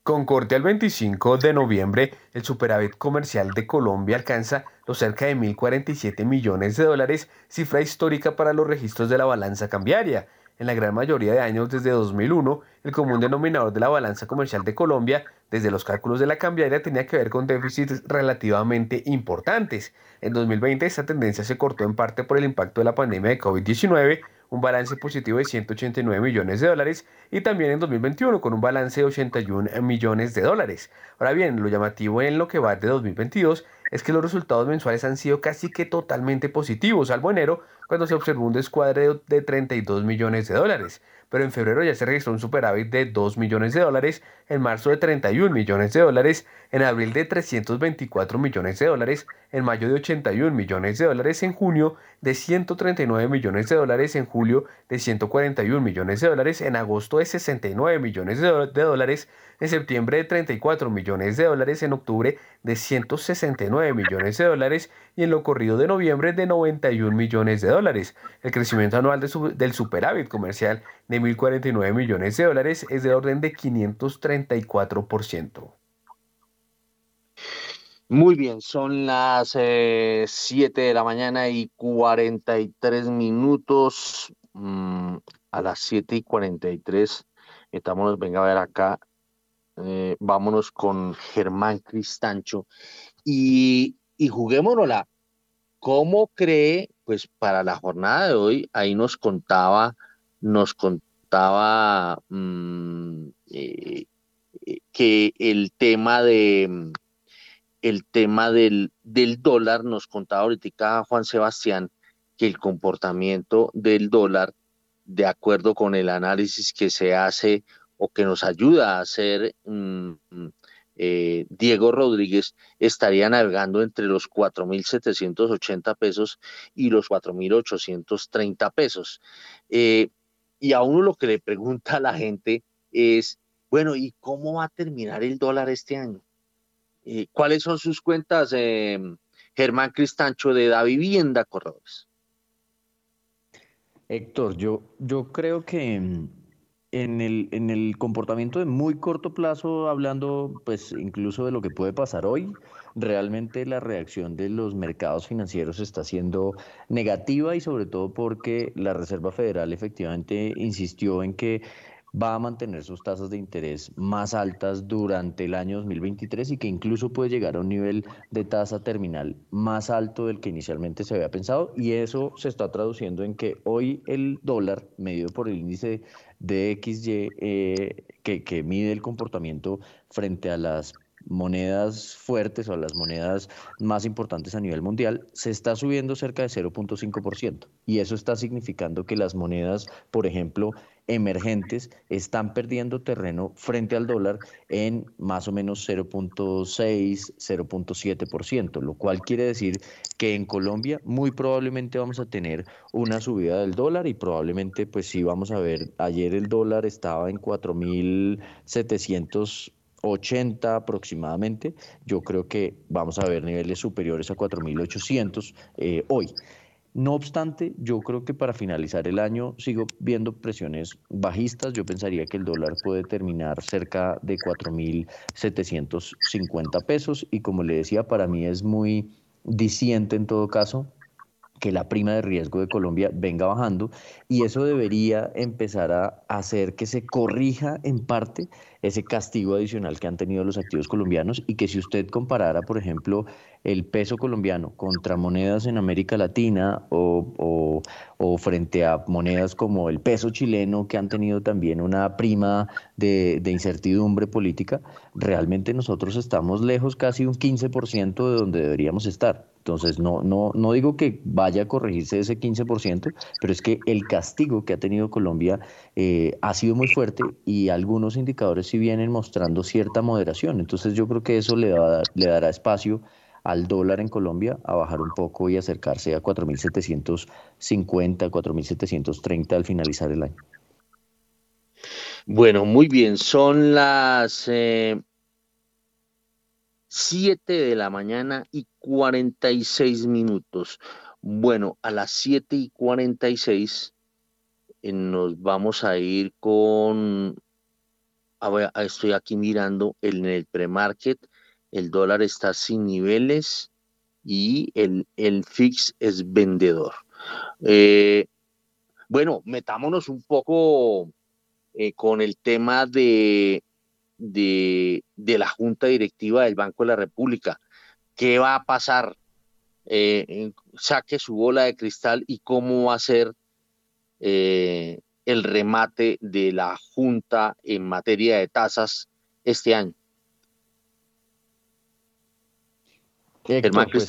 [0.05, 5.35] Con corte al 25 de noviembre, el superávit comercial de Colombia alcanza los cerca de
[5.35, 10.27] 1.047 millones de dólares, cifra histórica para los registros de la balanza cambiaria.
[10.59, 14.63] En la gran mayoría de años desde 2001, el común denominador de la balanza comercial
[14.63, 19.91] de Colombia, desde los cálculos de la cambiaria, tenía que ver con déficits relativamente importantes.
[20.21, 23.39] En 2020 esta tendencia se cortó en parte por el impacto de la pandemia de
[23.39, 24.19] COVID-19,
[24.49, 29.01] un balance positivo de 189 millones de dólares y también en 2021 con un balance
[29.01, 30.91] de 81 millones de dólares.
[31.19, 35.03] Ahora bien, lo llamativo en lo que va de 2022 es que los resultados mensuales
[35.03, 40.03] han sido casi que totalmente positivos, salvo enero, cuando se observó un descuadre de 32
[40.03, 43.81] millones de dólares pero en febrero ya se registró un superávit de 2 millones de
[43.81, 49.27] dólares, en marzo de 31 millones de dólares, en abril de 324 millones de dólares,
[49.51, 54.25] en mayo de 81 millones de dólares, en junio de 139 millones de dólares, en
[54.25, 59.29] julio de 141 millones de dólares, en agosto de 69 millones de dólares,
[59.59, 65.23] en septiembre de 34 millones de dólares, en octubre de 169 millones de dólares y
[65.23, 68.15] en lo corrido de noviembre de 91 millones de dólares.
[68.41, 73.53] El crecimiento anual del superávit comercial de 1.049 millones de dólares, es de orden de
[73.53, 75.73] 534%.
[78.07, 80.25] Muy bien, son las 7 eh,
[80.73, 84.31] de la mañana y 43 minutos.
[84.53, 85.17] Mm,
[85.51, 87.25] a las 7 y 43
[87.71, 88.99] estamos, venga a ver acá,
[89.77, 92.65] eh, vámonos con Germán Cristancho
[93.23, 95.07] y, y juguémonosla.
[95.79, 99.95] ¿Cómo cree, pues para la jornada de hoy, ahí nos contaba,
[100.45, 104.05] nos contaba mm, eh,
[104.91, 106.91] que el tema de
[107.81, 111.89] el tema del, del dólar, nos contaba ahorita Juan Sebastián
[112.37, 114.53] que el comportamiento del dólar,
[115.05, 117.63] de acuerdo con el análisis que se hace
[117.97, 120.13] o que nos ayuda a hacer mm,
[120.95, 126.39] eh, Diego Rodríguez, estaría navegando entre los 4.780 pesos
[126.75, 129.21] y los 4.830 pesos.
[129.69, 130.09] Eh,
[130.65, 133.37] y a uno lo que le pregunta a la gente es,
[133.69, 136.21] bueno, ¿y cómo va a terminar el dólar este año?
[137.31, 138.99] ¿Cuáles son sus cuentas, eh,
[139.55, 142.07] Germán Cristancho, de Da Vivienda Corredores?
[144.07, 146.29] Héctor, yo, yo creo que mm,
[146.91, 151.69] en el, en el comportamiento de muy corto plazo, hablando pues incluso de lo que
[151.69, 152.51] puede pasar hoy,
[152.95, 156.53] realmente la reacción de los mercados financieros está siendo
[156.89, 161.61] negativa y sobre todo porque la Reserva Federal efectivamente insistió en que
[162.21, 166.67] va a mantener sus tasas de interés más altas durante el año 2023 y que
[166.67, 171.15] incluso puede llegar a un nivel de tasa terminal más alto del que inicialmente se
[171.15, 171.73] había pensado.
[171.75, 176.01] Y eso se está traduciendo en que hoy el dólar medido por el índice
[176.39, 180.93] de XY eh, que, que mide el comportamiento frente a las
[181.27, 183.49] monedas fuertes o las monedas
[183.79, 187.67] más importantes a nivel mundial, se está subiendo cerca de 0.5%.
[187.85, 190.71] Y eso está significando que las monedas, por ejemplo,
[191.07, 194.39] emergentes están perdiendo terreno frente al dólar
[194.69, 199.79] en más o menos 0.6, 0.7%, lo cual quiere decir
[200.17, 205.07] que en Colombia muy probablemente vamos a tener una subida del dólar y probablemente pues
[205.07, 207.37] sí vamos a ver, ayer el dólar estaba en
[210.05, 211.73] 4.780 aproximadamente,
[212.05, 216.33] yo creo que vamos a ver niveles superiores a 4.800 eh, hoy.
[216.93, 221.73] No obstante, yo creo que para finalizar el año sigo viendo presiones bajistas.
[221.73, 228.07] Yo pensaría que el dólar puede terminar cerca de 4.750 pesos y como le decía,
[228.07, 229.11] para mí es muy
[229.43, 230.87] disiente en todo caso
[231.65, 233.89] que la prima de riesgo de Colombia venga bajando
[234.27, 238.49] y eso debería empezar a hacer que se corrija en parte
[238.83, 242.77] ese castigo adicional que han tenido los activos colombianos y que si usted comparara, por
[242.77, 243.25] ejemplo,
[243.65, 247.81] el peso colombiano contra monedas en América Latina o,
[248.37, 252.67] frente a monedas como el peso chileno que han tenido también una prima
[252.97, 254.81] de, incertidumbre política,
[255.13, 259.47] realmente nosotros estamos lejos casi un 15% de donde deberíamos estar.
[259.59, 264.05] Entonces, no, no, no digo que vaya a corregirse ese 15%, pero es que el
[264.05, 265.59] castigo que ha tenido Colombia
[265.95, 270.59] eh, ha sido muy fuerte y algunos indicadores sí vienen mostrando cierta moderación.
[270.59, 271.73] Entonces, yo creo que eso le,
[272.13, 273.01] le dará espacio
[273.45, 277.27] al dólar en Colombia a bajar un poco y acercarse a 4.750,
[278.29, 280.35] 4.730 al finalizar el año.
[282.25, 284.99] Bueno, muy bien, son las eh,
[286.87, 290.79] 7 de la mañana y 46 minutos.
[291.21, 293.93] Bueno, a las 7 y 46
[294.81, 297.35] eh, nos vamos a ir con,
[298.75, 301.19] estoy aquí mirando en el premarket,
[301.75, 303.69] el dólar está sin niveles
[304.23, 306.93] y el, el fix es vendedor.
[307.65, 308.27] Eh,
[309.09, 311.11] bueno, metámonos un poco
[311.73, 313.61] eh, con el tema de
[314.17, 317.59] de, la Junta Directiva del Banco de la República.
[318.15, 319.17] ¿Qué va a pasar?
[319.85, 323.33] Eh, saque su bola de cristal y cómo va a ser
[324.19, 329.09] el remate de la Junta en materia de tasas
[329.43, 329.93] este año.
[333.45, 334.07] Germán pues,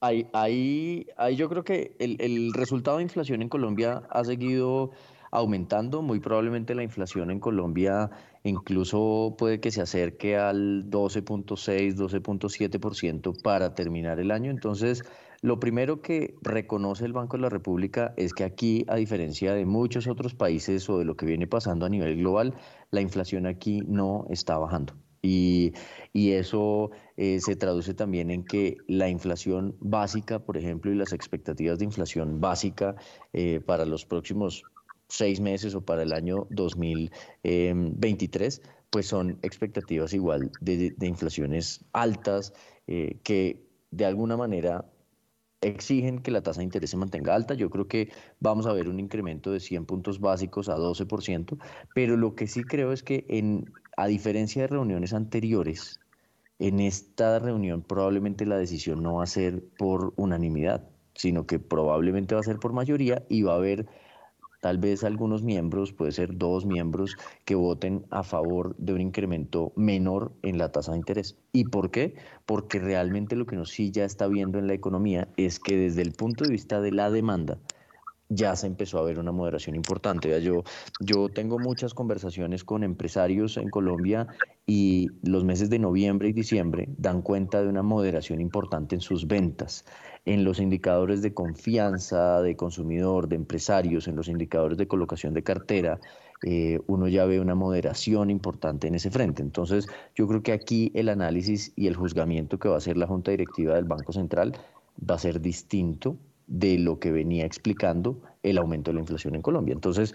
[0.00, 4.90] ahí, ahí, ahí, yo creo que el, el resultado de inflación en Colombia ha seguido
[5.34, 6.00] aumentando.
[6.00, 8.10] Muy probablemente la inflación en Colombia
[8.44, 14.50] incluso puede que se acerque al 12.6, 12.7% para terminar el año.
[14.50, 15.02] Entonces,
[15.40, 19.66] lo primero que reconoce el Banco de la República es que aquí, a diferencia de
[19.66, 22.54] muchos otros países o de lo que viene pasando a nivel global,
[22.90, 24.94] la inflación aquí no está bajando.
[25.24, 25.72] Y,
[26.12, 31.78] eso eh, se traduce también en que la inflación básica, por ejemplo, y las expectativas
[31.78, 32.94] de inflación básica
[33.32, 34.62] eh, para los próximos
[35.08, 42.52] seis meses o para el año 2023, pues son expectativas igual de, inflaciones altas
[42.86, 44.84] eh, que de alguna manera
[45.62, 47.54] exigen que la tasa de interés se mantenga alta.
[47.54, 51.58] Yo creo que vamos a ver un incremento de 100 puntos básicos a 12%,
[51.94, 56.00] pero lo que sí creo es que en, a diferencia de reuniones anteriores,
[56.58, 62.34] en esta reunión probablemente la decisión no va a ser por unanimidad, sino que probablemente
[62.34, 63.86] va a ser por mayoría y va a haber
[64.64, 69.74] tal vez algunos miembros, puede ser dos miembros, que voten a favor de un incremento
[69.76, 71.36] menor en la tasa de interés.
[71.52, 72.14] ¿Y por qué?
[72.46, 76.00] Porque realmente lo que nos sí ya está viendo en la economía es que desde
[76.00, 77.58] el punto de vista de la demanda,
[78.34, 80.42] ya se empezó a ver una moderación importante.
[80.42, 80.64] Yo,
[81.00, 84.26] yo tengo muchas conversaciones con empresarios en Colombia
[84.66, 89.26] y los meses de noviembre y diciembre dan cuenta de una moderación importante en sus
[89.26, 89.84] ventas
[90.26, 95.42] en los indicadores de confianza de consumidor, de empresarios, en los indicadores de colocación de
[95.42, 96.00] cartera,
[96.42, 99.42] eh, uno ya ve una moderación importante en ese frente.
[99.42, 103.06] Entonces, yo creo que aquí el análisis y el juzgamiento que va a hacer la
[103.06, 104.56] Junta Directiva del Banco Central
[104.98, 106.16] va a ser distinto
[106.46, 109.72] de lo que venía explicando el aumento de la inflación en Colombia.
[109.72, 110.14] Entonces,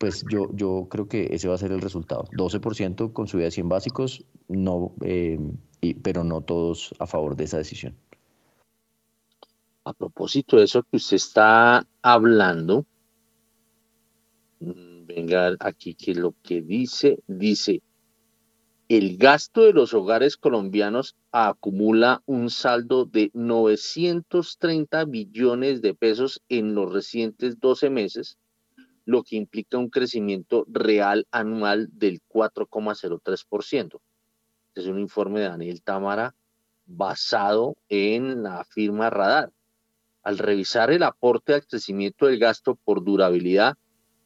[0.00, 2.24] pues yo, yo creo que ese va a ser el resultado.
[2.36, 5.38] 12% con subida de 100 básicos, no, eh,
[6.02, 7.94] pero no todos a favor de esa decisión
[9.86, 12.84] a propósito de eso que usted está hablando,
[14.58, 17.82] mm, venga aquí que lo que dice, dice,
[18.88, 26.76] el gasto de los hogares colombianos acumula un saldo de 930 billones de pesos en
[26.76, 28.38] los recientes 12 meses,
[29.04, 34.00] lo que implica un crecimiento real anual del 4,03%.
[34.76, 36.36] Es un informe de Daniel Támara
[36.86, 39.52] basado en la firma Radar.
[40.22, 43.76] Al revisar el aporte al crecimiento del gasto por durabilidad,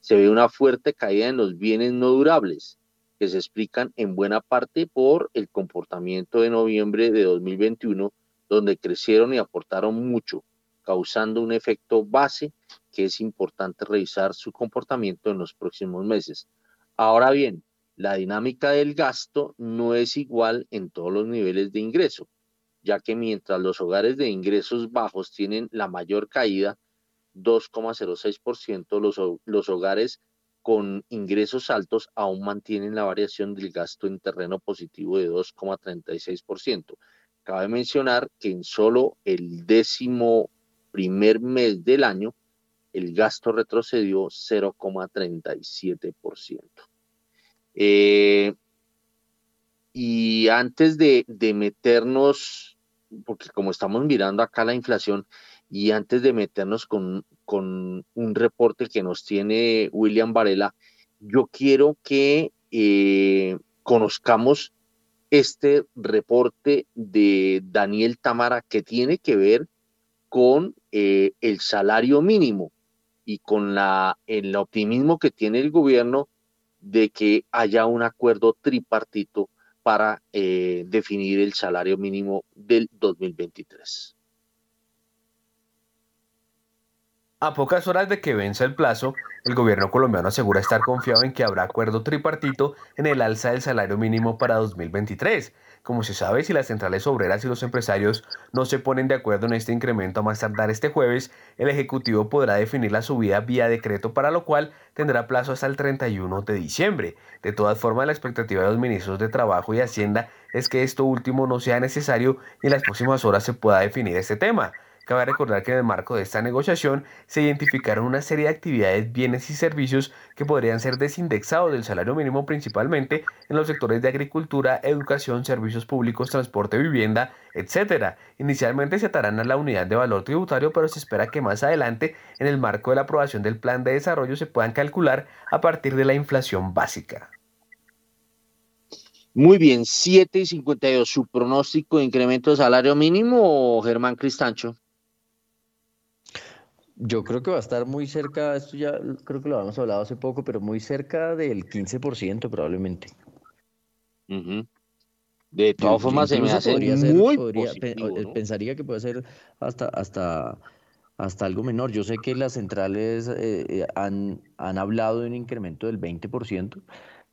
[0.01, 2.80] se ve una fuerte caída en los bienes no durables,
[3.21, 8.13] que se explican en buena parte por el comportamiento de noviembre de 2021,
[8.49, 10.43] donde crecieron y aportaron mucho,
[10.83, 12.53] causando un efecto base
[12.91, 16.49] que es importante revisar su comportamiento en los próximos meses.
[16.97, 17.63] Ahora bien,
[17.95, 22.27] la dinámica del gasto no es igual en todos los niveles de ingreso
[22.83, 26.79] ya que mientras los hogares de ingresos bajos tienen la mayor caída,
[27.35, 30.21] 2,06%, los, los hogares
[30.63, 36.97] con ingresos altos aún mantienen la variación del gasto en terreno positivo de 2,36%.
[37.43, 40.51] Cabe mencionar que en solo el décimo
[40.91, 42.35] primer mes del año,
[42.93, 46.61] el gasto retrocedió 0,37%.
[47.75, 48.55] Eh,
[49.93, 51.25] y antes de,
[51.55, 52.77] meternos,
[53.25, 55.25] porque como estamos mirando acá la inflación,
[55.71, 57.25] y antes de meternos con,
[57.59, 60.75] un reporte que nos tiene William Varela,
[61.21, 64.73] yo quiero que eh, conozcamos
[65.31, 69.69] este reporte de Daniel Tamara que tiene que ver
[70.29, 72.73] con eh, el salario mínimo
[73.25, 76.29] y con la, el optimismo que tiene el gobierno
[76.81, 79.51] de que haya un acuerdo tripartito
[79.83, 84.17] para eh, definir el salario mínimo del 2023.
[87.43, 89.15] A pocas horas de que venza el plazo,
[89.47, 93.63] el gobierno colombiano asegura estar confiado en que habrá acuerdo tripartito en el alza del
[93.63, 95.55] salario mínimo para 2023.
[95.83, 99.47] Como se sabe, si las centrales obreras y los empresarios no se ponen de acuerdo
[99.47, 103.69] en este incremento a más tardar este jueves, el Ejecutivo podrá definir la subida vía
[103.69, 107.17] decreto, para lo cual tendrá plazo hasta el 31 de diciembre.
[107.43, 111.07] De todas formas, la expectativa de los ministros de Trabajo y Hacienda es que esto
[111.07, 114.73] último no sea necesario y en las próximas horas se pueda definir este tema.
[115.11, 119.11] Cabe recordar que en el marco de esta negociación se identificaron una serie de actividades,
[119.11, 124.09] bienes y servicios que podrían ser desindexados del salario mínimo principalmente en los sectores de
[124.09, 128.19] agricultura, educación, servicios públicos, transporte, vivienda, etc.
[128.39, 132.15] Inicialmente se atarán a la unidad de valor tributario, pero se espera que más adelante,
[132.39, 135.97] en el marco de la aprobación del plan de desarrollo, se puedan calcular a partir
[135.97, 137.31] de la inflación básica.
[139.35, 144.77] Muy bien, 7 y 52, su pronóstico de incremento de salario mínimo, Germán Cristancho.
[147.03, 148.93] Yo creo que va a estar muy cerca, esto ya
[149.25, 153.09] creo que lo habíamos hablado hace poco, pero muy cerca del 15% probablemente.
[155.51, 156.77] De todas formas, se me hace
[157.15, 159.25] muy eh, Pensaría que puede ser
[159.61, 160.59] hasta, hasta,
[161.17, 161.91] hasta algo menor.
[161.91, 166.83] Yo sé que las centrales eh, eh, han, han hablado de un incremento del 20%,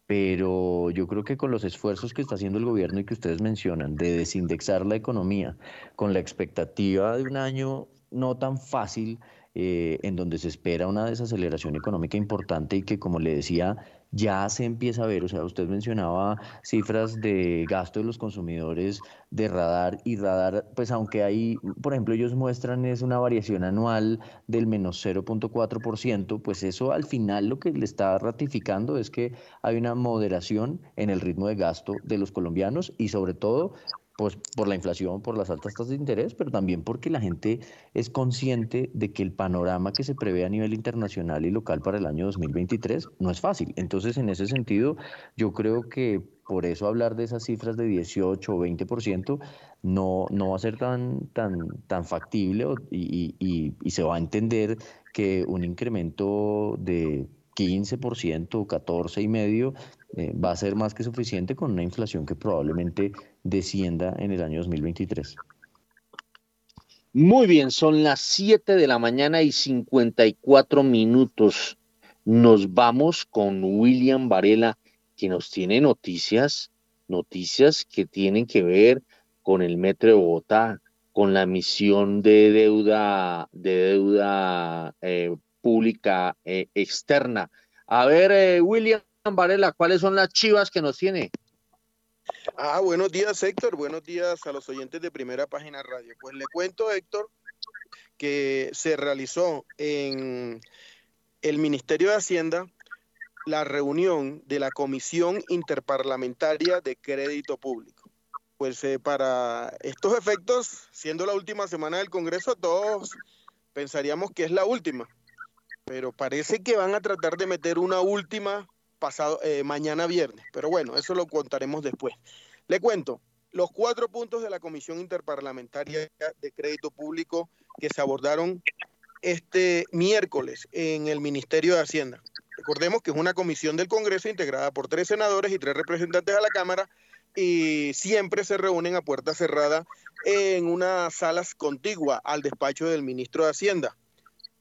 [0.05, 3.41] pero yo creo que con los esfuerzos que está haciendo el gobierno y que ustedes
[3.41, 5.57] mencionan de desindexar la economía,
[5.97, 9.19] con la expectativa de un año no tan fácil,
[9.59, 13.75] eh, en donde se espera una desaceleración económica importante y que, como le decía,
[14.11, 19.01] ya se empieza a ver, o sea, usted mencionaba cifras de gasto de los consumidores
[19.31, 24.19] de radar y radar, pues aunque hay, por ejemplo, ellos muestran es una variación anual
[24.45, 29.77] del menos 0.4%, pues eso al final lo que le está ratificando es que hay
[29.77, 33.73] una moderación en el ritmo de gasto de los colombianos y sobre todo
[34.17, 37.59] pues por la inflación, por las altas tasas de interés, pero también porque la gente
[37.93, 41.99] es consciente de que el panorama que se prevé a nivel internacional y local para
[41.99, 43.73] el año 2023 no es fácil.
[43.75, 44.97] Entonces, en ese sentido,
[45.35, 49.39] yo creo que por eso hablar de esas cifras de 18 o 20%
[49.83, 54.17] no, no va a ser tan, tan, tan factible y, y, y se va a
[54.17, 54.77] entender
[55.13, 57.27] que un incremento de
[57.57, 59.73] 15%, 14,5%,
[60.15, 63.11] eh, va a ser más que suficiente con una inflación que probablemente
[63.43, 65.35] descienda en el año 2023.
[67.13, 71.77] Muy bien, son las 7 de la mañana y 54 minutos.
[72.25, 74.77] Nos vamos con William Varela,
[75.15, 76.69] que nos tiene noticias,
[77.07, 79.01] noticias que tienen que ver
[79.41, 80.79] con el Metro de Bogotá,
[81.11, 85.35] con la emisión de deuda, de deuda eh,
[85.67, 87.51] pública eh, externa.
[87.87, 91.29] A ver, eh, William Varela, ¿cuáles son las chivas que nos tiene?
[92.55, 93.75] Ah, buenos días, Héctor.
[93.75, 96.13] Buenos días a los oyentes de Primera Página Radio.
[96.21, 97.29] Pues le cuento, Héctor,
[98.17, 100.61] que se realizó en
[101.41, 102.65] el Ministerio de Hacienda
[103.45, 108.09] la reunión de la Comisión Interparlamentaria de Crédito Público.
[108.57, 113.17] Pues eh, para estos efectos, siendo la última semana del Congreso, todos
[113.73, 115.09] pensaríamos que es la última
[115.87, 118.67] pero parece que van a tratar de meter una última
[118.99, 120.45] pasado, eh, mañana viernes.
[120.51, 122.13] Pero bueno, eso lo contaremos después.
[122.67, 123.21] Le cuento,
[123.53, 126.09] los cuatro puntos de la Comisión Interparlamentaria
[126.41, 127.49] de Crédito Público
[127.79, 128.61] que se abordaron
[129.21, 132.21] este miércoles en el Ministerio de Hacienda.
[132.57, 136.41] Recordemos que es una comisión del Congreso integrada por tres senadores y tres representantes a
[136.41, 136.89] la Cámara
[137.33, 139.85] y siempre se reúnen a puerta cerrada
[140.25, 143.95] en unas salas contiguas al despacho del ministro de Hacienda.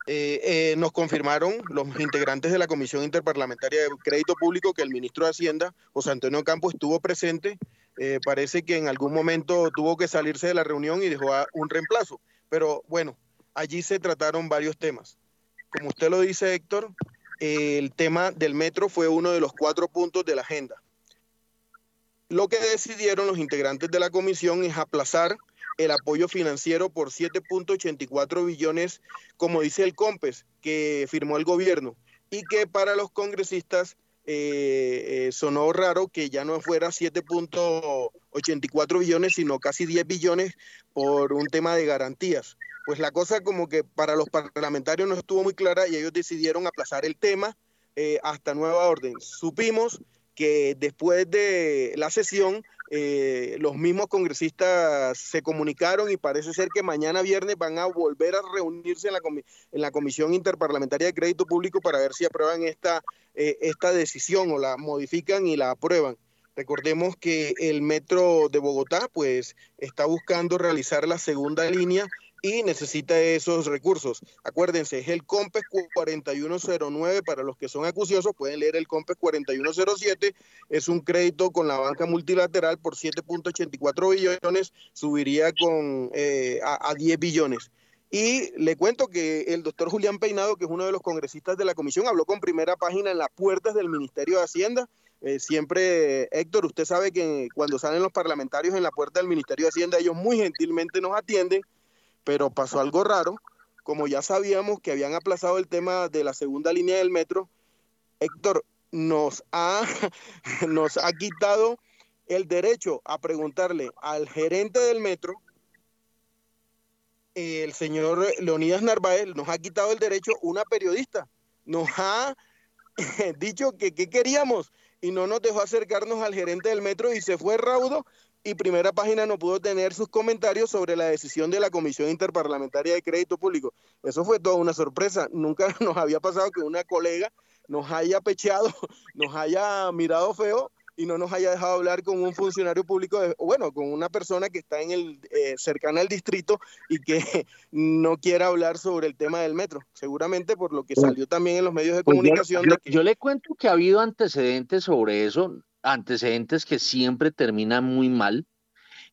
[0.08, 4.90] Eh, eh, nos confirmaron los integrantes de la Comisión Interparlamentaria de Crédito Público que el
[4.90, 7.58] ministro de Hacienda, José Antonio Campos, estuvo presente.
[7.98, 11.68] Eh, parece que en algún momento tuvo que salirse de la reunión y dejó un
[11.68, 12.20] reemplazo.
[12.48, 13.16] Pero bueno,
[13.54, 15.18] allí se trataron varios temas.
[15.70, 16.92] Como usted lo dice, Héctor,
[17.40, 20.76] el tema del metro fue uno de los cuatro puntos de la agenda.
[22.28, 25.36] Lo que decidieron los integrantes de la comisión es aplazar
[25.76, 29.02] el apoyo financiero por 7.84 billones,
[29.36, 31.96] como dice el COMPES, que firmó el gobierno,
[32.30, 33.96] y que para los congresistas
[34.28, 40.54] eh, eh, sonó raro que ya no fuera 7.84 billones, sino casi 10 billones
[40.92, 42.56] por un tema de garantías.
[42.86, 46.66] Pues la cosa como que para los parlamentarios no estuvo muy clara y ellos decidieron
[46.66, 47.56] aplazar el tema
[47.94, 49.14] eh, hasta nueva orden.
[49.20, 50.00] Supimos
[50.34, 56.82] que después de la sesión eh, los mismos congresistas se comunicaron y parece ser que
[56.82, 59.20] mañana viernes van a volver a reunirse en la,
[59.72, 63.02] en la Comisión Interparlamentaria de Crédito Público para ver si aprueban esta,
[63.34, 66.16] eh, esta decisión o la modifican y la aprueban.
[66.54, 72.06] Recordemos que el metro de Bogotá pues está buscando realizar la segunda línea
[72.42, 74.20] y necesita esos recursos.
[74.44, 75.62] Acuérdense, es el COMPES
[75.94, 80.34] 4109 para los que son acuciosos, pueden leer el COMPES 4107,
[80.68, 87.18] es un crédito con la banca multilateral por 7.84 billones, subiría con eh, a, 10
[87.18, 87.70] billones.
[88.10, 91.64] Y le cuento que el doctor Julián Peinado, que es uno de los congresistas de
[91.64, 94.88] la comisión, habló con primera página en las puertas del Ministerio de Hacienda.
[95.22, 99.64] Eh, siempre, Héctor, usted sabe que cuando salen los parlamentarios en la puerta del Ministerio
[99.64, 101.62] de Hacienda, ellos muy gentilmente nos atienden
[102.26, 103.36] pero pasó algo raro.
[103.84, 107.48] Como ya sabíamos que habían aplazado el tema de la segunda línea del metro,
[108.18, 109.82] Héctor nos ha,
[110.68, 111.78] nos ha quitado
[112.26, 115.34] el derecho a preguntarle al gerente del metro,
[117.36, 121.28] el señor Leonidas Narváez, nos ha quitado el derecho una periodista.
[121.64, 122.34] Nos ha
[123.38, 127.38] dicho que qué queríamos y no nos dejó acercarnos al gerente del metro y se
[127.38, 128.04] fue raudo
[128.44, 132.94] y Primera Página no pudo tener sus comentarios sobre la decisión de la Comisión Interparlamentaria
[132.94, 133.74] de Crédito Público.
[134.02, 135.28] Eso fue toda una sorpresa.
[135.32, 137.32] Nunca nos había pasado que una colega
[137.68, 138.68] nos haya pecheado,
[139.14, 143.72] nos haya mirado feo y no nos haya dejado hablar con un funcionario público, bueno,
[143.72, 146.58] con una persona que está en el eh, cercana al distrito
[146.88, 147.18] y que
[147.70, 149.80] no quiera hablar sobre el tema del metro.
[149.92, 152.64] Seguramente por lo que salió también en los medios de pues comunicación.
[152.84, 158.44] yo le cuento que ha habido antecedentes sobre eso antecedentes que siempre terminan muy mal.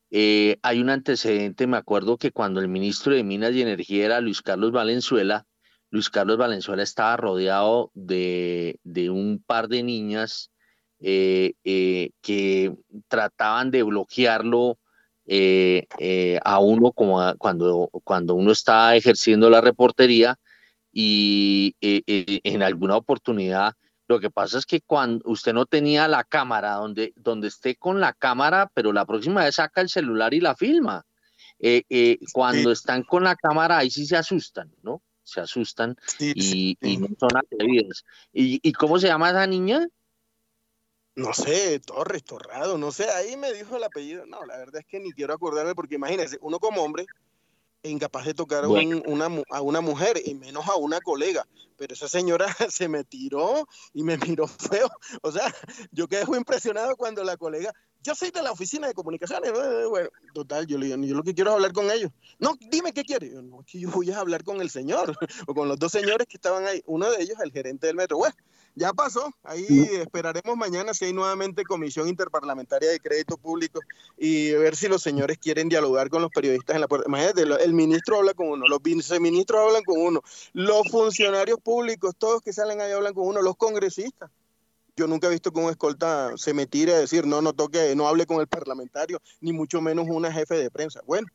[0.10, 4.22] Eh, hay un antecedente, me acuerdo que cuando el ministro de Minas y Energía era
[4.22, 5.46] Luis Carlos Valenzuela,
[5.90, 8.80] Luis Carlos Valenzuela estaba rodeado de,
[9.10, 10.52] un par de niñas
[11.00, 12.74] eh, eh, que
[13.08, 14.80] trataban de bloquearlo
[16.44, 20.38] a uno como cuando, cuando uno está ejerciendo la reportería
[20.92, 23.74] y en alguna oportunidad
[24.08, 28.00] lo que pasa es que cuando usted no tenía la cámara donde, donde esté con
[28.00, 31.06] la cámara, pero la próxima vez saca el celular y la filma.
[32.34, 35.02] cuando están con la cámara ahí sí se asustan, ¿no?
[35.24, 38.04] se asustan y, no son atrevidas.
[38.34, 39.88] ¿Y, ¿Y cómo se llama esa niña?
[41.16, 44.26] No sé, Torres, Torrado, no sé, ahí me dijo el apellido.
[44.26, 47.06] No, la verdad es que ni quiero acordarme porque imagínese, uno como hombre
[47.90, 51.46] incapaz de tocar a, una, a una mujer y menos a una colega.
[51.78, 54.90] Pero esa señora se me tiró y me miró feo.
[55.22, 55.54] O sea,
[55.92, 57.74] yo quedé muy impresionado cuando la colega,
[58.04, 59.52] yo soy de la oficina de comunicaciones.
[59.90, 62.12] Bueno, total, yo, yo lo que quiero es hablar con ellos.
[62.38, 63.32] No, dime qué quiere.
[63.32, 66.28] Yo, no, que yo voy a hablar con el señor o con los dos señores
[66.28, 66.84] que estaban ahí.
[66.86, 68.18] Uno de ellos, el gerente del metro.
[68.18, 68.36] Bueno,
[68.76, 69.34] ya pasó.
[69.44, 73.80] Ahí esperaremos mañana si hay nuevamente comisión interparlamentaria de crédito público
[74.18, 77.08] y ver si los señores quieren dialogar con los periodistas en la puerta.
[77.08, 80.22] Imagínate, el ministro habla con uno, los viceministros hablan con uno,
[80.54, 84.30] los funcionarios públicos, todos que salen ahí hablan con uno, los congresistas.
[84.96, 87.96] Yo nunca he visto que un escolta se me tire a decir, no, no toque,
[87.96, 91.02] no hable con el parlamentario, ni mucho menos una jefe de prensa.
[91.08, 91.28] Bueno,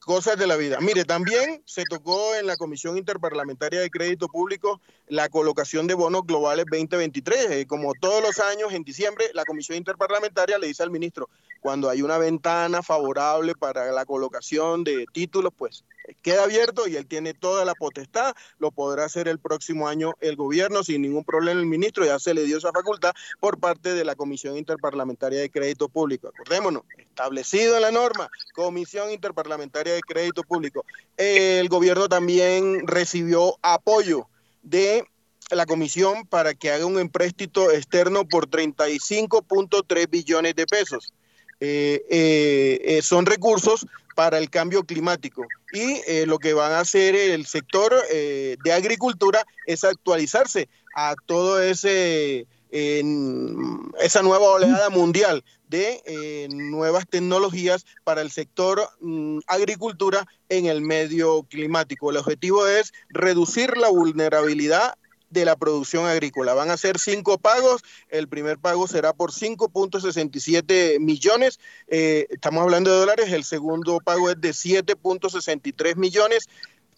[0.00, 0.78] cosas de la vida.
[0.80, 6.22] Mire, también se tocó en la Comisión Interparlamentaria de Crédito Público la colocación de bonos
[6.26, 7.50] globales 2023.
[7.50, 11.28] Eh, como todos los años, en diciembre, la Comisión Interparlamentaria le dice al ministro,
[11.60, 15.84] cuando hay una ventana favorable para la colocación de títulos, pues
[16.22, 20.36] queda abierto y él tiene toda la potestad, lo podrá hacer el próximo año el
[20.36, 24.04] gobierno sin ningún problema el ministro, ya se le dio esa facultad por parte de
[24.04, 26.28] la Comisión Interparlamentaria de Crédito Público.
[26.28, 26.82] Acordémonos,
[27.20, 30.86] establecido en la norma, Comisión Interparlamentaria de Crédito Público.
[31.18, 34.26] El gobierno también recibió apoyo
[34.62, 35.04] de
[35.50, 41.12] la comisión para que haga un empréstito externo por 35.3 billones de pesos.
[41.60, 43.86] Eh, eh, eh, son recursos
[44.16, 45.46] para el cambio climático.
[45.72, 52.46] Y lo que van a hacer el sector de agricultura es actualizarse a todo ese
[52.70, 60.82] esa nueva oleada mundial de eh, nuevas tecnologías para el sector mm, agricultura en el
[60.82, 62.10] medio climático.
[62.10, 64.94] El objetivo es reducir la vulnerabilidad
[65.30, 66.54] de la producción agrícola.
[66.54, 67.82] Van a ser cinco pagos.
[68.08, 71.60] El primer pago será por 5.67 millones.
[71.86, 73.32] Eh, estamos hablando de dólares.
[73.32, 76.48] El segundo pago es de 7.63 millones.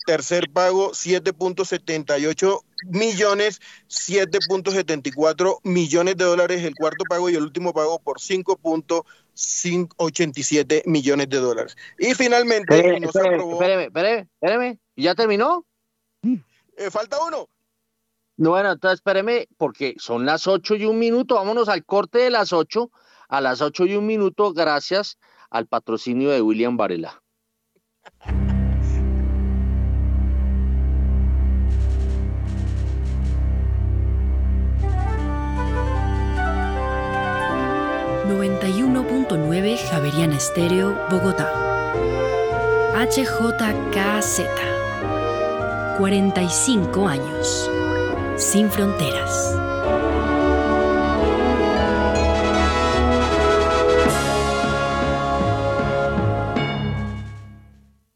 [0.05, 8.01] Tercer pago, 7.78 millones, 7.74 millones de dólares el cuarto pago y el último pago
[8.01, 11.77] por 5.87 millones de dólares.
[11.99, 12.75] Y finalmente...
[12.75, 13.07] Espéreme,
[13.87, 15.65] espéreme, espéreme, ¿Ya terminó?
[16.77, 17.49] Eh, falta uno.
[18.37, 21.37] No, bueno, entonces espéreme, porque son las ocho y un minuto.
[21.37, 22.91] Vámonos al corte de las ocho.
[23.29, 25.19] A las ocho y un minuto, gracias
[25.51, 27.23] al patrocinio de William Varela.
[38.63, 41.51] ...91.9 Javerian Estéreo, Bogotá.
[42.95, 44.43] HJKZ.
[45.99, 47.69] 45 años
[48.37, 49.59] sin fronteras.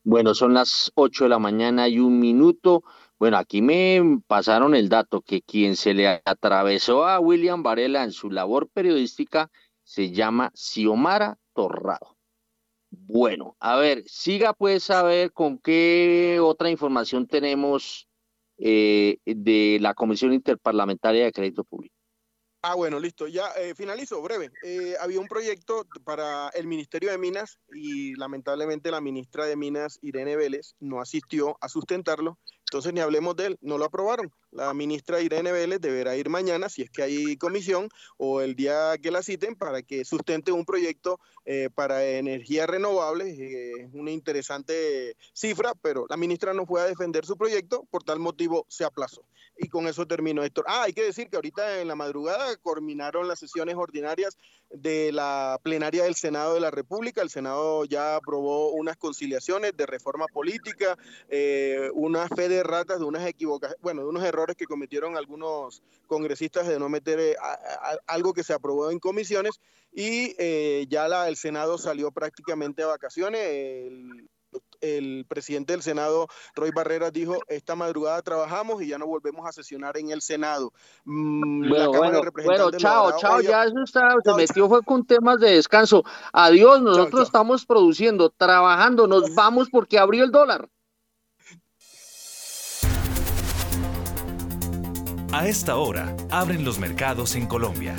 [0.05, 2.85] Bueno, son las 8 de la mañana y un minuto.
[3.19, 8.13] Bueno, aquí me pasaron el dato que quien se le atravesó a William Varela en
[8.13, 9.51] su labor periodística
[9.87, 12.17] se llama Xiomara Torrado.
[12.91, 18.09] Bueno, a ver, siga pues a ver con qué otra información tenemos
[18.59, 21.95] eh, de la Comisión Interparlamentaria de Crédito Público.
[22.63, 23.29] Ah, bueno, listo.
[23.29, 24.51] Ya eh, finalizo, breve.
[24.65, 30.01] Eh, había un proyecto para el Ministerio de Minas y lamentablemente la ministra de Minas,
[30.03, 32.41] Irene Vélez, no asistió a sustentarlo.
[32.69, 34.33] Entonces ni hablemos de él, no lo aprobaron.
[34.57, 38.97] La ministra Irene Vélez deberá ir mañana, si es que hay comisión, o el día
[39.03, 43.39] que la citen, para que sustente un proyecto eh, para energías renovables.
[43.39, 48.19] Es una interesante cifra, pero la ministra no fue a defender su proyecto, por tal
[48.19, 49.27] motivo se aplazó.
[49.59, 50.65] Y con eso termino, Héctor.
[50.69, 54.37] Ah, hay que decir que ahorita en la madrugada culminaron las sesiones ordinarias
[54.71, 57.23] de la plenaria del Senado de la República.
[57.23, 63.07] El Senado ya aprobó unas conciliaciones de reforma política, eh, una fe de ratas de
[63.07, 67.37] unas equivocaciones, bueno, de unos errores que cometieron algunos congresistas de no meter eh,
[68.07, 69.61] algo que se aprobó en comisiones
[69.93, 73.41] y eh, ya la, el Senado salió prácticamente a vacaciones.
[74.81, 79.53] el presidente del Senado, Roy Barreras, dijo, esta madrugada trabajamos y ya no volvemos a
[79.53, 80.73] sesionar en el Senado.
[81.05, 85.53] Mm, bueno, bueno, bueno, chao, chao, ya eso está, se metió fue con temas de
[85.53, 86.05] descanso.
[86.33, 90.69] Adiós, nosotros estamos produciendo, trabajando, nos vamos porque abrió el dólar.
[95.37, 97.95] A esta hora, abren los mercados en Colombia.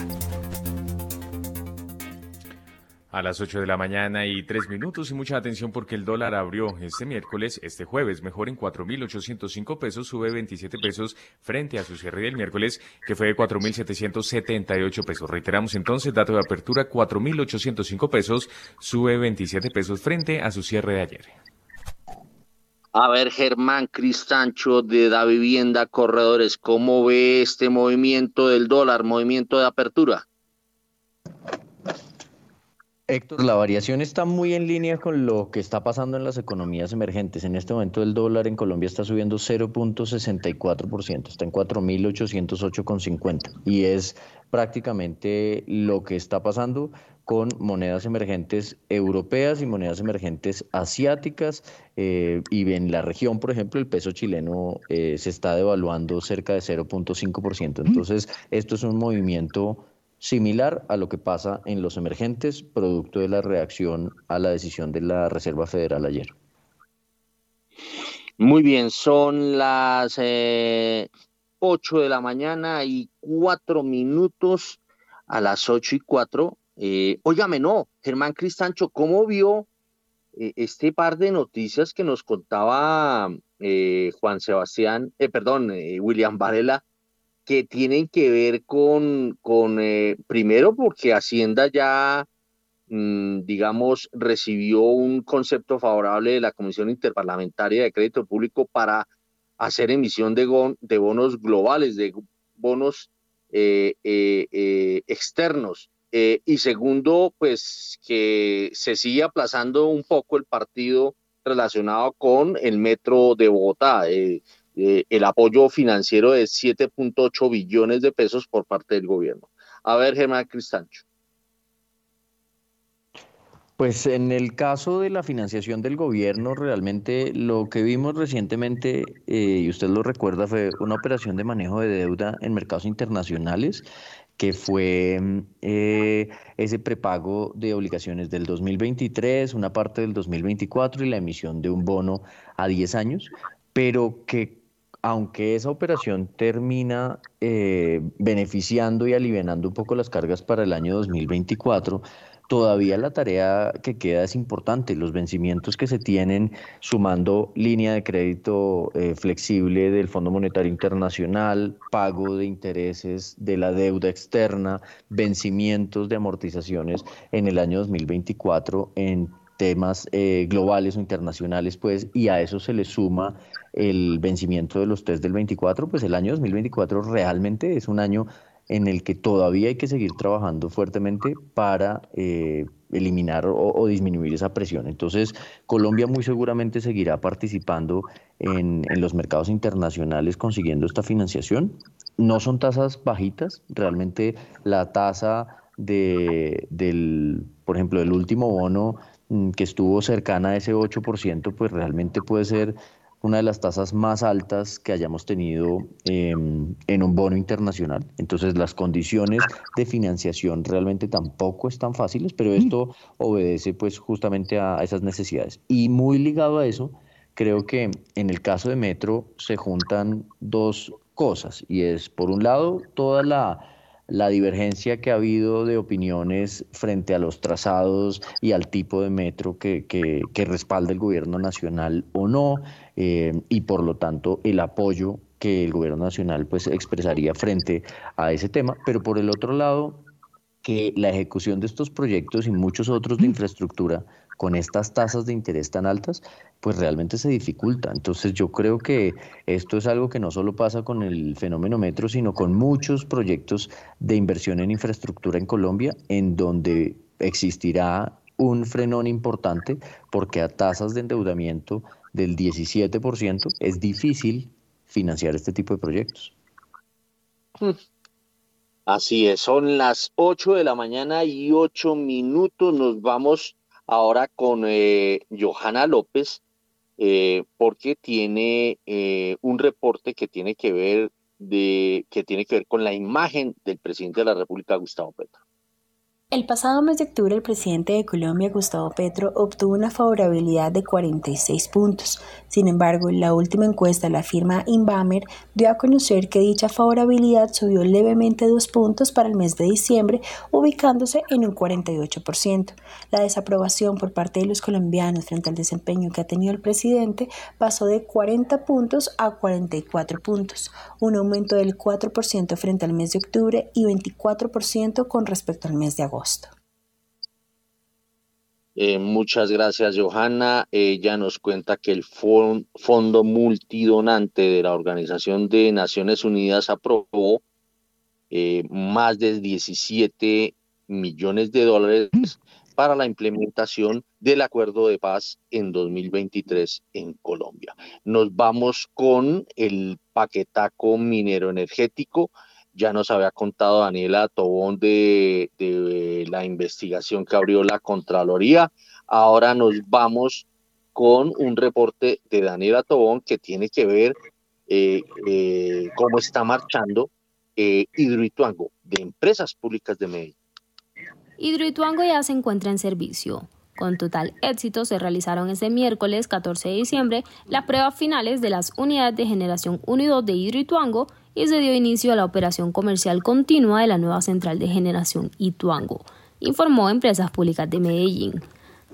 [3.11, 6.33] A las 8 de la mañana y 3 minutos y mucha atención porque el dólar
[6.33, 11.95] abrió este miércoles, este jueves, mejor en 4.805 pesos, sube 27 pesos frente a su
[11.95, 15.29] cierre del miércoles, que fue de 4.778 pesos.
[15.29, 18.49] Reiteramos entonces, dato de apertura, 4.805 pesos,
[18.79, 21.56] sube 27 pesos frente a su cierre de ayer.
[22.99, 29.59] A ver, Germán Cristancho de Da Vivienda Corredores, ¿cómo ve este movimiento del dólar, movimiento
[29.59, 30.27] de apertura?
[33.09, 36.91] Héctor, la variación está muy en línea con lo que está pasando en las economías
[36.91, 37.45] emergentes.
[37.45, 44.17] En este momento el dólar en Colombia está subiendo 0.64%, está en 4.808,50 y es
[44.49, 46.91] prácticamente lo que está pasando
[47.23, 51.63] con monedas emergentes europeas y monedas emergentes asiáticas.
[51.95, 56.51] Eh, y en la región, por ejemplo, el peso chileno eh, se está devaluando cerca
[56.53, 57.85] de 0.5%.
[57.85, 59.85] Entonces, esto es un movimiento
[60.19, 64.91] similar a lo que pasa en los emergentes, producto de la reacción a la decisión
[64.91, 66.27] de la Reserva Federal ayer.
[68.37, 71.09] Muy bien, son las eh,
[71.59, 74.79] 8 de la mañana y 4 minutos
[75.25, 79.67] a las 8 y 4 eh, óigame, no, Germán Cristancho, ¿cómo vio
[80.33, 83.29] eh, este par de noticias que nos contaba
[83.59, 86.83] eh, Juan Sebastián, eh, perdón, William Varela,
[87.47, 89.79] que tienen que ver con, con
[90.27, 92.27] primero, porque Hacienda ya,
[92.87, 99.07] mm, digamos, recibió un concepto favorable de la Comisión Interparlamentaria de Crédito Público para
[99.57, 102.13] hacer emisión de, de bonos globales, de
[102.57, 103.09] bonos
[105.07, 105.89] externos.
[106.11, 112.77] Eh, y segundo, pues que se sigue aplazando un poco el partido relacionado con el
[112.77, 114.41] metro de Bogotá, eh,
[114.77, 119.49] eh, el apoyo financiero de 7.8 billones de pesos por parte del gobierno.
[119.83, 121.03] A ver, Germán Cristancho.
[123.75, 129.69] Pues en el caso de la financiación del gobierno, realmente lo que vimos recientemente, y
[129.69, 133.83] usted lo recuerda, fue una operación de manejo de deuda en mercados internacionales
[134.37, 135.19] que fue
[135.61, 141.71] eh, ese prepago de obligaciones del 2023, una parte del 2024 y la emisión de
[141.71, 142.21] un bono
[142.55, 143.31] a 10 años,
[143.73, 144.61] pero que
[145.01, 150.95] aunque esa operación termina eh, beneficiando y aliviando un poco las cargas para el año
[150.95, 152.01] 2024,
[152.47, 154.95] todavía la tarea que queda es importante.
[154.95, 161.77] Los vencimientos que se tienen sumando línea de crédito eh, flexible del Fondo Monetario Internacional,
[161.91, 169.29] pago de intereses de la deuda externa, vencimientos de amortizaciones en el año 2024 en
[169.57, 173.35] temas eh, globales o internacionales, pues, y a eso se le suma
[173.73, 178.27] el vencimiento de los test del 24, pues el año 2024 realmente es un año
[178.69, 184.53] en el que todavía hay que seguir trabajando fuertemente para eh, eliminar o, disminuir esa
[184.53, 184.87] presión.
[184.87, 185.33] Entonces,
[185.65, 188.03] Colombia muy seguramente seguirá participando
[188.39, 191.73] en, los mercados internacionales consiguiendo esta financiación.
[192.17, 198.95] No son tasas bajitas, realmente la tasa de, del, por ejemplo, del último bono
[199.29, 202.75] mm, que estuvo cercana a ese 8%, pues realmente puede ser
[203.21, 208.05] una de las tasas más altas que hayamos tenido em, en un bono internacional.
[208.17, 209.39] Entonces las condiciones
[209.75, 215.59] de financiación realmente tampoco están fáciles, pero esto obedece pues justamente a esas necesidades.
[215.67, 216.91] Y muy ligado a eso,
[217.33, 222.43] creo que en el caso de Metro se juntan dos cosas y es por un
[222.43, 223.59] lado toda la
[224.07, 229.09] la divergencia que ha habido de opiniones frente a los trazados y al tipo de
[229.09, 232.55] metro que, que, respalda el gobierno nacional o no,
[232.97, 237.83] eh, y por lo tanto el apoyo que el gobierno nacional pues expresaría frente
[238.15, 240.03] a ese tema, pero por el otro lado
[240.63, 244.03] que la ejecución de estos proyectos y muchos otros de infraestructura
[244.35, 246.21] con estas tasas de interés tan altas,
[246.59, 247.91] pues realmente se dificulta.
[247.93, 249.15] Entonces yo creo que
[249.45, 253.69] esto es algo que no solo pasa con el fenómeno metro, sino con muchos proyectos
[253.99, 259.77] de inversión en infraestructura en Colombia, en donde existirá un frenón importante
[260.11, 261.83] porque a tasas de endeudamiento
[262.17, 264.49] del 17% es difícil
[264.85, 266.33] financiar este tipo de proyectos.
[268.85, 272.73] Así es, son las 8 de la mañana y 8 minutos.
[272.73, 276.41] Nos vamos ahora con eh, Johanna López,
[276.97, 282.67] eh, porque tiene eh, un reporte que tiene que ver de que tiene que ver
[282.67, 285.46] con la imagen del presidente de la República, Gustavo Petro.
[286.29, 290.83] El pasado mes de octubre, el presidente de Colombia, Gustavo Petro, obtuvo una favorabilidad de
[290.83, 292.19] 46 puntos.
[292.49, 295.23] Sin embargo, la última encuesta de la firma Inbamer
[295.55, 300.19] dio a conocer que dicha favorabilidad subió levemente dos puntos para el mes de diciembre,
[300.51, 302.73] ubicándose en un 48%.
[303.09, 307.29] La desaprobación por parte de los colombianos frente al desempeño que ha tenido el presidente
[307.57, 313.19] pasó de 40 puntos a 44 puntos, un aumento del 4% frente al mes de
[313.19, 316.16] octubre y 24% con respecto al mes de agosto.
[318.79, 320.67] Eh, muchas gracias, Johanna.
[320.71, 327.41] Ella nos cuenta que el Fondo Multidonante de la Organización de Naciones Unidas aprobó
[328.29, 330.53] eh, más de 17
[330.87, 332.09] millones de dólares
[332.75, 337.75] para la implementación del acuerdo de paz en 2023 en Colombia.
[338.03, 342.29] Nos vamos con el paquetaco minero energético
[342.77, 345.49] ya nos había contado Daniela Tobón de,
[346.29, 348.71] la investigación que abrió la Contraloría.
[349.07, 350.45] Ahora nos vamos
[350.93, 354.13] con un reporte de Daniela Tobón que tiene que ver
[354.67, 357.09] eh, eh, cómo está marchando
[357.55, 360.35] eh, Hidroituango de Empresas Públicas de Medellín.
[361.39, 363.47] Hidroituango ya se encuentra en servicio.
[363.77, 368.71] Con total éxito se realizaron este miércoles 14 de diciembre las pruebas finales de las
[368.75, 371.07] unidades de generación 1 y 2 de Hidroituango
[371.37, 375.29] y se dio inicio a la operación comercial continua de la nueva central de generación
[375.37, 376.03] Ituango,
[376.39, 378.41] informó Empresas Públicas de Medellín.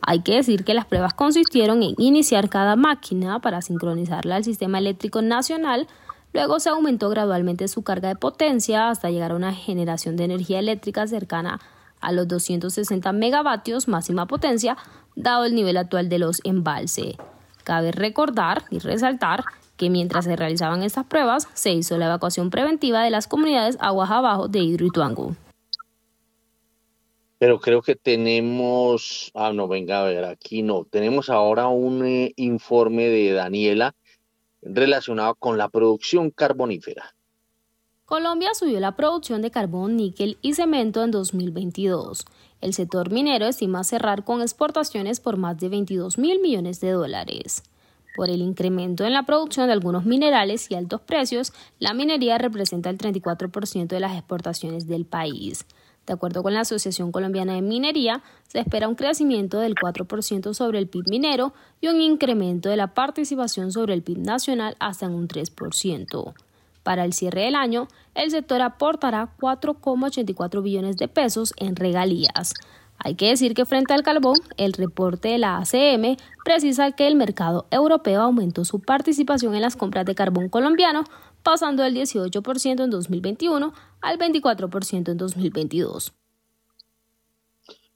[0.01, 4.79] Hay que decir que las pruebas consistieron en iniciar cada máquina para sincronizarla al sistema
[4.79, 5.87] eléctrico nacional,
[6.33, 10.59] luego se aumentó gradualmente su carga de potencia hasta llegar a una generación de energía
[10.59, 11.61] eléctrica cercana
[12.01, 14.75] a los 260 megavatios máxima potencia,
[15.15, 17.15] dado el nivel actual de los embalse.
[17.63, 19.45] Cabe recordar y resaltar
[19.77, 24.11] que mientras se realizaban estas pruebas se hizo la evacuación preventiva de las comunidades aguas
[24.11, 25.35] abajo de Hidroituango.
[27.39, 32.33] Pero creo que tenemos, ah no, venga a ver, aquí no, tenemos ahora un eh,
[32.37, 33.95] informe de Daniela
[34.61, 37.13] relacionado con la producción carbonífera.
[38.05, 42.25] Colombia subió la producción de carbón, níquel y cemento en 2022.
[42.61, 47.63] El sector minero estima cerrar con exportaciones por más de 22 mil millones de dólares.
[48.15, 52.89] Por el incremento en la producción de algunos minerales y altos precios, la minería representa
[52.89, 55.65] el 34% de las exportaciones del país.
[56.05, 60.79] De acuerdo con la Asociación Colombiana de Minería, se espera un crecimiento del 4% sobre
[60.79, 65.27] el PIB minero y un incremento de la participación sobre el PIB nacional hasta un
[65.27, 66.33] 3%.
[66.83, 72.53] Para el cierre del año, el sector aportará 4,84 billones de pesos en regalías.
[73.03, 76.15] Hay que decir que frente al carbón, el reporte de la ACM
[76.45, 81.03] precisa que el mercado europeo aumentó su participación en las compras de carbón colombiano,
[81.43, 86.13] pasando del 18% en 2021 al 24% en 2022.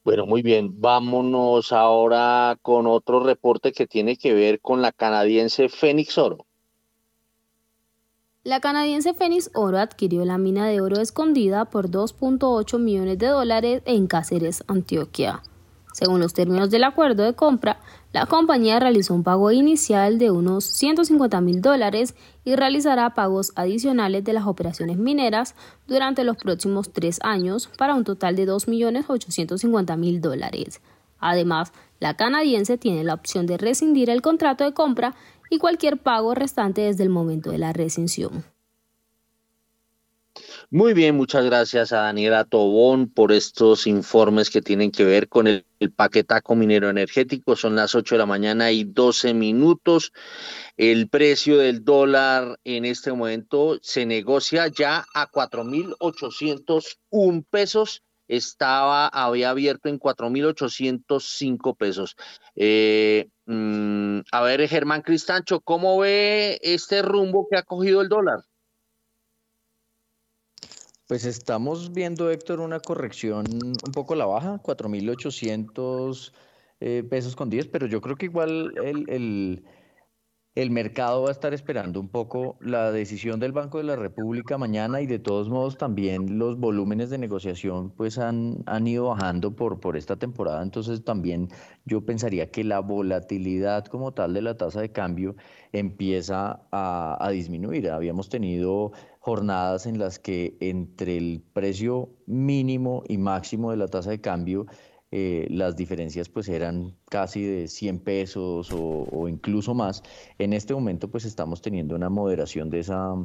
[0.03, 0.79] Bueno, muy bien.
[0.79, 6.45] Vámonos ahora con otro reporte que tiene que ver con la canadiense Phoenix Oro.
[8.47, 13.81] La canadiense Phoenix Oro adquirió la mina de oro escondida por 2.8 millones de dólares
[13.83, 15.43] en Cáceres, Antioquia.
[15.91, 17.81] Según los términos del acuerdo de compra,
[18.13, 22.15] la compañía realizó un pago inicial de unos 150 mil dólares
[22.45, 25.53] y realizará pagos adicionales de las operaciones mineras
[25.85, 30.79] durante los próximos tres años para un total de 2.850.000 dólares.
[31.19, 35.15] Además, la canadiense tiene la opción de rescindir el contrato de compra
[35.49, 38.43] y cualquier pago restante desde el momento de la rescisión.
[40.69, 45.47] Muy bien, muchas gracias a Daniela Tobón por estos informes que tienen que ver con
[45.47, 45.63] el,
[45.95, 47.55] paquetaco minero energético.
[47.55, 50.11] Son las 8 de la mañana y 12 minutos.
[50.75, 59.49] El precio del dólar en este momento se negocia ya a 4.801 pesos estaba, había
[59.51, 62.15] abierto en 4.805 pesos.
[62.55, 68.39] Eh, mm, a ver, Germán Cristancho, ¿cómo ve este rumbo que ha cogido el dólar?
[71.07, 76.33] Pues estamos viendo, Héctor, una corrección un poco la baja, 4.800
[76.81, 78.73] eh, pesos con 10, pero yo creo que igual
[79.07, 79.63] el
[80.71, 85.01] mercado va a estar esperando un poco la decisión del Banco de la República mañana
[85.01, 89.79] y de todos modos también los volúmenes de negociación pues han, han ido bajando por,
[89.79, 91.49] por esta temporada, entonces también
[91.85, 95.35] yo pensaría que la volatilidad como tal de la tasa de cambio
[95.73, 97.91] empieza a, a disminuir.
[97.91, 104.09] Habíamos tenido jornadas en las que entre el precio mínimo y máximo de la tasa
[104.09, 104.65] de cambio
[105.11, 110.03] eh, las diferencias pues eran casi de 100 pesos o, incluso más.
[110.37, 113.15] En este momento pues estamos teniendo una moderación de esa,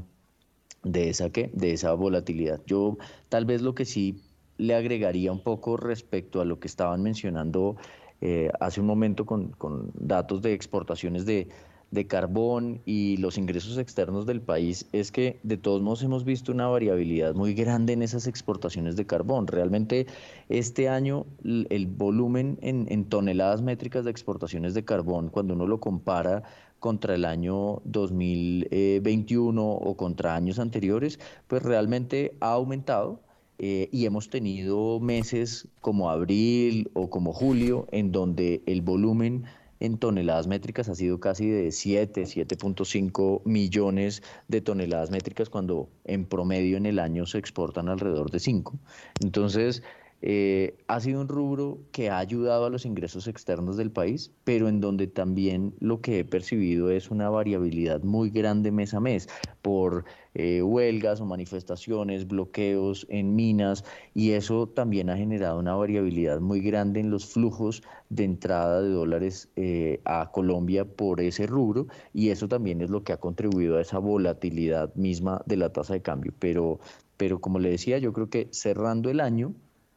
[0.84, 1.50] de esa, ¿qué?
[1.54, 2.60] De esa volatilidad.
[2.66, 2.98] Yo
[3.28, 4.22] tal vez lo que sí
[4.58, 7.76] le agregaría un poco respecto a lo que estaban mencionando
[8.20, 11.48] eh, hace un momento con, con datos de exportaciones de,
[11.92, 16.50] de carbón y los ingresos externos del país es que de todos modos hemos visto
[16.50, 19.46] una variabilidad muy grande en esas exportaciones de carbón.
[19.46, 20.06] Realmente
[20.48, 26.42] este año el volumen en, toneladas métricas de exportaciones de carbón, cuando uno lo compara
[26.80, 33.20] contra el año 2021 o contra años anteriores, pues realmente ha aumentado.
[33.58, 39.44] Eh, y hemos tenido meses como abril o como julio en donde el volumen
[39.82, 46.24] en toneladas métricas ha sido casi de 7, 7.5 millones de toneladas métricas cuando en
[46.24, 48.78] promedio en el año se exportan alrededor de 5.
[49.22, 49.82] Entonces,
[50.24, 54.68] eh, ha sido un rubro que ha ayudado a los ingresos externos del país, pero
[54.68, 59.28] en donde también lo que he percibido es una variabilidad muy grande mes a mes
[59.62, 60.04] por
[60.34, 63.84] eh, huelgas o manifestaciones, bloqueos en minas,
[64.14, 68.90] y eso también ha generado una variabilidad muy grande en los flujos de entrada de
[68.90, 73.76] dólares eh, a Colombia por ese rubro, y eso también es lo que ha contribuido
[73.76, 76.32] a esa volatilidad misma de la tasa de cambio.
[76.38, 76.78] Pero,
[77.16, 79.54] pero como le decía, yo creo que cerrando el año,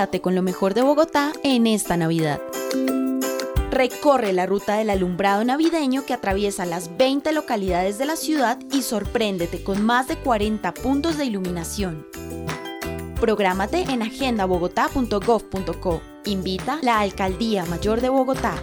[0.00, 2.40] Con lo mejor de Bogotá en esta Navidad.
[3.70, 8.80] Recorre la ruta del alumbrado navideño que atraviesa las 20 localidades de la ciudad y
[8.80, 12.06] sorpréndete con más de 40 puntos de iluminación.
[13.20, 16.00] Prográmate en agendabogotá.gov.co.
[16.24, 18.54] Invita la Alcaldía Mayor de Bogotá.